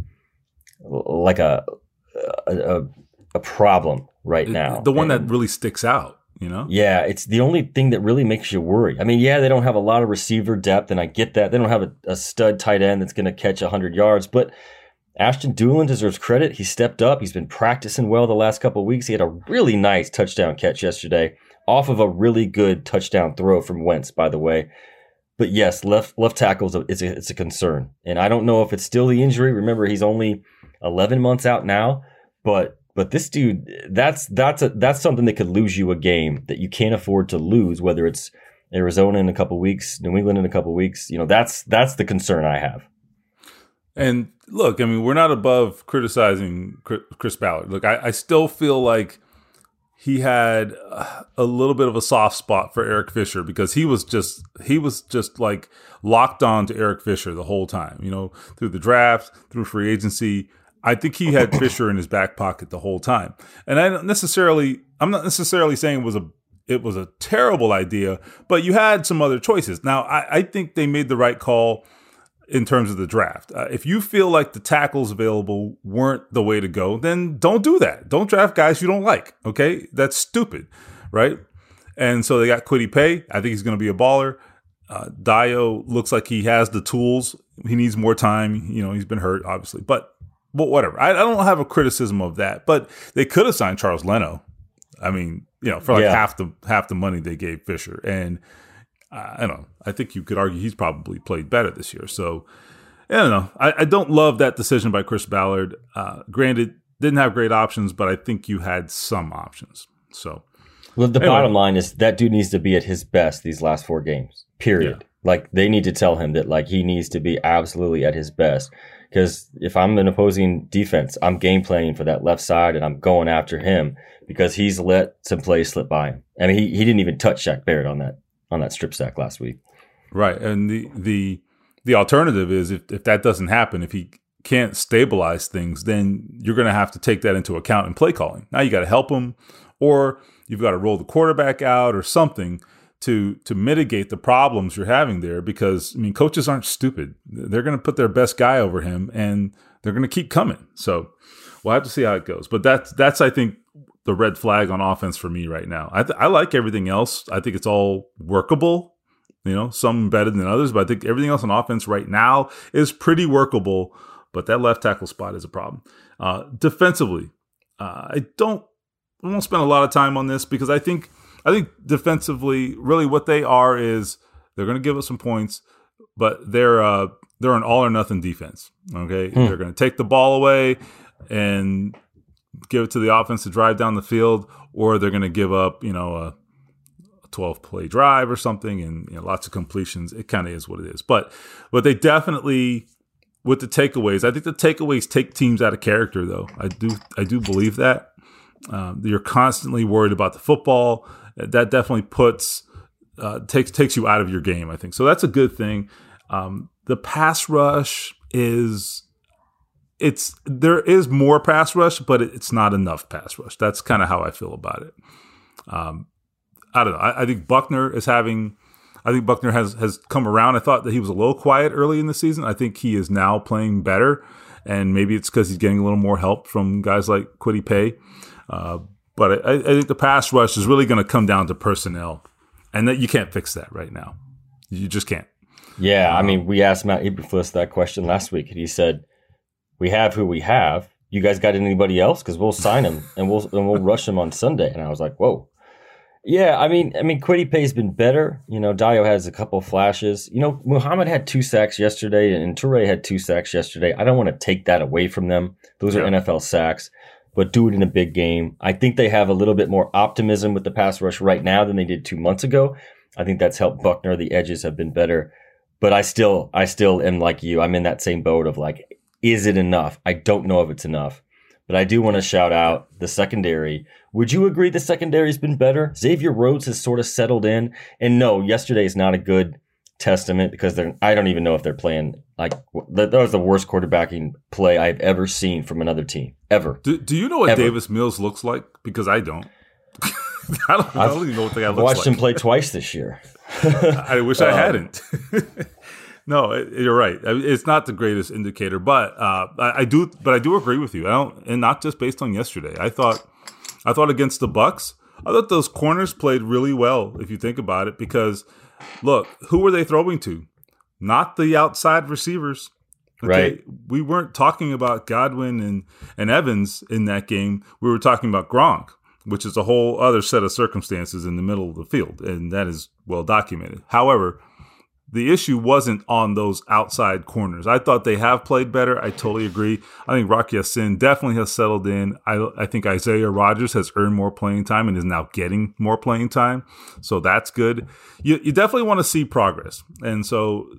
like 0.82 1.40
a 1.40 1.66
a, 2.46 2.84
a 3.34 3.40
problem 3.40 4.08
right 4.24 4.48
now. 4.48 4.82
The 4.82 4.92
one 4.92 5.10
and, 5.10 5.28
that 5.28 5.32
really 5.32 5.48
sticks 5.48 5.84
out. 5.84 6.19
You 6.40 6.48
know? 6.48 6.66
Yeah, 6.70 7.02
it's 7.02 7.26
the 7.26 7.42
only 7.42 7.64
thing 7.64 7.90
that 7.90 8.00
really 8.00 8.24
makes 8.24 8.52
you 8.52 8.62
worry. 8.62 8.98
I 9.00 9.04
mean, 9.04 9.20
yeah, 9.20 9.40
they 9.40 9.50
don't 9.50 9.64
have 9.64 9.76
a 9.76 9.80
lot 9.80 10.04
of 10.04 10.10
receiver 10.10 10.56
depth, 10.56 10.90
and 10.90 11.00
I 11.00 11.06
get 11.06 11.34
that. 11.34 11.52
They 11.52 11.58
don't 11.58 11.70
have 11.70 11.84
a, 11.84 11.92
a 12.06 12.16
stud 12.16 12.60
tight 12.60 12.82
end 12.82 13.02
that's 13.02 13.14
going 13.14 13.26
to 13.26 13.34
catch 13.34 13.62
100 13.62 13.94
yards, 13.94 14.26
but 14.26 14.52
Ashton 15.18 15.54
Dulin 15.54 15.88
deserves 15.88 16.18
credit. 16.18 16.54
He 16.54 16.64
stepped 16.64 17.02
up. 17.02 17.20
He's 17.20 17.34
been 17.34 17.48
practicing 17.48 18.08
well 18.08 18.26
the 18.26 18.34
last 18.34 18.62
couple 18.62 18.86
weeks. 18.86 19.08
He 19.08 19.14
had 19.14 19.22
a 19.22 19.28
really 19.50 19.76
nice 19.76 20.10
touchdown 20.10 20.56
catch 20.56 20.82
yesterday 20.82 21.36
off 21.68 21.90
of 21.90 22.00
a 22.00 22.10
really 22.10 22.46
good 22.46 22.86
touchdown 22.86 23.36
throw 23.36 23.62
from 23.62 23.84
Wentz, 23.84 24.10
by 24.10 24.30
the 24.30 24.40
way. 24.40 24.70
But 25.38 25.50
yes, 25.50 25.84
left 25.84 26.18
left 26.18 26.38
tackle 26.38 26.68
is 26.68 26.76
a, 26.76 26.86
it's 26.88 27.02
a, 27.02 27.12
it's 27.18 27.30
a 27.30 27.36
concern, 27.36 27.92
and 28.06 28.18
I 28.18 28.28
don't 28.28 28.46
know 28.46 28.64
if 28.64 28.74
it's 28.74 28.84
still 28.84 29.08
the 29.08 29.22
injury. 29.22 29.54
Remember, 29.54 29.86
he's 29.86 30.04
only 30.04 30.42
11 30.82 31.22
months 31.22 31.46
out 31.46 31.66
now, 31.66 32.02
but 32.44 32.79
but 33.00 33.12
this 33.12 33.30
dude, 33.30 33.66
that's 33.90 34.28
that's 34.28 34.62
a, 34.62 34.68
that's 34.68 35.00
something 35.00 35.24
that 35.24 35.38
could 35.38 35.48
lose 35.48 35.78
you 35.78 35.90
a 35.90 35.96
game 35.96 36.44
that 36.48 36.58
you 36.58 36.68
can't 36.68 36.94
afford 36.94 37.30
to 37.30 37.38
lose. 37.38 37.82
Whether 37.82 38.06
it's 38.06 38.30
Arizona 38.74 39.20
in 39.20 39.30
a 39.30 39.34
couple 39.34 39.58
weeks, 39.58 40.02
New 40.02 40.18
England 40.18 40.38
in 40.38 40.44
a 40.44 40.50
couple 40.50 40.74
weeks, 40.74 41.10
you 41.10 41.18
know 41.18 41.26
that's 41.26 41.64
that's 41.64 41.96
the 41.96 42.04
concern 42.04 42.44
I 42.44 42.60
have. 42.60 42.86
And 43.96 44.34
look, 44.50 44.82
I 44.82 44.84
mean, 44.84 45.04
we're 45.04 45.14
not 45.14 45.32
above 45.32 45.86
criticizing 45.86 46.80
Chris 46.84 47.38
Ballard. 47.38 47.72
Look, 47.72 47.86
I, 47.86 48.08
I 48.08 48.12
still 48.12 48.50
feel 48.50 48.84
like 48.84 49.20
he 49.98 50.20
had 50.20 50.74
a 51.38 51.46
little 51.46 51.76
bit 51.76 51.88
of 51.88 51.96
a 51.96 52.02
soft 52.02 52.36
spot 52.36 52.74
for 52.74 52.84
Eric 52.84 53.12
Fisher 53.12 53.44
because 53.44 53.76
he 53.76 53.86
was 53.86 54.04
just 54.04 54.44
he 54.66 54.78
was 54.78 55.04
just 55.04 55.40
like 55.40 55.70
locked 56.04 56.44
on 56.44 56.66
to 56.66 56.76
Eric 56.76 57.02
Fisher 57.02 57.34
the 57.34 57.46
whole 57.46 57.66
time. 57.66 57.98
You 58.04 58.12
know, 58.12 58.34
through 58.58 58.70
the 58.70 58.78
draft, 58.78 59.32
through 59.50 59.64
free 59.64 59.90
agency. 59.90 60.50
I 60.84 60.96
think 60.96 61.16
he 61.16 61.34
had 61.34 61.58
Fisher 61.58 61.90
in 61.90 61.98
his 61.98 62.08
back 62.08 62.38
pocket 62.38 62.70
the 62.70 62.80
whole 62.80 63.00
time. 63.00 63.34
And 63.68 63.80
I 63.80 63.90
don't 63.90 64.06
necessarily 64.06 64.82
I'm 65.00 65.12
not 65.12 65.24
necessarily 65.24 65.76
saying 65.76 66.02
it 66.02 66.04
was 66.04 66.16
a 66.16 66.28
it 66.68 66.84
was 66.84 66.96
a 66.96 67.08
terrible 67.20 67.72
idea, 67.72 68.20
but 68.48 68.64
you 68.64 68.74
had 68.74 69.06
some 69.06 69.22
other 69.22 69.40
choices. 69.40 69.84
Now 69.84 70.04
I, 70.04 70.38
I 70.38 70.42
think 70.44 70.76
they 70.76 70.88
made 70.88 71.10
the 71.10 71.18
right 71.18 71.40
call 71.40 71.86
in 72.48 72.66
terms 72.66 72.90
of 72.90 72.98
the 72.98 73.08
draft. 73.08 73.52
Uh, 73.54 73.68
if 73.70 73.86
you 73.86 74.02
feel 74.02 74.30
like 74.30 74.54
the 74.54 74.60
tackles 74.60 75.12
available 75.12 75.78
weren't 75.84 76.24
the 76.34 76.44
way 76.44 76.60
to 76.60 76.68
go, 76.68 76.98
then 76.98 77.38
don't 77.38 77.64
do 77.64 77.80
that. 77.80 78.10
Don't 78.10 78.30
draft 78.30 78.56
guys 78.56 78.82
you 78.82 78.88
don't 78.88 79.04
like. 79.04 79.34
Okay, 79.46 79.88
that's 79.94 80.18
stupid, 80.18 80.68
right? 81.12 81.38
And 81.96 82.26
so 82.26 82.40
they 82.40 82.48
got 82.48 82.66
Kwity 82.66 82.92
Paye. 82.92 83.26
I 83.30 83.42
think 83.42 83.48
he's 83.48 83.62
going 83.62 83.78
to 83.78 83.80
be 83.80 83.90
a 83.90 83.94
baller. 83.94 84.38
Uh, 84.90 85.10
Dayo 85.22 85.84
looks 85.88 86.12
like 86.12 86.28
he 86.28 86.44
has 86.44 86.70
the 86.72 86.82
tools. 86.82 87.36
He 87.68 87.76
needs 87.76 87.96
more 87.96 88.16
time. 88.16 88.68
You 88.72 88.82
know, 88.82 88.94
he's 88.94 89.06
been 89.06 89.20
hurt, 89.20 89.44
obviously, 89.46 89.82
but 89.82 90.16
but 90.54 90.68
whatever. 90.68 91.00
I, 91.00 91.12
I 91.12 91.14
don't 91.14 91.44
have 91.46 91.60
a 91.60 91.66
criticism 91.66 92.22
of 92.22 92.36
that, 92.38 92.66
but 92.66 92.90
they 93.14 93.26
could 93.26 93.46
have 93.46 93.56
signed 93.56 93.80
Charles 93.80 94.06
Leno. 94.06 94.42
I 95.02 95.12
mean, 95.12 95.46
you 95.62 95.72
know, 95.72 95.80
for 95.80 95.94
like 95.94 96.04
yeah. 96.04 96.12
half 96.12 96.38
the 96.38 96.52
half 96.68 96.88
the 96.88 96.96
money 96.96 97.20
they 97.20 97.36
gave 97.36 97.62
Fisher, 97.64 98.02
and 98.04 98.40
uh, 99.12 99.36
I 99.38 99.48
don't 99.48 99.62
know. 99.62 99.66
I 99.86 99.92
think 99.92 100.16
you 100.16 100.24
could 100.24 100.38
argue 100.38 100.60
he's 100.60 100.76
probably 100.76 101.20
played 101.20 101.50
better 101.50 101.72
this 101.72 101.94
year. 101.94 102.08
So 102.08 102.46
I 103.10 103.16
don't 103.16 103.30
know. 103.30 103.50
I, 103.60 103.74
I 103.80 103.86
don't 103.86 104.10
love 104.10 104.38
that 104.38 104.56
decision 104.56 104.92
by 104.92 105.04
Chris 105.04 105.26
Ballard. 105.26 105.76
Uh, 105.96 106.24
granted, 106.30 106.76
didn't 107.02 107.18
have 107.18 107.34
great 107.34 107.52
options, 107.52 107.94
but 107.94 108.08
I 108.08 108.16
think 108.16 108.48
you 108.48 108.60
had 108.60 108.92
some 108.92 109.34
options. 109.34 109.88
So, 110.12 110.44
well, 110.96 111.08
the 111.08 111.20
anyway. 111.20 111.36
bottom 111.36 111.54
line 111.54 111.76
is 111.76 111.94
that 111.94 112.18
dude 112.18 112.32
needs 112.32 112.50
to 112.50 112.60
be 112.60 112.76
at 112.76 112.84
his 112.84 113.04
best 113.04 113.44
these 113.44 113.62
last 113.62 113.86
four 113.86 114.02
games. 114.02 114.46
Period. 114.60 114.98
Yeah. 115.00 115.08
Like 115.24 115.52
they 115.52 115.70
need 115.70 115.84
to 115.86 115.92
tell 115.92 116.18
him 116.18 116.34
that 116.34 116.48
like 116.48 116.68
he 116.68 116.84
needs 116.84 117.10
to 117.10 117.20
be 117.20 117.40
absolutely 117.44 118.06
at 118.06 118.16
his 118.16 118.32
best. 118.32 118.72
Because 119.10 119.50
if 119.56 119.76
I'm 119.76 119.98
an 119.98 120.08
opposing 120.08 120.66
defense, 120.66 121.18
I'm 121.22 121.38
game 121.38 121.64
planning 121.64 121.96
for 121.96 122.04
that 122.04 122.24
left 122.24 122.42
side 122.42 122.76
and 122.76 122.86
I'm 122.86 123.00
going 123.00 123.28
after 123.28 123.58
him 123.58 123.96
because 124.28 124.54
he's 124.54 124.80
let 124.80 125.16
some 125.24 125.42
plays 125.42 125.70
slip 125.70 125.90
by 125.90 126.10
him. 126.10 126.24
I 126.40 126.48
mean, 126.48 126.58
he, 126.58 126.68
he 126.70 126.86
didn't 126.86 127.00
even 127.00 127.18
touch 127.18 127.44
Shaq 127.44 127.66
Barrett 127.66 127.88
on 127.88 127.98
that 128.00 128.20
on 128.52 128.60
that 128.60 128.72
strip 128.72 128.94
sack 128.94 129.18
last 129.18 129.40
week. 129.40 129.58
Right, 130.12 130.40
and 130.40 130.70
the 130.70 130.90
the 130.96 131.42
the 131.86 131.96
alternative 131.96 132.52
is 132.52 132.72
if 132.72 132.92
if 132.92 133.04
that 133.06 133.24
doesn't 133.24 133.48
happen, 133.48 133.82
if 133.82 133.92
he 133.92 134.12
can't 134.44 134.78
stabilize 134.78 135.48
things, 135.48 135.84
then 135.84 136.28
you're 136.40 136.56
going 136.56 136.68
to 136.68 136.74
have 136.74 136.92
to 136.92 137.00
take 137.00 137.22
that 137.22 137.36
into 137.36 137.58
account 137.58 137.88
in 137.88 137.94
play 137.94 138.14
calling. 138.14 138.48
Now 138.52 138.62
you 138.62 138.70
got 138.70 138.82
to 138.82 138.86
help 138.86 139.12
him, 139.12 139.36
or 139.80 140.22
you've 140.48 140.62
got 140.62 140.72
to 140.72 140.78
roll 140.78 140.98
the 140.98 141.04
quarterback 141.04 141.62
out 141.62 141.96
or 141.96 142.04
something 142.04 142.62
to 143.02 143.36
to 143.36 143.56
mitigate 143.56 144.10
the 144.10 144.18
problems 144.18 144.76
you're 144.76 144.86
having 144.86 145.22
there 145.22 145.42
because 145.42 145.96
I 145.96 146.00
mean 146.00 146.14
coaches 146.14 146.48
aren't 146.48 146.66
stupid. 146.66 147.16
They're 147.26 147.64
going 147.64 147.78
to 147.78 147.82
put 147.82 147.96
their 147.96 148.08
best 148.08 148.38
guy 148.38 148.58
over 148.58 148.82
him 148.82 149.10
and 149.14 149.56
they're 149.82 149.94
going 149.94 150.04
to 150.04 150.08
keep 150.08 150.30
coming. 150.30 150.68
So 150.76 151.12
we'll 151.64 151.74
have 151.74 151.84
to 151.84 151.90
see 151.90 152.04
how 152.04 152.16
it 152.16 152.26
goes. 152.26 152.48
But 152.48 152.64
that's 152.64 152.92
that's 152.94 153.22
I 153.22 153.30
think 153.30 153.56
the 154.06 154.14
red 154.14 154.38
flag 154.38 154.70
on 154.70 154.82
offense 154.82 155.18
for 155.18 155.30
me 155.30 155.48
right 155.48 155.68
now. 155.68 155.90
I 155.94 156.04
th- 156.04 156.18
I 156.20 156.28
like 156.28 156.54
everything 156.54 156.90
else. 156.90 157.24
I 157.32 157.40
think 157.40 157.56
it's 157.56 157.68
all 157.68 158.10
workable. 158.18 158.96
You 159.46 159.56
know, 159.56 159.70
some 159.70 160.10
better 160.10 160.30
than 160.30 160.46
others, 160.46 160.74
but 160.74 160.84
I 160.84 160.88
think 160.88 161.06
everything 161.06 161.30
else 161.30 161.44
on 161.44 161.50
offense 161.50 161.88
right 161.88 162.08
now 162.08 162.50
is 162.74 162.92
pretty 162.92 163.26
workable. 163.26 163.96
But 164.34 164.46
that 164.48 164.60
left 164.60 164.84
tackle 164.84 165.08
spot 165.08 165.34
is 165.34 165.46
a 165.46 165.50
problem. 165.50 165.82
Uh, 166.20 166.44
defensively, 166.58 167.32
uh, 167.80 168.10
I 168.12 168.26
don't 168.36 168.64
I 169.24 169.28
won't 169.28 169.44
spend 169.44 169.62
a 169.62 169.66
lot 169.66 169.84
of 169.84 169.92
time 169.92 170.18
on 170.18 170.28
this 170.28 170.44
because 170.44 170.70
I 170.70 170.80
think 170.80 171.10
I 171.50 171.54
think 171.54 171.70
defensively, 171.86 172.76
really 172.78 173.06
what 173.06 173.26
they 173.26 173.44
are 173.44 173.78
is 173.78 174.18
they're 174.56 174.66
going 174.66 174.78
to 174.78 174.84
give 174.84 174.98
us 174.98 175.08
some 175.08 175.18
points, 175.18 175.62
but 176.16 176.52
they're 176.52 176.84
uh, 176.84 177.08
they're 177.40 177.56
an 177.56 177.64
all 177.64 177.84
or 177.84 177.90
nothing 177.90 178.22
defense. 178.22 178.72
Okay, 178.94 179.30
hmm. 179.30 179.46
they're 179.46 179.58
going 179.58 179.74
to 179.74 179.86
take 179.86 179.98
the 179.98 180.04
ball 180.04 180.36
away 180.36 180.78
and 181.30 181.96
give 182.70 182.84
it 182.84 182.92
to 182.92 183.00
the 183.00 183.14
offense 183.14 183.44
to 183.44 183.50
drive 183.50 183.78
down 183.78 183.96
the 183.96 184.02
field, 184.02 184.50
or 184.74 185.00
they're 185.00 185.10
going 185.10 185.22
to 185.22 185.30
give 185.30 185.52
up, 185.52 185.84
you 185.84 185.94
know, 185.94 186.16
a 186.16 186.36
12 187.32 187.62
play 187.62 187.88
drive 187.88 188.30
or 188.30 188.36
something 188.36 188.82
and 188.82 189.08
you 189.10 189.16
know, 189.16 189.24
lots 189.24 189.48
of 189.48 189.54
completions. 189.54 190.14
It 190.14 190.28
kind 190.28 190.48
of 190.48 190.54
is 190.54 190.68
what 190.68 190.80
it 190.80 190.88
is. 190.88 191.02
But 191.02 191.32
but 191.72 191.84
they 191.84 191.94
definitely 191.94 192.88
with 193.44 193.62
the 193.62 193.68
takeaways, 193.68 194.28
I 194.28 194.32
think 194.32 194.44
the 194.44 194.54
takeaways 194.54 195.10
take 195.10 195.34
teams 195.34 195.62
out 195.62 195.74
of 195.74 195.80
character 195.80 196.26
though. 196.26 196.48
I 196.58 196.68
do 196.68 196.92
I 197.18 197.24
do 197.24 197.40
believe 197.40 197.76
that. 197.78 198.12
Um, 198.70 199.02
you're 199.06 199.20
constantly 199.20 199.86
worried 199.86 200.12
about 200.12 200.34
the 200.34 200.40
football. 200.40 201.08
That 201.48 201.72
definitely 201.72 202.04
puts 202.04 202.64
uh, 203.18 203.40
takes 203.48 203.72
takes 203.72 203.96
you 203.96 204.08
out 204.08 204.22
of 204.22 204.30
your 204.30 204.42
game. 204.42 204.70
I 204.70 204.78
think 204.78 204.94
so. 204.94 205.06
That's 205.06 205.24
a 205.24 205.28
good 205.28 205.56
thing. 205.56 205.90
Um, 206.30 206.70
the 206.86 206.98
pass 206.98 207.50
rush 207.50 208.14
is 208.32 209.04
it's 210.00 210.36
there 210.46 210.80
is 210.82 211.08
more 211.08 211.40
pass 211.40 211.76
rush, 211.76 212.00
but 212.00 212.22
it's 212.22 212.52
not 212.52 212.74
enough 212.74 213.10
pass 213.10 213.38
rush. 213.38 213.58
That's 213.58 213.82
kind 213.82 214.02
of 214.02 214.10
how 214.10 214.22
I 214.22 214.32
feel 214.32 214.54
about 214.54 214.84
it. 214.84 214.94
Um, 215.68 216.08
I 216.74 216.84
don't 216.84 216.94
know. 216.94 217.00
I, 217.00 217.24
I, 217.24 217.26
think 217.26 217.48
Buckner 217.48 217.94
is 217.94 218.06
having. 218.06 218.56
I 219.04 219.12
think 219.12 219.26
Buckner 219.26 219.52
has 219.52 219.74
has 219.74 219.98
come 220.10 220.28
around. 220.28 220.56
I 220.56 220.60
thought 220.60 220.84
that 220.84 220.94
he 220.94 221.00
was 221.00 221.10
a 221.10 221.14
little 221.14 221.34
quiet 221.34 221.72
early 221.74 222.00
in 222.00 222.08
the 222.08 222.14
season. 222.14 222.44
I 222.44 222.54
think 222.54 222.78
he 222.78 222.96
is 222.96 223.10
now 223.10 223.40
playing 223.40 223.84
better, 223.84 224.24
and 224.66 224.94
maybe 224.94 225.16
it's 225.16 225.30
because 225.30 225.50
he's 225.50 225.58
getting 225.58 225.80
a 225.80 225.84
little 225.84 225.98
more 225.98 226.18
help 226.18 226.48
from 226.48 226.82
guys 226.82 227.10
like 227.10 227.28
Kwity 227.40 227.66
Paye. 227.66 227.96
Uh, 228.50 228.80
but 229.20 229.46
I, 229.46 229.54
I, 229.56 229.62
think 229.62 229.88
the 229.88 229.96
pass 229.96 230.34
rush 230.34 230.58
is 230.58 230.66
really 230.66 230.88
going 230.88 230.98
to 230.98 231.08
come 231.08 231.28
down 231.28 231.46
to 231.48 231.54
personnel, 231.54 232.26
and 232.74 232.88
that 232.88 232.98
you 232.98 233.08
can't 233.08 233.32
fix 233.32 233.54
that 233.54 233.72
right 233.72 233.92
now. 233.92 234.16
You 234.70 234.88
just 234.88 235.06
can't. 235.06 235.28
Yeah, 235.78 236.10
um, 236.10 236.16
I 236.16 236.22
mean, 236.24 236.46
we 236.46 236.64
asked 236.64 236.86
Matt 236.86 237.04
Eberflus 237.04 237.52
that 237.52 237.70
question 237.70 238.06
last 238.06 238.32
week, 238.32 238.50
and 238.50 238.58
he 238.58 238.66
said 238.66 239.04
we 239.78 239.90
have 239.90 240.14
who 240.14 240.26
we 240.26 240.40
have. 240.42 240.90
You 241.10 241.22
guys 241.22 241.40
got 241.40 241.56
anybody 241.56 242.00
else? 242.00 242.22
Because 242.22 242.38
we'll 242.38 242.52
sign 242.52 242.86
him 242.86 243.04
and 243.18 243.30
we'll 243.30 243.50
and 243.52 243.68
we'll 243.68 243.82
rush 243.82 244.08
him 244.08 244.20
on 244.20 244.32
Sunday. 244.32 244.72
And 244.72 244.82
I 244.82 244.90
was 244.90 245.00
like, 245.00 245.16
whoa. 245.20 245.50
Yeah, 246.26 246.60
I 246.60 246.68
mean, 246.68 246.94
I 247.00 247.02
mean, 247.02 247.22
Kwity 247.22 247.50
Paye's 247.50 247.74
been 247.74 247.94
better. 247.94 248.42
You 248.48 248.60
know, 248.60 248.74
Dayo 248.74 249.06
has 249.06 249.26
a 249.26 249.32
couple 249.32 249.62
flashes. 249.62 250.30
You 250.32 250.42
know, 250.42 250.62
Muhammad 250.66 251.08
had 251.08 251.26
two 251.26 251.42
sacks 251.42 251.80
yesterday, 251.80 252.34
and 252.34 252.58
Toure 252.58 252.86
had 252.86 253.04
two 253.06 253.18
sacks 253.18 253.54
yesterday. 253.54 253.94
I 253.98 254.04
don't 254.04 254.18
want 254.18 254.28
to 254.28 254.38
take 254.38 254.66
that 254.66 254.82
away 254.82 255.08
from 255.08 255.30
them. 255.30 255.56
Those 255.80 255.96
are 255.96 256.04
NFL 256.04 256.42
sacks, 256.42 256.92
but 257.36 257.54
do 257.54 257.68
it 257.68 257.74
in 257.74 257.84
a 257.84 257.88
big 257.88 258.14
game. 258.14 258.56
I 258.60 258.74
think 258.74 258.96
they 258.96 259.10
have 259.10 259.30
a 259.30 259.34
little 259.34 259.54
bit 259.54 259.70
more 259.70 259.90
optimism 259.94 260.54
with 260.54 260.64
the 260.64 260.72
pass 260.72 261.02
rush 261.02 261.22
right 261.22 261.44
now 261.44 261.64
than 261.66 261.76
they 261.76 261.86
did 261.86 262.06
two 262.06 262.18
months 262.18 262.44
ago. 262.44 262.76
I 263.18 263.24
think 263.24 263.40
that's 263.40 263.58
helped 263.58 263.84
Buckner. 263.84 264.16
The 264.16 264.32
edges 264.32 264.64
have 264.64 264.76
been 264.76 264.92
better, 264.92 265.34
but 265.80 265.94
I 265.94 266.02
still, 266.02 266.50
I 266.54 266.66
still 266.66 267.02
am 267.02 267.20
like 267.20 267.44
you. 267.44 267.62
I'm 267.62 267.76
in 267.76 267.84
that 267.84 268.02
same 268.02 268.22
boat 268.22 268.48
of 268.48 268.58
like 268.58 268.86
is 269.22 269.46
it 269.46 269.58
enough? 269.58 270.00
I 270.06 270.14
don't 270.14 270.46
know 270.46 270.62
if 270.62 270.70
it's 270.70 270.86
enough, 270.86 271.22
but 271.68 271.76
I 271.76 271.84
do 271.84 272.02
want 272.02 272.16
to 272.16 272.22
shout 272.22 272.54
out 272.54 272.88
the 273.00 273.08
secondary. 273.08 273.86
Would 274.14 274.32
you 274.32 274.46
agree 274.46 274.70
the 274.70 274.80
secondary's 274.80 275.38
been 275.38 275.58
better? 275.58 275.94
Xavier 275.96 276.32
Rhodes 276.32 276.66
has 276.66 276.80
sort 276.80 277.00
of 277.00 277.06
settled 277.06 277.46
in. 277.46 277.74
And 278.00 278.18
no, 278.18 278.42
yesterday 278.42 278.86
is 278.86 278.96
not 278.96 279.14
a 279.14 279.20
good 279.20 279.60
testament 280.00 280.52
because 280.52 280.76
they're, 280.76 280.96
I 281.02 281.14
don't 281.14 281.28
even 281.28 281.44
know 281.44 281.56
if 281.56 281.64
they're 281.64 281.74
playing 281.74 282.16
like 282.38 282.54
that 282.94 283.12
was 283.12 283.32
the 283.32 283.40
worst 283.40 283.68
quarterbacking 283.68 284.34
play 284.50 284.78
I've 284.78 285.00
ever 285.02 285.28
seen 285.28 285.64
from 285.64 285.82
another 285.82 286.04
team 286.04 286.36
ever. 286.50 286.80
Do, 286.84 286.98
do 286.98 287.16
you 287.16 287.30
know 287.30 287.40
what 287.40 287.50
ever. 287.52 287.62
Davis 287.62 287.90
Mills 287.90 288.20
looks 288.20 288.44
like? 288.44 288.64
Because 288.84 289.08
I 289.08 289.20
don't. 289.20 289.46
I 290.04 290.78
don't, 290.78 290.96
I 290.96 291.08
don't 291.08 291.24
even 291.24 291.36
know 291.36 291.44
what 291.44 291.54
the 291.54 291.62
guy 291.62 291.70
looks 291.70 291.84
watched 291.84 292.08
him 292.08 292.16
play 292.16 292.34
twice 292.34 292.72
this 292.72 292.94
year. 292.96 293.22
I 293.64 294.22
wish 294.22 294.42
I 294.42 294.50
uh, 294.50 294.56
hadn't. 294.56 295.02
No, 296.30 296.54
you're 296.54 296.96
right. 296.96 297.18
It's 297.24 297.66
not 297.66 297.88
the 297.88 297.92
greatest 297.92 298.30
indicator, 298.30 298.78
but 298.78 299.20
uh, 299.20 299.48
I, 299.58 299.72
I, 299.78 299.86
do. 299.86 300.12
But 300.22 300.36
I 300.36 300.40
do 300.40 300.56
agree 300.56 300.78
with 300.78 300.94
you. 300.94 301.08
I 301.08 301.10
don't, 301.10 301.44
and 301.48 301.60
not 301.60 301.82
just 301.82 301.98
based 301.98 302.22
on 302.22 302.34
yesterday. 302.34 302.76
I 302.80 302.90
thought, 302.90 303.28
I 303.84 303.94
thought 303.94 304.12
against 304.12 304.40
the 304.40 304.48
Bucs, 304.48 304.94
I 305.26 305.32
thought 305.32 305.50
those 305.50 305.68
corners 305.68 306.14
played 306.14 306.44
really 306.44 306.72
well. 306.72 307.18
If 307.20 307.32
you 307.32 307.38
think 307.38 307.58
about 307.58 307.88
it, 307.88 307.98
because 307.98 308.46
look, 309.04 309.28
who 309.50 309.60
were 309.60 309.72
they 309.72 309.84
throwing 309.84 310.20
to? 310.20 310.46
Not 311.00 311.36
the 311.36 311.56
outside 311.56 312.10
receivers. 312.10 312.72
Okay? 313.24 313.52
Right. 313.52 313.64
We 313.88 314.02
weren't 314.02 314.34
talking 314.34 314.72
about 314.72 315.08
Godwin 315.08 315.60
and 315.60 315.84
and 316.18 316.30
Evans 316.30 316.84
in 316.90 317.06
that 317.06 317.28
game. 317.28 317.64
We 317.82 317.90
were 317.90 318.00
talking 318.00 318.30
about 318.30 318.50
Gronk, 318.50 318.90
which 319.26 319.46
is 319.46 319.58
a 319.58 319.64
whole 319.64 320.00
other 320.00 320.22
set 320.22 320.44
of 320.44 320.52
circumstances 320.52 321.26
in 321.26 321.36
the 321.36 321.42
middle 321.42 321.70
of 321.70 321.76
the 321.76 321.86
field, 321.86 322.22
and 322.22 322.52
that 322.52 322.68
is 322.68 322.90
well 323.06 323.24
documented. 323.24 323.84
However 323.88 324.40
the 325.12 325.32
issue 325.32 325.58
wasn't 325.58 326.04
on 326.08 326.36
those 326.36 326.62
outside 326.68 327.26
corners. 327.26 327.66
I 327.66 327.80
thought 327.80 328.04
they 328.04 328.18
have 328.18 328.46
played 328.46 328.72
better. 328.72 329.04
I 329.04 329.10
totally 329.10 329.46
agree. 329.46 329.80
I 330.08 330.16
think 330.16 330.30
Rocky 330.30 330.58
Ya-Sin 330.58 330.98
definitely 330.98 331.38
has 331.38 331.52
settled 331.52 331.88
in. 331.88 332.18
I, 332.28 332.48
I 332.58 332.66
think 332.66 332.86
Isaiah 332.86 333.30
Rodgers 333.30 333.74
has 333.74 333.92
earned 333.96 334.16
more 334.16 334.32
playing 334.32 334.66
time 334.66 334.88
and 334.88 334.98
is 334.98 335.06
now 335.06 335.30
getting 335.34 335.74
more 335.80 335.98
playing 335.98 336.30
time. 336.30 336.64
So 337.02 337.20
that's 337.20 337.50
good. 337.50 337.88
You, 338.22 338.40
you 338.44 338.52
definitely 338.52 338.88
want 338.88 339.00
to 339.00 339.04
see 339.04 339.26
progress. 339.26 339.84
And 340.02 340.26
so 340.26 340.70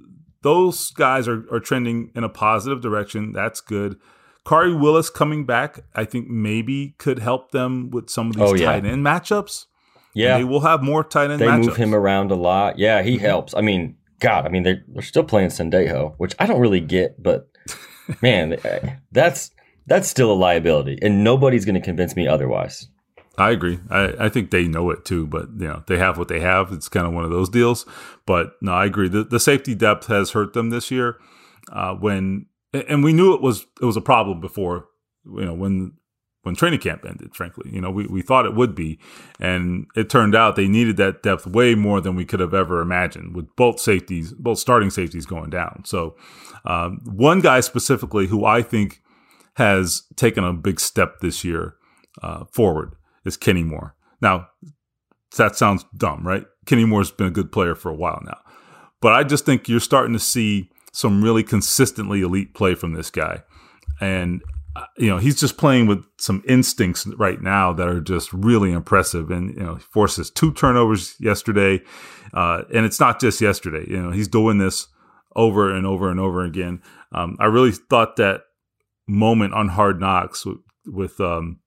those 0.43 0.91
guys 0.93 1.27
are, 1.27 1.45
are 1.53 1.61
trending 1.61 2.13
in 2.15 2.25
a 2.25 2.29
positive 2.29 2.81
direction. 2.81 3.33
That's 3.33 3.61
good. 3.61 3.99
Khari 4.47 4.79
Willis 4.79 5.11
coming 5.11 5.45
back, 5.45 5.81
I 5.95 6.05
think 6.05 6.29
maybe 6.29 6.95
could 6.99 7.19
help 7.19 7.51
them 7.51 7.91
with 7.91 8.09
some 8.09 8.31
of 8.31 8.37
these 8.37 8.51
oh, 8.51 8.55
yeah. 8.55 8.67
tight 8.67 8.87
end 8.87 9.05
matchups. 9.05 9.67
Yeah. 10.15 10.39
They 10.39 10.45
will 10.45 10.61
have 10.61 10.83
more 10.83 11.05
tight 11.05 11.31
end 11.31 11.41
they 11.41 11.47
matchups. 11.47 11.67
move 11.67 11.77
him 11.77 11.95
around 11.95 12.31
a 12.31 12.37
lot. 12.37 12.79
Yeah, 12.79 13.03
he 13.03 13.17
mm-hmm. 13.17 13.25
helps. 13.25 13.55
I 13.55 13.61
mean, 13.61 13.97
God, 14.21 14.47
I 14.47 14.51
mean, 14.51 14.63
they're, 14.63 14.85
they're 14.89 15.03
still 15.03 15.25
playing 15.25 15.49
Sendejo, 15.49 16.15
which 16.19 16.35
I 16.39 16.47
don't 16.47 16.61
really 16.61 16.81
get, 16.81 17.23
but 17.23 17.49
man, 18.23 18.57
that's 19.13 19.51
that's 19.87 20.09
still 20.09 20.31
a 20.31 20.35
liability, 20.35 20.99
and 21.03 21.25
nobody's 21.25 21.65
going 21.65 21.75
to 21.75 21.81
convince 21.81 22.15
me 22.15 22.29
otherwise. 22.29 22.89
I 23.39 23.51
agree. 23.51 23.81
I, 23.89 24.27
I 24.27 24.29
think 24.29 24.51
they 24.51 24.69
know 24.69 24.91
it 24.91 25.05
too, 25.05 25.27
but 25.27 25.49
you 25.59 25.67
know 25.67 25.83
they 25.87 25.97
have 25.97 26.19
what 26.19 26.29
they 26.29 26.41
have. 26.41 26.73
It's 26.73 26.89
kind 26.89 27.07
of 27.07 27.13
one 27.13 27.25
of 27.25 27.31
those 27.31 27.49
deals. 27.49 27.87
But 28.27 28.53
no, 28.61 28.73
I 28.73 28.85
agree. 28.85 29.09
The, 29.09 29.25
the 29.25 29.41
safety 29.41 29.75
depth 29.75 30.07
has 30.09 30.33
hurt 30.33 30.53
them 30.53 30.71
this 30.71 30.91
year. 30.91 31.19
Uh, 31.73 31.95
when 31.95 32.47
and 32.73 33.03
we 33.03 33.13
knew 33.13 33.35
it 33.35 33.41
was 33.41 33.67
it 33.81 33.85
was 33.87 33.97
a 33.97 34.03
problem 34.03 34.41
before. 34.41 34.89
You 35.25 35.47
know 35.47 35.55
when 35.55 35.93
when 36.43 36.55
training 36.55 36.81
camp 36.81 37.05
ended, 37.07 37.35
frankly. 37.35 37.71
You 37.73 37.81
know, 37.81 37.91
we, 37.91 38.07
we 38.07 38.23
thought 38.23 38.47
it 38.47 38.55
would 38.55 38.75
be. 38.75 38.99
And 39.39 39.87
it 39.95 40.09
turned 40.09 40.35
out 40.35 40.57
they 40.57 40.69
needed 40.69 40.97
that 40.97 41.23
depth 41.23 41.47
way 41.47 41.75
more 41.75 42.01
than 42.01 42.17
we 42.17 42.25
could 42.25 42.41
have 42.41 42.55
ever 42.55 42.81
imagined 42.81 43.35
with 43.35 43.55
both 43.57 43.81
safeties, 43.81 44.33
both 44.33 44.59
starting 44.59 44.91
safeties 44.91 45.27
going 45.27 45.51
down. 45.51 45.83
So, 45.85 46.17
um, 46.65 47.01
one 47.05 47.41
guy 47.41 47.61
specifically 47.61 48.27
who 48.27 48.45
I 48.45 48.63
think 48.63 49.03
has 49.55 50.03
taken 50.17 50.45
a 50.45 50.53
big 50.53 50.81
step 50.81 51.21
this 51.21 51.45
year 51.45 51.75
uh, 52.23 52.45
forward 52.53 52.95
is 53.25 53.37
Kenny 53.37 53.63
Moore. 53.63 53.95
Now, 54.21 54.49
that 55.37 55.57
sounds 55.57 55.85
dumb, 55.97 56.27
right? 56.27 56.45
Kenny 56.67 56.85
Moore's 56.85 57.11
been 57.11 57.27
a 57.27 57.31
good 57.31 57.53
player 57.53 57.75
for 57.75 57.91
a 57.91 57.95
while 57.95 58.21
now. 58.25 58.39
But 59.01 59.13
I 59.15 59.25
just 59.25 59.47
think 59.47 59.69
you're 59.69 59.81
starting 59.81 60.13
to 60.13 60.19
see 60.19 60.71
some 60.93 61.23
really 61.23 61.43
consistently 61.43 62.21
elite 62.21 62.55
play 62.55 62.75
from 62.75 62.93
this 62.93 63.11
guy. 63.11 63.43
And 64.01 64.43
you 64.97 65.09
know, 65.09 65.19
he's 65.19 65.39
just 65.39 65.57
playing 65.57 65.87
with 65.87 66.05
some 66.19 66.43
instincts 66.47 67.07
right 67.19 67.41
now 67.41 67.73
that 67.73 67.89
are 67.89 68.01
just 68.01 68.33
really 68.33 68.73
impressive. 68.73 69.31
And, 69.31 69.55
you 69.55 69.63
know, 69.63 69.75
he 69.77 69.81
forces 69.81 70.31
two 70.31 70.53
turnovers 70.53 71.15
yesterday. 71.19 71.81
Uh, 72.33 72.63
and 72.73 72.87
it's 72.87 73.01
not 73.01 73.21
just 73.21 73.41
yesterday, 73.41 73.85
you 73.89 74.01
know, 74.01 74.11
he's 74.11 74.29
doing 74.29 74.59
this 74.59 74.87
over 75.35 75.75
and 75.75 75.87
over 75.87 76.11
and 76.11 76.21
over 76.21 76.45
again. 76.45 76.83
Um, 77.13 77.37
I 77.41 77.47
really 77.47 77.73
thought 77.73 78.17
that 78.17 78.43
moment 79.09 79.55
on 79.55 79.69
Hard 79.69 80.01
Knocks 80.01 80.47
with, 80.47 80.59
with 80.87 81.21
um, 81.21 81.59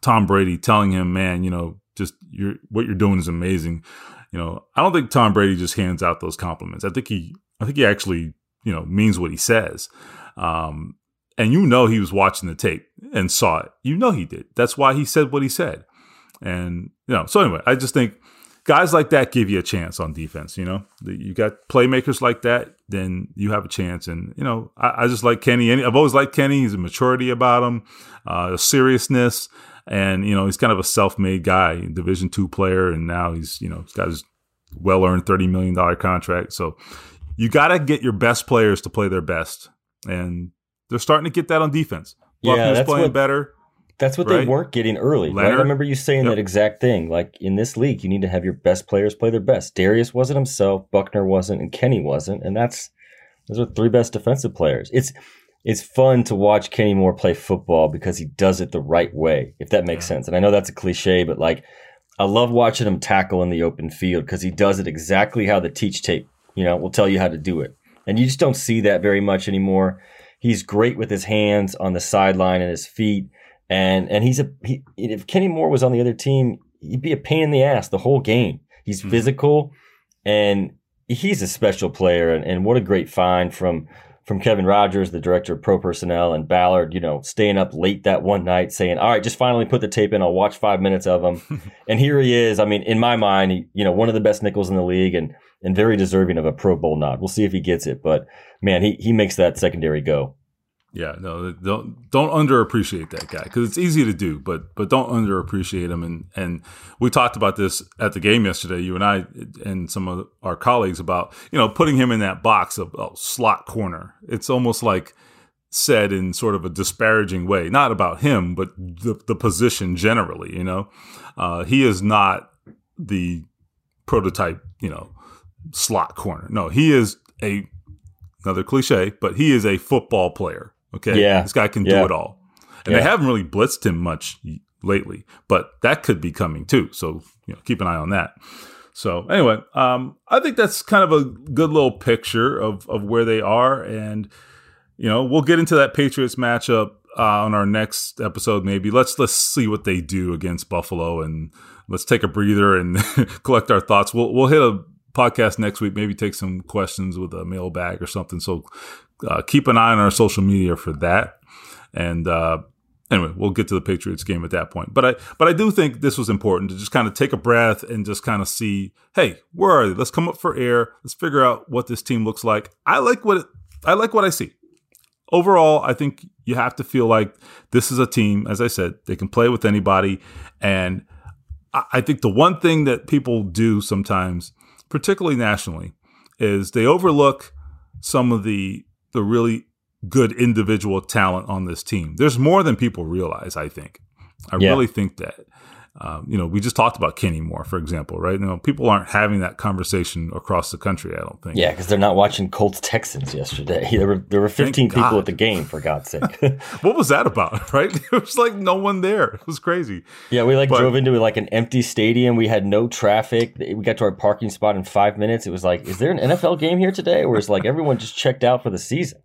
Tom 0.00 0.26
Brady 0.26 0.56
telling 0.56 0.92
him, 0.92 1.12
man, 1.12 1.42
you 1.42 1.50
know, 1.50 1.80
just 1.96 2.14
you're, 2.30 2.54
what 2.68 2.86
you're 2.86 2.94
doing 2.94 3.18
is 3.18 3.28
amazing. 3.28 3.84
You 4.32 4.38
know, 4.38 4.64
I 4.76 4.82
don't 4.82 4.92
think 4.92 5.10
Tom 5.10 5.32
Brady 5.32 5.56
just 5.56 5.74
hands 5.74 6.02
out 6.02 6.20
those 6.20 6.36
compliments. 6.36 6.84
I 6.84 6.90
think 6.90 7.08
he, 7.08 7.34
I 7.58 7.64
think 7.64 7.76
he 7.76 7.84
actually, 7.84 8.34
you 8.64 8.72
know, 8.72 8.84
means 8.84 9.18
what 9.18 9.32
he 9.32 9.36
says. 9.36 9.88
Um, 10.36 10.94
and 11.40 11.54
you 11.54 11.62
know 11.66 11.86
he 11.86 11.98
was 11.98 12.12
watching 12.12 12.50
the 12.50 12.54
tape 12.54 12.86
and 13.14 13.32
saw 13.32 13.60
it. 13.60 13.72
You 13.82 13.96
know 13.96 14.10
he 14.10 14.26
did. 14.26 14.44
That's 14.56 14.76
why 14.76 14.92
he 14.92 15.06
said 15.06 15.32
what 15.32 15.42
he 15.42 15.48
said. 15.48 15.86
And 16.42 16.90
you 17.08 17.14
know, 17.14 17.24
so 17.24 17.40
anyway, 17.40 17.62
I 17.64 17.76
just 17.76 17.94
think 17.94 18.14
guys 18.64 18.92
like 18.92 19.08
that 19.08 19.32
give 19.32 19.48
you 19.48 19.58
a 19.58 19.62
chance 19.62 19.98
on 19.98 20.12
defense. 20.12 20.58
You 20.58 20.66
know, 20.66 20.84
you 21.02 21.32
got 21.32 21.66
playmakers 21.70 22.20
like 22.20 22.42
that, 22.42 22.74
then 22.90 23.28
you 23.36 23.52
have 23.52 23.64
a 23.64 23.68
chance. 23.68 24.06
And 24.06 24.34
you 24.36 24.44
know, 24.44 24.70
I, 24.76 25.04
I 25.04 25.08
just 25.08 25.24
like 25.24 25.40
Kenny. 25.40 25.72
I've 25.72 25.96
always 25.96 26.12
liked 26.12 26.34
Kenny. 26.34 26.60
He's 26.60 26.74
a 26.74 26.78
maturity 26.78 27.30
about 27.30 27.62
him, 27.62 27.84
uh, 28.26 28.50
a 28.52 28.58
seriousness, 28.58 29.48
and 29.86 30.28
you 30.28 30.34
know, 30.34 30.44
he's 30.44 30.58
kind 30.58 30.74
of 30.74 30.78
a 30.78 30.84
self-made 30.84 31.42
guy, 31.42 31.80
Division 31.90 32.28
two 32.28 32.48
player, 32.48 32.92
and 32.92 33.06
now 33.06 33.32
he's 33.32 33.62
you 33.62 33.70
know 33.70 33.80
he's 33.80 33.94
got 33.94 34.08
his 34.08 34.24
well-earned 34.78 35.24
thirty 35.24 35.46
million 35.46 35.72
dollar 35.74 35.96
contract. 35.96 36.52
So 36.52 36.76
you 37.36 37.48
got 37.48 37.68
to 37.68 37.78
get 37.78 38.02
your 38.02 38.12
best 38.12 38.46
players 38.46 38.82
to 38.82 38.90
play 38.90 39.08
their 39.08 39.22
best, 39.22 39.70
and 40.06 40.50
they're 40.90 40.98
starting 40.98 41.24
to 41.24 41.30
get 41.30 41.48
that 41.48 41.62
on 41.62 41.70
defense. 41.70 42.16
Buckner's 42.42 42.58
yeah, 42.58 42.72
that's 42.72 42.86
playing 42.86 43.04
what, 43.04 43.12
better. 43.12 43.54
That's 43.98 44.16
what 44.16 44.28
right? 44.28 44.38
they 44.38 44.46
weren't 44.46 44.72
getting 44.72 44.96
early. 44.96 45.30
Right? 45.30 45.46
I 45.46 45.50
remember 45.50 45.84
you 45.84 45.94
saying 45.94 46.24
yep. 46.24 46.32
that 46.32 46.38
exact 46.38 46.80
thing. 46.80 47.08
Like 47.08 47.36
in 47.40 47.56
this 47.56 47.76
league, 47.76 48.02
you 48.02 48.08
need 48.08 48.22
to 48.22 48.28
have 48.28 48.44
your 48.44 48.54
best 48.54 48.88
players 48.88 49.14
play 49.14 49.30
their 49.30 49.40
best. 49.40 49.74
Darius 49.74 50.14
wasn't 50.14 50.38
himself, 50.38 50.90
Buckner 50.90 51.24
wasn't, 51.24 51.60
and 51.60 51.70
Kenny 51.70 52.00
wasn't, 52.00 52.42
and 52.42 52.56
that's 52.56 52.90
those 53.48 53.58
are 53.58 53.66
three 53.66 53.88
best 53.88 54.12
defensive 54.12 54.54
players. 54.54 54.90
It's 54.92 55.12
it's 55.64 55.82
fun 55.82 56.24
to 56.24 56.34
watch 56.34 56.70
Kenny 56.70 56.94
Moore 56.94 57.12
play 57.12 57.34
football 57.34 57.88
because 57.88 58.16
he 58.16 58.24
does 58.24 58.60
it 58.60 58.72
the 58.72 58.80
right 58.80 59.14
way, 59.14 59.54
if 59.58 59.68
that 59.70 59.84
makes 59.84 60.04
yeah. 60.04 60.16
sense. 60.16 60.26
And 60.26 60.36
I 60.36 60.40
know 60.40 60.50
that's 60.50 60.70
a 60.70 60.74
cliche, 60.74 61.24
but 61.24 61.38
like 61.38 61.62
I 62.18 62.24
love 62.24 62.50
watching 62.50 62.86
him 62.86 63.00
tackle 63.00 63.42
in 63.42 63.50
the 63.50 63.62
open 63.62 63.90
field 63.90 64.24
because 64.24 64.42
he 64.42 64.50
does 64.50 64.78
it 64.78 64.86
exactly 64.86 65.46
how 65.46 65.60
the 65.60 65.68
teach 65.68 66.02
tape, 66.02 66.28
you 66.54 66.64
know, 66.64 66.76
will 66.76 66.90
tell 66.90 67.08
you 67.08 67.18
how 67.18 67.28
to 67.28 67.38
do 67.38 67.60
it. 67.60 67.76
And 68.06 68.18
you 68.18 68.24
just 68.24 68.40
don't 68.40 68.56
see 68.56 68.80
that 68.82 69.02
very 69.02 69.20
much 69.20 69.46
anymore. 69.46 70.02
He's 70.40 70.62
great 70.62 70.96
with 70.96 71.10
his 71.10 71.24
hands 71.24 71.74
on 71.76 71.92
the 71.92 72.00
sideline 72.00 72.62
and 72.62 72.70
his 72.70 72.86
feet. 72.86 73.28
And 73.68 74.10
and 74.10 74.24
he's 74.24 74.40
a 74.40 74.50
he, 74.64 74.82
if 74.96 75.26
Kenny 75.26 75.46
Moore 75.46 75.68
was 75.68 75.84
on 75.84 75.92
the 75.92 76.00
other 76.00 76.14
team, 76.14 76.58
he'd 76.80 77.02
be 77.02 77.12
a 77.12 77.16
pain 77.16 77.44
in 77.44 77.50
the 77.50 77.62
ass 77.62 77.88
the 77.88 77.98
whole 77.98 78.20
game. 78.20 78.60
He's 78.84 79.00
mm-hmm. 79.00 79.10
physical, 79.10 79.72
and 80.24 80.72
he's 81.06 81.42
a 81.42 81.46
special 81.46 81.90
player. 81.90 82.34
And, 82.34 82.44
and 82.44 82.64
what 82.64 82.76
a 82.76 82.80
great 82.80 83.08
find 83.08 83.54
from 83.54 83.86
from 84.24 84.40
Kevin 84.40 84.64
Rogers, 84.64 85.10
the 85.10 85.20
director 85.20 85.52
of 85.52 85.62
pro 85.62 85.78
personnel, 85.78 86.32
and 86.32 86.48
Ballard, 86.48 86.94
you 86.94 87.00
know, 87.00 87.20
staying 87.22 87.58
up 87.58 87.74
late 87.74 88.04
that 88.04 88.22
one 88.22 88.44
night 88.44 88.72
saying, 88.72 88.98
all 88.98 89.10
right, 89.10 89.22
just 89.22 89.36
finally 89.36 89.66
put 89.66 89.80
the 89.80 89.88
tape 89.88 90.12
in. 90.12 90.22
I'll 90.22 90.32
watch 90.32 90.56
five 90.56 90.80
minutes 90.80 91.06
of 91.06 91.22
him. 91.22 91.62
and 91.88 92.00
here 92.00 92.18
he 92.18 92.34
is. 92.34 92.58
I 92.58 92.64
mean, 92.64 92.82
in 92.82 92.98
my 92.98 93.16
mind, 93.16 93.52
he, 93.52 93.66
you 93.72 93.84
know, 93.84 93.92
one 93.92 94.08
of 94.08 94.14
the 94.14 94.20
best 94.20 94.42
nickels 94.42 94.70
in 94.70 94.76
the 94.76 94.82
league 94.84 95.14
and, 95.14 95.34
and 95.62 95.76
very 95.76 95.96
deserving 95.96 96.38
of 96.38 96.46
a 96.46 96.52
Pro 96.52 96.76
Bowl 96.76 96.96
nod. 96.96 97.20
We'll 97.20 97.28
see 97.28 97.44
if 97.44 97.52
he 97.52 97.60
gets 97.60 97.86
it, 97.86 98.02
but 98.02 98.26
man, 98.62 98.82
he, 98.82 98.96
he 98.98 99.12
makes 99.12 99.36
that 99.36 99.58
secondary 99.58 100.00
go. 100.00 100.36
Yeah, 100.92 101.14
no, 101.20 101.52
don't 101.52 102.10
don't 102.10 102.30
underappreciate 102.30 103.10
that 103.10 103.28
guy 103.28 103.44
because 103.44 103.68
it's 103.68 103.78
easy 103.78 104.04
to 104.04 104.12
do, 104.12 104.40
but 104.40 104.74
but 104.74 104.90
don't 104.90 105.08
underappreciate 105.08 105.88
him. 105.88 106.02
And 106.02 106.24
and 106.34 106.62
we 106.98 107.10
talked 107.10 107.36
about 107.36 107.54
this 107.54 107.80
at 108.00 108.12
the 108.12 108.18
game 108.18 108.44
yesterday, 108.44 108.80
you 108.80 108.96
and 108.96 109.04
I 109.04 109.26
and 109.64 109.88
some 109.88 110.08
of 110.08 110.26
our 110.42 110.56
colleagues 110.56 110.98
about 110.98 111.32
you 111.52 111.58
know 111.58 111.68
putting 111.68 111.96
him 111.96 112.10
in 112.10 112.18
that 112.20 112.42
box 112.42 112.76
of 112.76 112.92
oh, 112.98 113.12
slot 113.14 113.66
corner. 113.66 114.14
It's 114.28 114.50
almost 114.50 114.82
like 114.82 115.14
said 115.70 116.12
in 116.12 116.32
sort 116.32 116.56
of 116.56 116.64
a 116.64 116.68
disparaging 116.68 117.46
way, 117.46 117.70
not 117.70 117.92
about 117.92 118.20
him, 118.20 118.56
but 118.56 118.76
the 118.76 119.20
the 119.28 119.36
position 119.36 119.94
generally. 119.94 120.56
You 120.56 120.64
know, 120.64 120.88
uh, 121.36 121.62
he 121.62 121.86
is 121.86 122.02
not 122.02 122.50
the 122.98 123.44
prototype, 124.06 124.60
you 124.80 124.90
know, 124.90 125.14
slot 125.72 126.16
corner. 126.16 126.46
No, 126.50 126.68
he 126.68 126.92
is 126.92 127.16
a 127.42 127.66
another 128.44 128.62
cliche, 128.62 129.12
but 129.20 129.36
he 129.36 129.52
is 129.52 129.66
a 129.66 129.76
football 129.76 130.30
player 130.30 130.72
Okay. 130.94 131.20
Yeah. 131.20 131.42
This 131.42 131.52
guy 131.52 131.68
can 131.68 131.84
yeah. 131.84 132.00
do 132.00 132.04
it 132.06 132.12
all. 132.12 132.38
And 132.84 132.92
yeah. 132.92 132.98
they 132.98 133.02
haven't 133.02 133.26
really 133.26 133.44
blitzed 133.44 133.84
him 133.84 133.98
much 133.98 134.38
lately, 134.82 135.24
but 135.48 135.72
that 135.82 136.02
could 136.02 136.20
be 136.20 136.32
coming 136.32 136.64
too. 136.64 136.88
So, 136.92 137.22
you 137.46 137.54
know, 137.54 137.60
keep 137.64 137.80
an 137.80 137.86
eye 137.86 137.96
on 137.96 138.10
that. 138.10 138.34
So 138.92 139.26
anyway, 139.28 139.58
um, 139.74 140.16
I 140.28 140.40
think 140.40 140.56
that's 140.56 140.82
kind 140.82 141.04
of 141.04 141.12
a 141.12 141.24
good 141.24 141.70
little 141.70 141.92
picture 141.92 142.58
of, 142.58 142.88
of 142.88 143.04
where 143.04 143.24
they 143.24 143.40
are. 143.40 143.82
And, 143.82 144.28
you 144.96 145.08
know, 145.08 145.24
we'll 145.24 145.42
get 145.42 145.58
into 145.58 145.74
that 145.76 145.94
Patriots 145.94 146.34
matchup 146.34 146.92
uh, 147.18 147.44
on 147.44 147.54
our 147.54 147.66
next 147.66 148.20
episode. 148.20 148.64
Maybe 148.64 148.90
let's, 148.90 149.18
let's 149.18 149.34
see 149.34 149.66
what 149.66 149.84
they 149.84 150.00
do 150.00 150.32
against 150.32 150.68
Buffalo 150.68 151.20
and 151.20 151.52
let's 151.88 152.04
take 152.04 152.22
a 152.22 152.28
breather 152.28 152.76
and 152.76 152.96
collect 153.42 153.70
our 153.70 153.80
thoughts. 153.80 154.12
We'll, 154.12 154.32
we'll 154.32 154.48
hit 154.48 154.62
a 154.62 154.82
podcast 155.12 155.58
next 155.58 155.80
week, 155.80 155.94
maybe 155.94 156.14
take 156.14 156.34
some 156.34 156.60
questions 156.60 157.18
with 157.18 157.32
a 157.34 157.44
mailbag 157.44 158.02
or 158.02 158.06
something. 158.06 158.40
So 158.40 158.64
uh, 159.26 159.42
keep 159.42 159.68
an 159.68 159.76
eye 159.76 159.92
on 159.92 159.98
our 159.98 160.10
social 160.10 160.42
media 160.42 160.76
for 160.76 160.92
that. 160.94 161.38
And 161.92 162.28
uh, 162.28 162.58
anyway, 163.10 163.32
we'll 163.36 163.50
get 163.50 163.68
to 163.68 163.74
the 163.74 163.80
Patriots 163.80 164.24
game 164.24 164.44
at 164.44 164.50
that 164.52 164.70
point. 164.70 164.94
But 164.94 165.04
I 165.04 165.14
but 165.38 165.48
I 165.48 165.52
do 165.52 165.70
think 165.70 166.00
this 166.00 166.16
was 166.16 166.28
important 166.28 166.70
to 166.70 166.76
just 166.76 166.92
kind 166.92 167.08
of 167.08 167.14
take 167.14 167.32
a 167.32 167.36
breath 167.36 167.82
and 167.82 168.06
just 168.06 168.22
kind 168.22 168.40
of 168.40 168.48
see, 168.48 168.92
hey, 169.14 169.38
where 169.52 169.70
are 169.72 169.88
they? 169.88 169.94
Let's 169.94 170.10
come 170.10 170.28
up 170.28 170.38
for 170.38 170.56
air. 170.56 170.92
Let's 171.02 171.14
figure 171.14 171.44
out 171.44 171.70
what 171.70 171.86
this 171.86 172.02
team 172.02 172.24
looks 172.24 172.44
like. 172.44 172.70
I 172.86 172.98
like 172.98 173.24
what 173.24 173.38
it, 173.38 173.46
I 173.84 173.94
like 173.94 174.14
what 174.14 174.24
I 174.24 174.30
see. 174.30 174.52
Overall, 175.32 175.82
I 175.84 175.94
think 175.94 176.26
you 176.44 176.56
have 176.56 176.74
to 176.76 176.84
feel 176.84 177.06
like 177.06 177.34
this 177.70 177.92
is 177.92 177.98
a 177.98 178.06
team. 178.06 178.46
As 178.48 178.60
I 178.60 178.66
said, 178.66 178.94
they 179.06 179.14
can 179.14 179.28
play 179.28 179.48
with 179.48 179.64
anybody, 179.64 180.20
and 180.60 181.04
I, 181.72 181.84
I 181.94 182.00
think 182.00 182.20
the 182.20 182.30
one 182.30 182.58
thing 182.60 182.84
that 182.84 183.06
people 183.06 183.44
do 183.44 183.80
sometimes, 183.80 184.52
particularly 184.90 185.36
nationally, 185.36 185.92
is 186.38 186.72
they 186.72 186.84
overlook 186.84 187.54
some 188.00 188.32
of 188.32 188.42
the 188.44 188.84
the 189.12 189.22
really 189.22 189.64
good 190.08 190.32
individual 190.32 191.00
talent 191.00 191.48
on 191.48 191.64
this 191.64 191.82
team. 191.82 192.16
There's 192.16 192.38
more 192.38 192.62
than 192.62 192.76
people 192.76 193.04
realize, 193.06 193.56
I 193.56 193.68
think. 193.68 194.00
I 194.50 194.56
yeah. 194.58 194.70
really 194.70 194.86
think 194.86 195.16
that. 195.16 195.34
Um, 195.96 196.24
you 196.28 196.38
know, 196.38 196.46
we 196.46 196.60
just 196.60 196.76
talked 196.76 196.96
about 196.96 197.16
Kenny 197.16 197.40
Moore, 197.40 197.64
for 197.64 197.76
example, 197.76 198.18
right? 198.20 198.38
You 198.38 198.46
know, 198.46 198.58
people 198.58 198.88
aren't 198.88 199.08
having 199.08 199.40
that 199.40 199.56
conversation 199.56 200.30
across 200.34 200.70
the 200.70 200.78
country. 200.78 201.14
I 201.16 201.20
don't 201.20 201.42
think. 201.42 201.56
Yeah, 201.56 201.70
because 201.70 201.88
they're 201.88 201.98
not 201.98 202.14
watching 202.14 202.48
Colts 202.48 202.78
Texans 202.80 203.34
yesterday. 203.34 203.88
There 204.00 204.06
were 204.06 204.18
there 204.18 204.40
were 204.40 204.48
15 204.48 204.88
people 204.88 205.18
at 205.18 205.26
the 205.26 205.32
game, 205.32 205.64
for 205.64 205.80
God's 205.80 206.10
sake. 206.10 206.22
what 206.80 206.96
was 206.96 207.08
that 207.08 207.26
about? 207.26 207.72
Right? 207.72 207.94
It 207.94 208.12
was 208.12 208.38
like 208.38 208.54
no 208.54 208.76
one 208.76 209.00
there. 209.00 209.34
It 209.34 209.46
was 209.46 209.58
crazy. 209.58 210.04
Yeah, 210.30 210.44
we 210.44 210.56
like 210.56 210.70
but, 210.70 210.78
drove 210.78 210.94
into 210.94 211.10
like 211.18 211.36
an 211.36 211.48
empty 211.48 211.82
stadium. 211.82 212.36
We 212.36 212.46
had 212.48 212.64
no 212.64 212.88
traffic. 212.88 213.56
We 213.58 213.74
got 213.74 213.98
to 213.98 214.04
our 214.04 214.12
parking 214.12 214.48
spot 214.48 214.76
in 214.76 214.84
five 214.84 215.18
minutes. 215.18 215.46
It 215.46 215.50
was 215.50 215.64
like, 215.64 215.86
is 215.86 215.98
there 215.98 216.10
an 216.10 216.18
NFL 216.18 216.58
game 216.60 216.78
here 216.78 216.92
today? 216.92 217.24
Or 217.24 217.36
is 217.36 217.50
like 217.50 217.66
everyone 217.66 217.98
just 217.98 218.16
checked 218.16 218.44
out 218.44 218.62
for 218.62 218.70
the 218.70 218.78
season? 218.78 219.20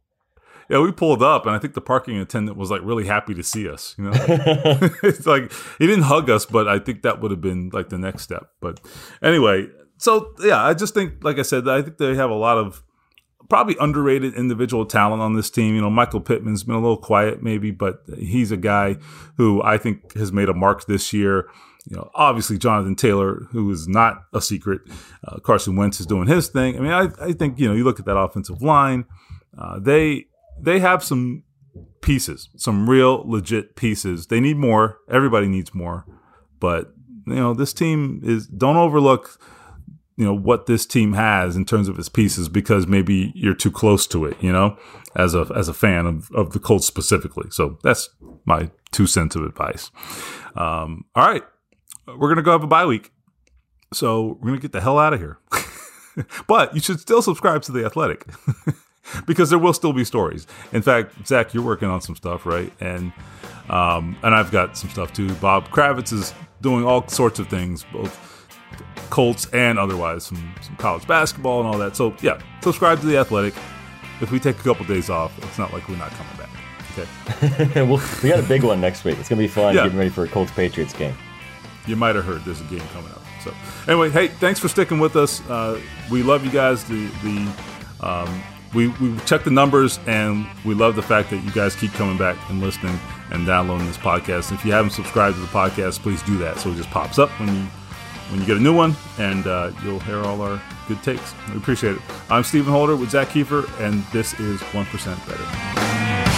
Yeah, 0.70 0.80
we 0.80 0.92
pulled 0.92 1.22
up, 1.22 1.46
and 1.46 1.56
I 1.56 1.60
think 1.60 1.74
the 1.74 1.82
parking 1.82 2.18
attendant 2.18 2.58
was 2.58 2.72
like 2.72 2.82
really 2.84 3.06
happy 3.06 3.34
to 3.34 3.44
see 3.44 3.70
us. 3.70 3.96
You 3.98 4.06
know, 4.06 4.12
it's 5.04 5.26
like 5.26 5.52
he 5.80 5.88
didn't 5.88 6.06
hug 6.06 6.30
us, 6.30 6.46
but 6.46 6.68
I 6.68 6.80
think 6.80 7.04
that 7.04 7.22
would 7.22 7.32
have 7.32 7.42
been 7.42 7.70
like 7.72 7.90
the 7.90 7.98
next 7.98 8.24
step. 8.24 8.52
But 8.62 8.80
anyway, 9.22 9.68
so 9.98 10.34
yeah, 10.40 10.64
I 10.64 10.74
just 10.74 10.94
think, 10.94 11.24
like 11.24 11.40
I 11.40 11.44
said, 11.44 11.68
I 11.68 11.82
think 11.82 11.98
they 11.98 12.16
have 12.16 12.30
a 12.30 12.36
lot 12.36 12.58
of 12.58 12.84
probably 13.50 13.76
underrated 13.80 14.34
individual 14.34 14.86
talent 14.86 15.22
on 15.22 15.36
this 15.36 15.50
team. 15.50 15.76
You 15.76 15.82
know, 15.82 15.90
Michael 15.90 16.22
Pittman's 16.22 16.64
been 16.64 16.76
a 16.76 16.80
little 16.80 16.98
quiet, 16.98 17.44
maybe, 17.44 17.72
but 17.72 18.02
he's 18.18 18.52
a 18.52 18.58
guy 18.58 18.98
who 19.38 19.62
I 19.62 19.78
think 19.78 20.16
has 20.16 20.32
made 20.32 20.50
a 20.50 20.54
mark 20.54 20.86
this 20.88 21.14
year. 21.14 21.48
You 21.88 21.98
know, 21.98 22.10
obviously 22.16 22.58
Jonathan 22.58 22.96
Taylor, 22.96 23.46
who 23.52 23.70
is 23.72 23.88
not 23.88 24.24
a 24.34 24.42
secret. 24.42 24.82
Uh, 25.24 25.38
Carson 25.40 25.76
Wentz 25.76 26.00
is 26.00 26.08
doing 26.08 26.28
his 26.28 26.48
thing. 26.48 26.78
I 26.78 26.80
mean, 26.80 26.92
I, 26.92 27.10
I 27.22 27.34
think 27.34 27.60
you 27.60 27.68
know, 27.68 27.76
you 27.76 27.84
look 27.84 28.00
at 28.00 28.06
that 28.06 28.18
offensive 28.18 28.64
line. 28.64 29.06
Uh, 29.56 29.80
they 29.80 30.26
they 30.60 30.80
have 30.80 31.04
some 31.04 31.44
pieces, 32.02 32.50
some 32.56 32.90
real 32.90 33.24
legit 33.26 33.76
pieces. 33.76 34.28
They 34.28 34.40
need 34.40 34.58
more. 34.58 35.00
Everybody 35.10 35.48
needs 35.48 35.74
more. 35.74 36.06
But, 36.60 36.94
you 37.28 37.36
know, 37.36 37.54
this 37.54 37.74
team 37.74 38.22
is 38.24 38.48
don't 38.48 38.78
overlook 38.78 39.40
you 40.18 40.24
know 40.24 40.34
what 40.34 40.66
this 40.66 40.86
team 40.86 41.14
has 41.14 41.56
in 41.56 41.66
terms 41.66 41.88
of 41.88 42.00
its 42.00 42.10
pieces 42.10 42.48
because 42.48 42.88
maybe 42.88 43.32
you're 43.36 43.54
too 43.54 43.72
close 43.72 44.08
to 44.08 44.26
it, 44.26 44.38
you 44.42 44.52
know, 44.52 44.78
as 45.16 45.36
a 45.36 45.46
as 45.56 45.68
a 45.68 45.74
fan 45.74 46.06
of, 46.06 46.32
of 46.32 46.54
the 46.54 46.60
Colts 46.60 46.88
specifically. 46.88 47.50
So 47.52 47.78
that's 47.84 48.10
my 48.46 48.72
two 48.92 49.08
cents 49.08 49.36
of 49.36 49.44
advice. 49.44 49.92
Um, 50.56 51.06
all 51.16 51.28
right, 51.28 51.44
we're 52.08 52.30
gonna 52.30 52.42
go 52.42 52.52
have 52.54 52.64
a 52.64 52.68
bye 52.68 52.86
week, 52.86 53.12
so 53.94 54.38
we're 54.40 54.50
gonna 54.50 54.62
get 54.62 54.72
the 54.72 54.82
hell 54.82 55.00
out 55.00 55.14
of 55.14 55.20
here. 55.20 55.40
but 56.48 56.74
you 56.74 56.80
should 56.80 57.00
still 57.00 57.22
subscribe 57.22 57.62
to 57.64 57.74
the 57.74 57.86
Athletic. 57.86 58.26
because 59.26 59.50
there 59.50 59.60
will 59.60 59.74
still 59.74 59.94
be 59.94 60.04
stories. 60.04 60.48
In 60.72 60.82
fact, 60.82 61.28
Zak, 61.28 61.54
you're 61.54 61.64
working 61.64 61.90
on 61.90 62.02
some 62.02 62.16
stuff, 62.16 62.46
right? 62.46 62.72
And 62.80 63.12
um, 63.70 64.16
and 64.24 64.36
I've 64.36 64.52
got 64.52 64.78
some 64.78 64.90
stuff 64.90 65.14
too. 65.14 65.34
Bob 65.36 65.70
Kravitz 65.70 66.14
is 66.14 66.34
doing 66.62 66.86
all 66.86 67.08
sorts 67.08 67.40
of 67.40 67.48
things, 67.48 67.86
both 67.92 68.22
Colts 69.10 69.48
and 69.54 69.80
otherwise, 69.80 70.26
some, 70.26 70.54
some 70.62 70.76
college 70.78 71.08
basketball 71.08 71.60
and 71.60 71.68
all 71.68 71.78
that. 71.80 71.96
So 71.96 72.16
yeah, 72.22 72.40
subscribe 72.62 73.00
to 73.02 73.06
the 73.06 73.18
Athletic. 73.18 73.56
If 74.22 74.32
we 74.32 74.40
take 74.40 74.60
a 74.60 74.64
couple 74.64 74.86
days 74.86 75.10
off, 75.10 75.38
it's 75.44 75.58
not 75.58 75.74
like 75.74 75.88
we're 75.90 75.98
not 75.98 76.12
coming 76.12 76.38
back. 76.38 76.50
Okay. 76.98 77.82
well, 77.84 78.02
we 78.24 78.30
got 78.30 78.40
a 78.40 78.48
big 78.48 78.64
one 78.64 78.80
next 78.80 79.04
week. 79.04 79.18
It's 79.20 79.30
gonna 79.30 79.42
be 79.42 79.48
fun 79.48 79.76
yeah. 79.76 79.84
getting 79.84 79.98
ready 79.98 80.10
for 80.10 80.24
a 80.24 80.28
Colts 80.28 80.52
Patriots 80.52 80.94
game. 80.94 81.16
You 81.88 81.96
might 81.96 82.16
have 82.16 82.26
heard 82.26 82.44
there's 82.46 82.62
a 82.62 82.66
game 82.66 82.82
coming 82.94 83.12
up. 83.12 83.22
So 83.44 83.54
anyway, 83.88 84.10
hey, 84.10 84.28
thanks 84.28 84.60
for 84.60 84.68
sticking 84.68 85.00
with 85.00 85.16
us. 85.16 85.48
Uh, 85.50 85.80
we 86.10 86.24
love 86.24 86.46
you 86.46 86.52
guys. 86.52 86.84
The 86.86 87.08
the 87.24 88.08
um, 88.08 88.42
we, 88.76 88.90
we 88.90 89.18
check 89.20 89.44
the 89.44 89.52
numbers 89.52 90.00
and 90.06 90.46
we 90.66 90.76
love 90.76 90.96
the 90.96 91.02
fact 91.02 91.30
that 91.30 91.38
you 91.38 91.52
guys 91.52 91.76
keep 91.76 91.92
coming 91.94 92.18
back 92.18 92.38
and 92.50 92.62
listening 92.62 93.00
and 93.32 93.48
downloading 93.48 93.88
this 93.88 93.98
podcast. 93.98 94.52
if 94.52 94.66
you 94.66 94.72
haven't 94.72 94.92
subscribed 94.92 95.36
to 95.38 95.42
the 95.42 95.48
podcast, 95.48 96.00
please 96.00 96.22
do 96.24 96.38
that 96.38 96.60
so 96.60 96.70
it 96.70 96.76
just 96.76 96.90
pops 96.92 97.18
up 97.18 97.30
when 97.40 97.50
you 97.50 97.68
when 98.30 98.42
you 98.42 98.48
get 98.48 98.58
a 98.58 98.60
new 98.60 98.76
one 98.76 98.96
and 99.20 99.46
uh, 99.46 99.72
you'll 99.84 100.00
hear 100.00 100.20
all 100.24 100.42
our 100.42 100.62
good 100.88 101.02
takes. 101.04 101.34
We 101.52 101.58
appreciate 101.58 101.96
it. 101.96 102.02
I'm 102.30 102.44
Stephen 102.44 102.72
Holder 102.72 102.96
with 102.96 103.12
Zak 103.12 103.30
Keefer, 103.30 103.66
and 103.80 104.04
this 104.06 104.40
is 104.40 104.60
1% 104.62 105.28
Better. 105.28 106.35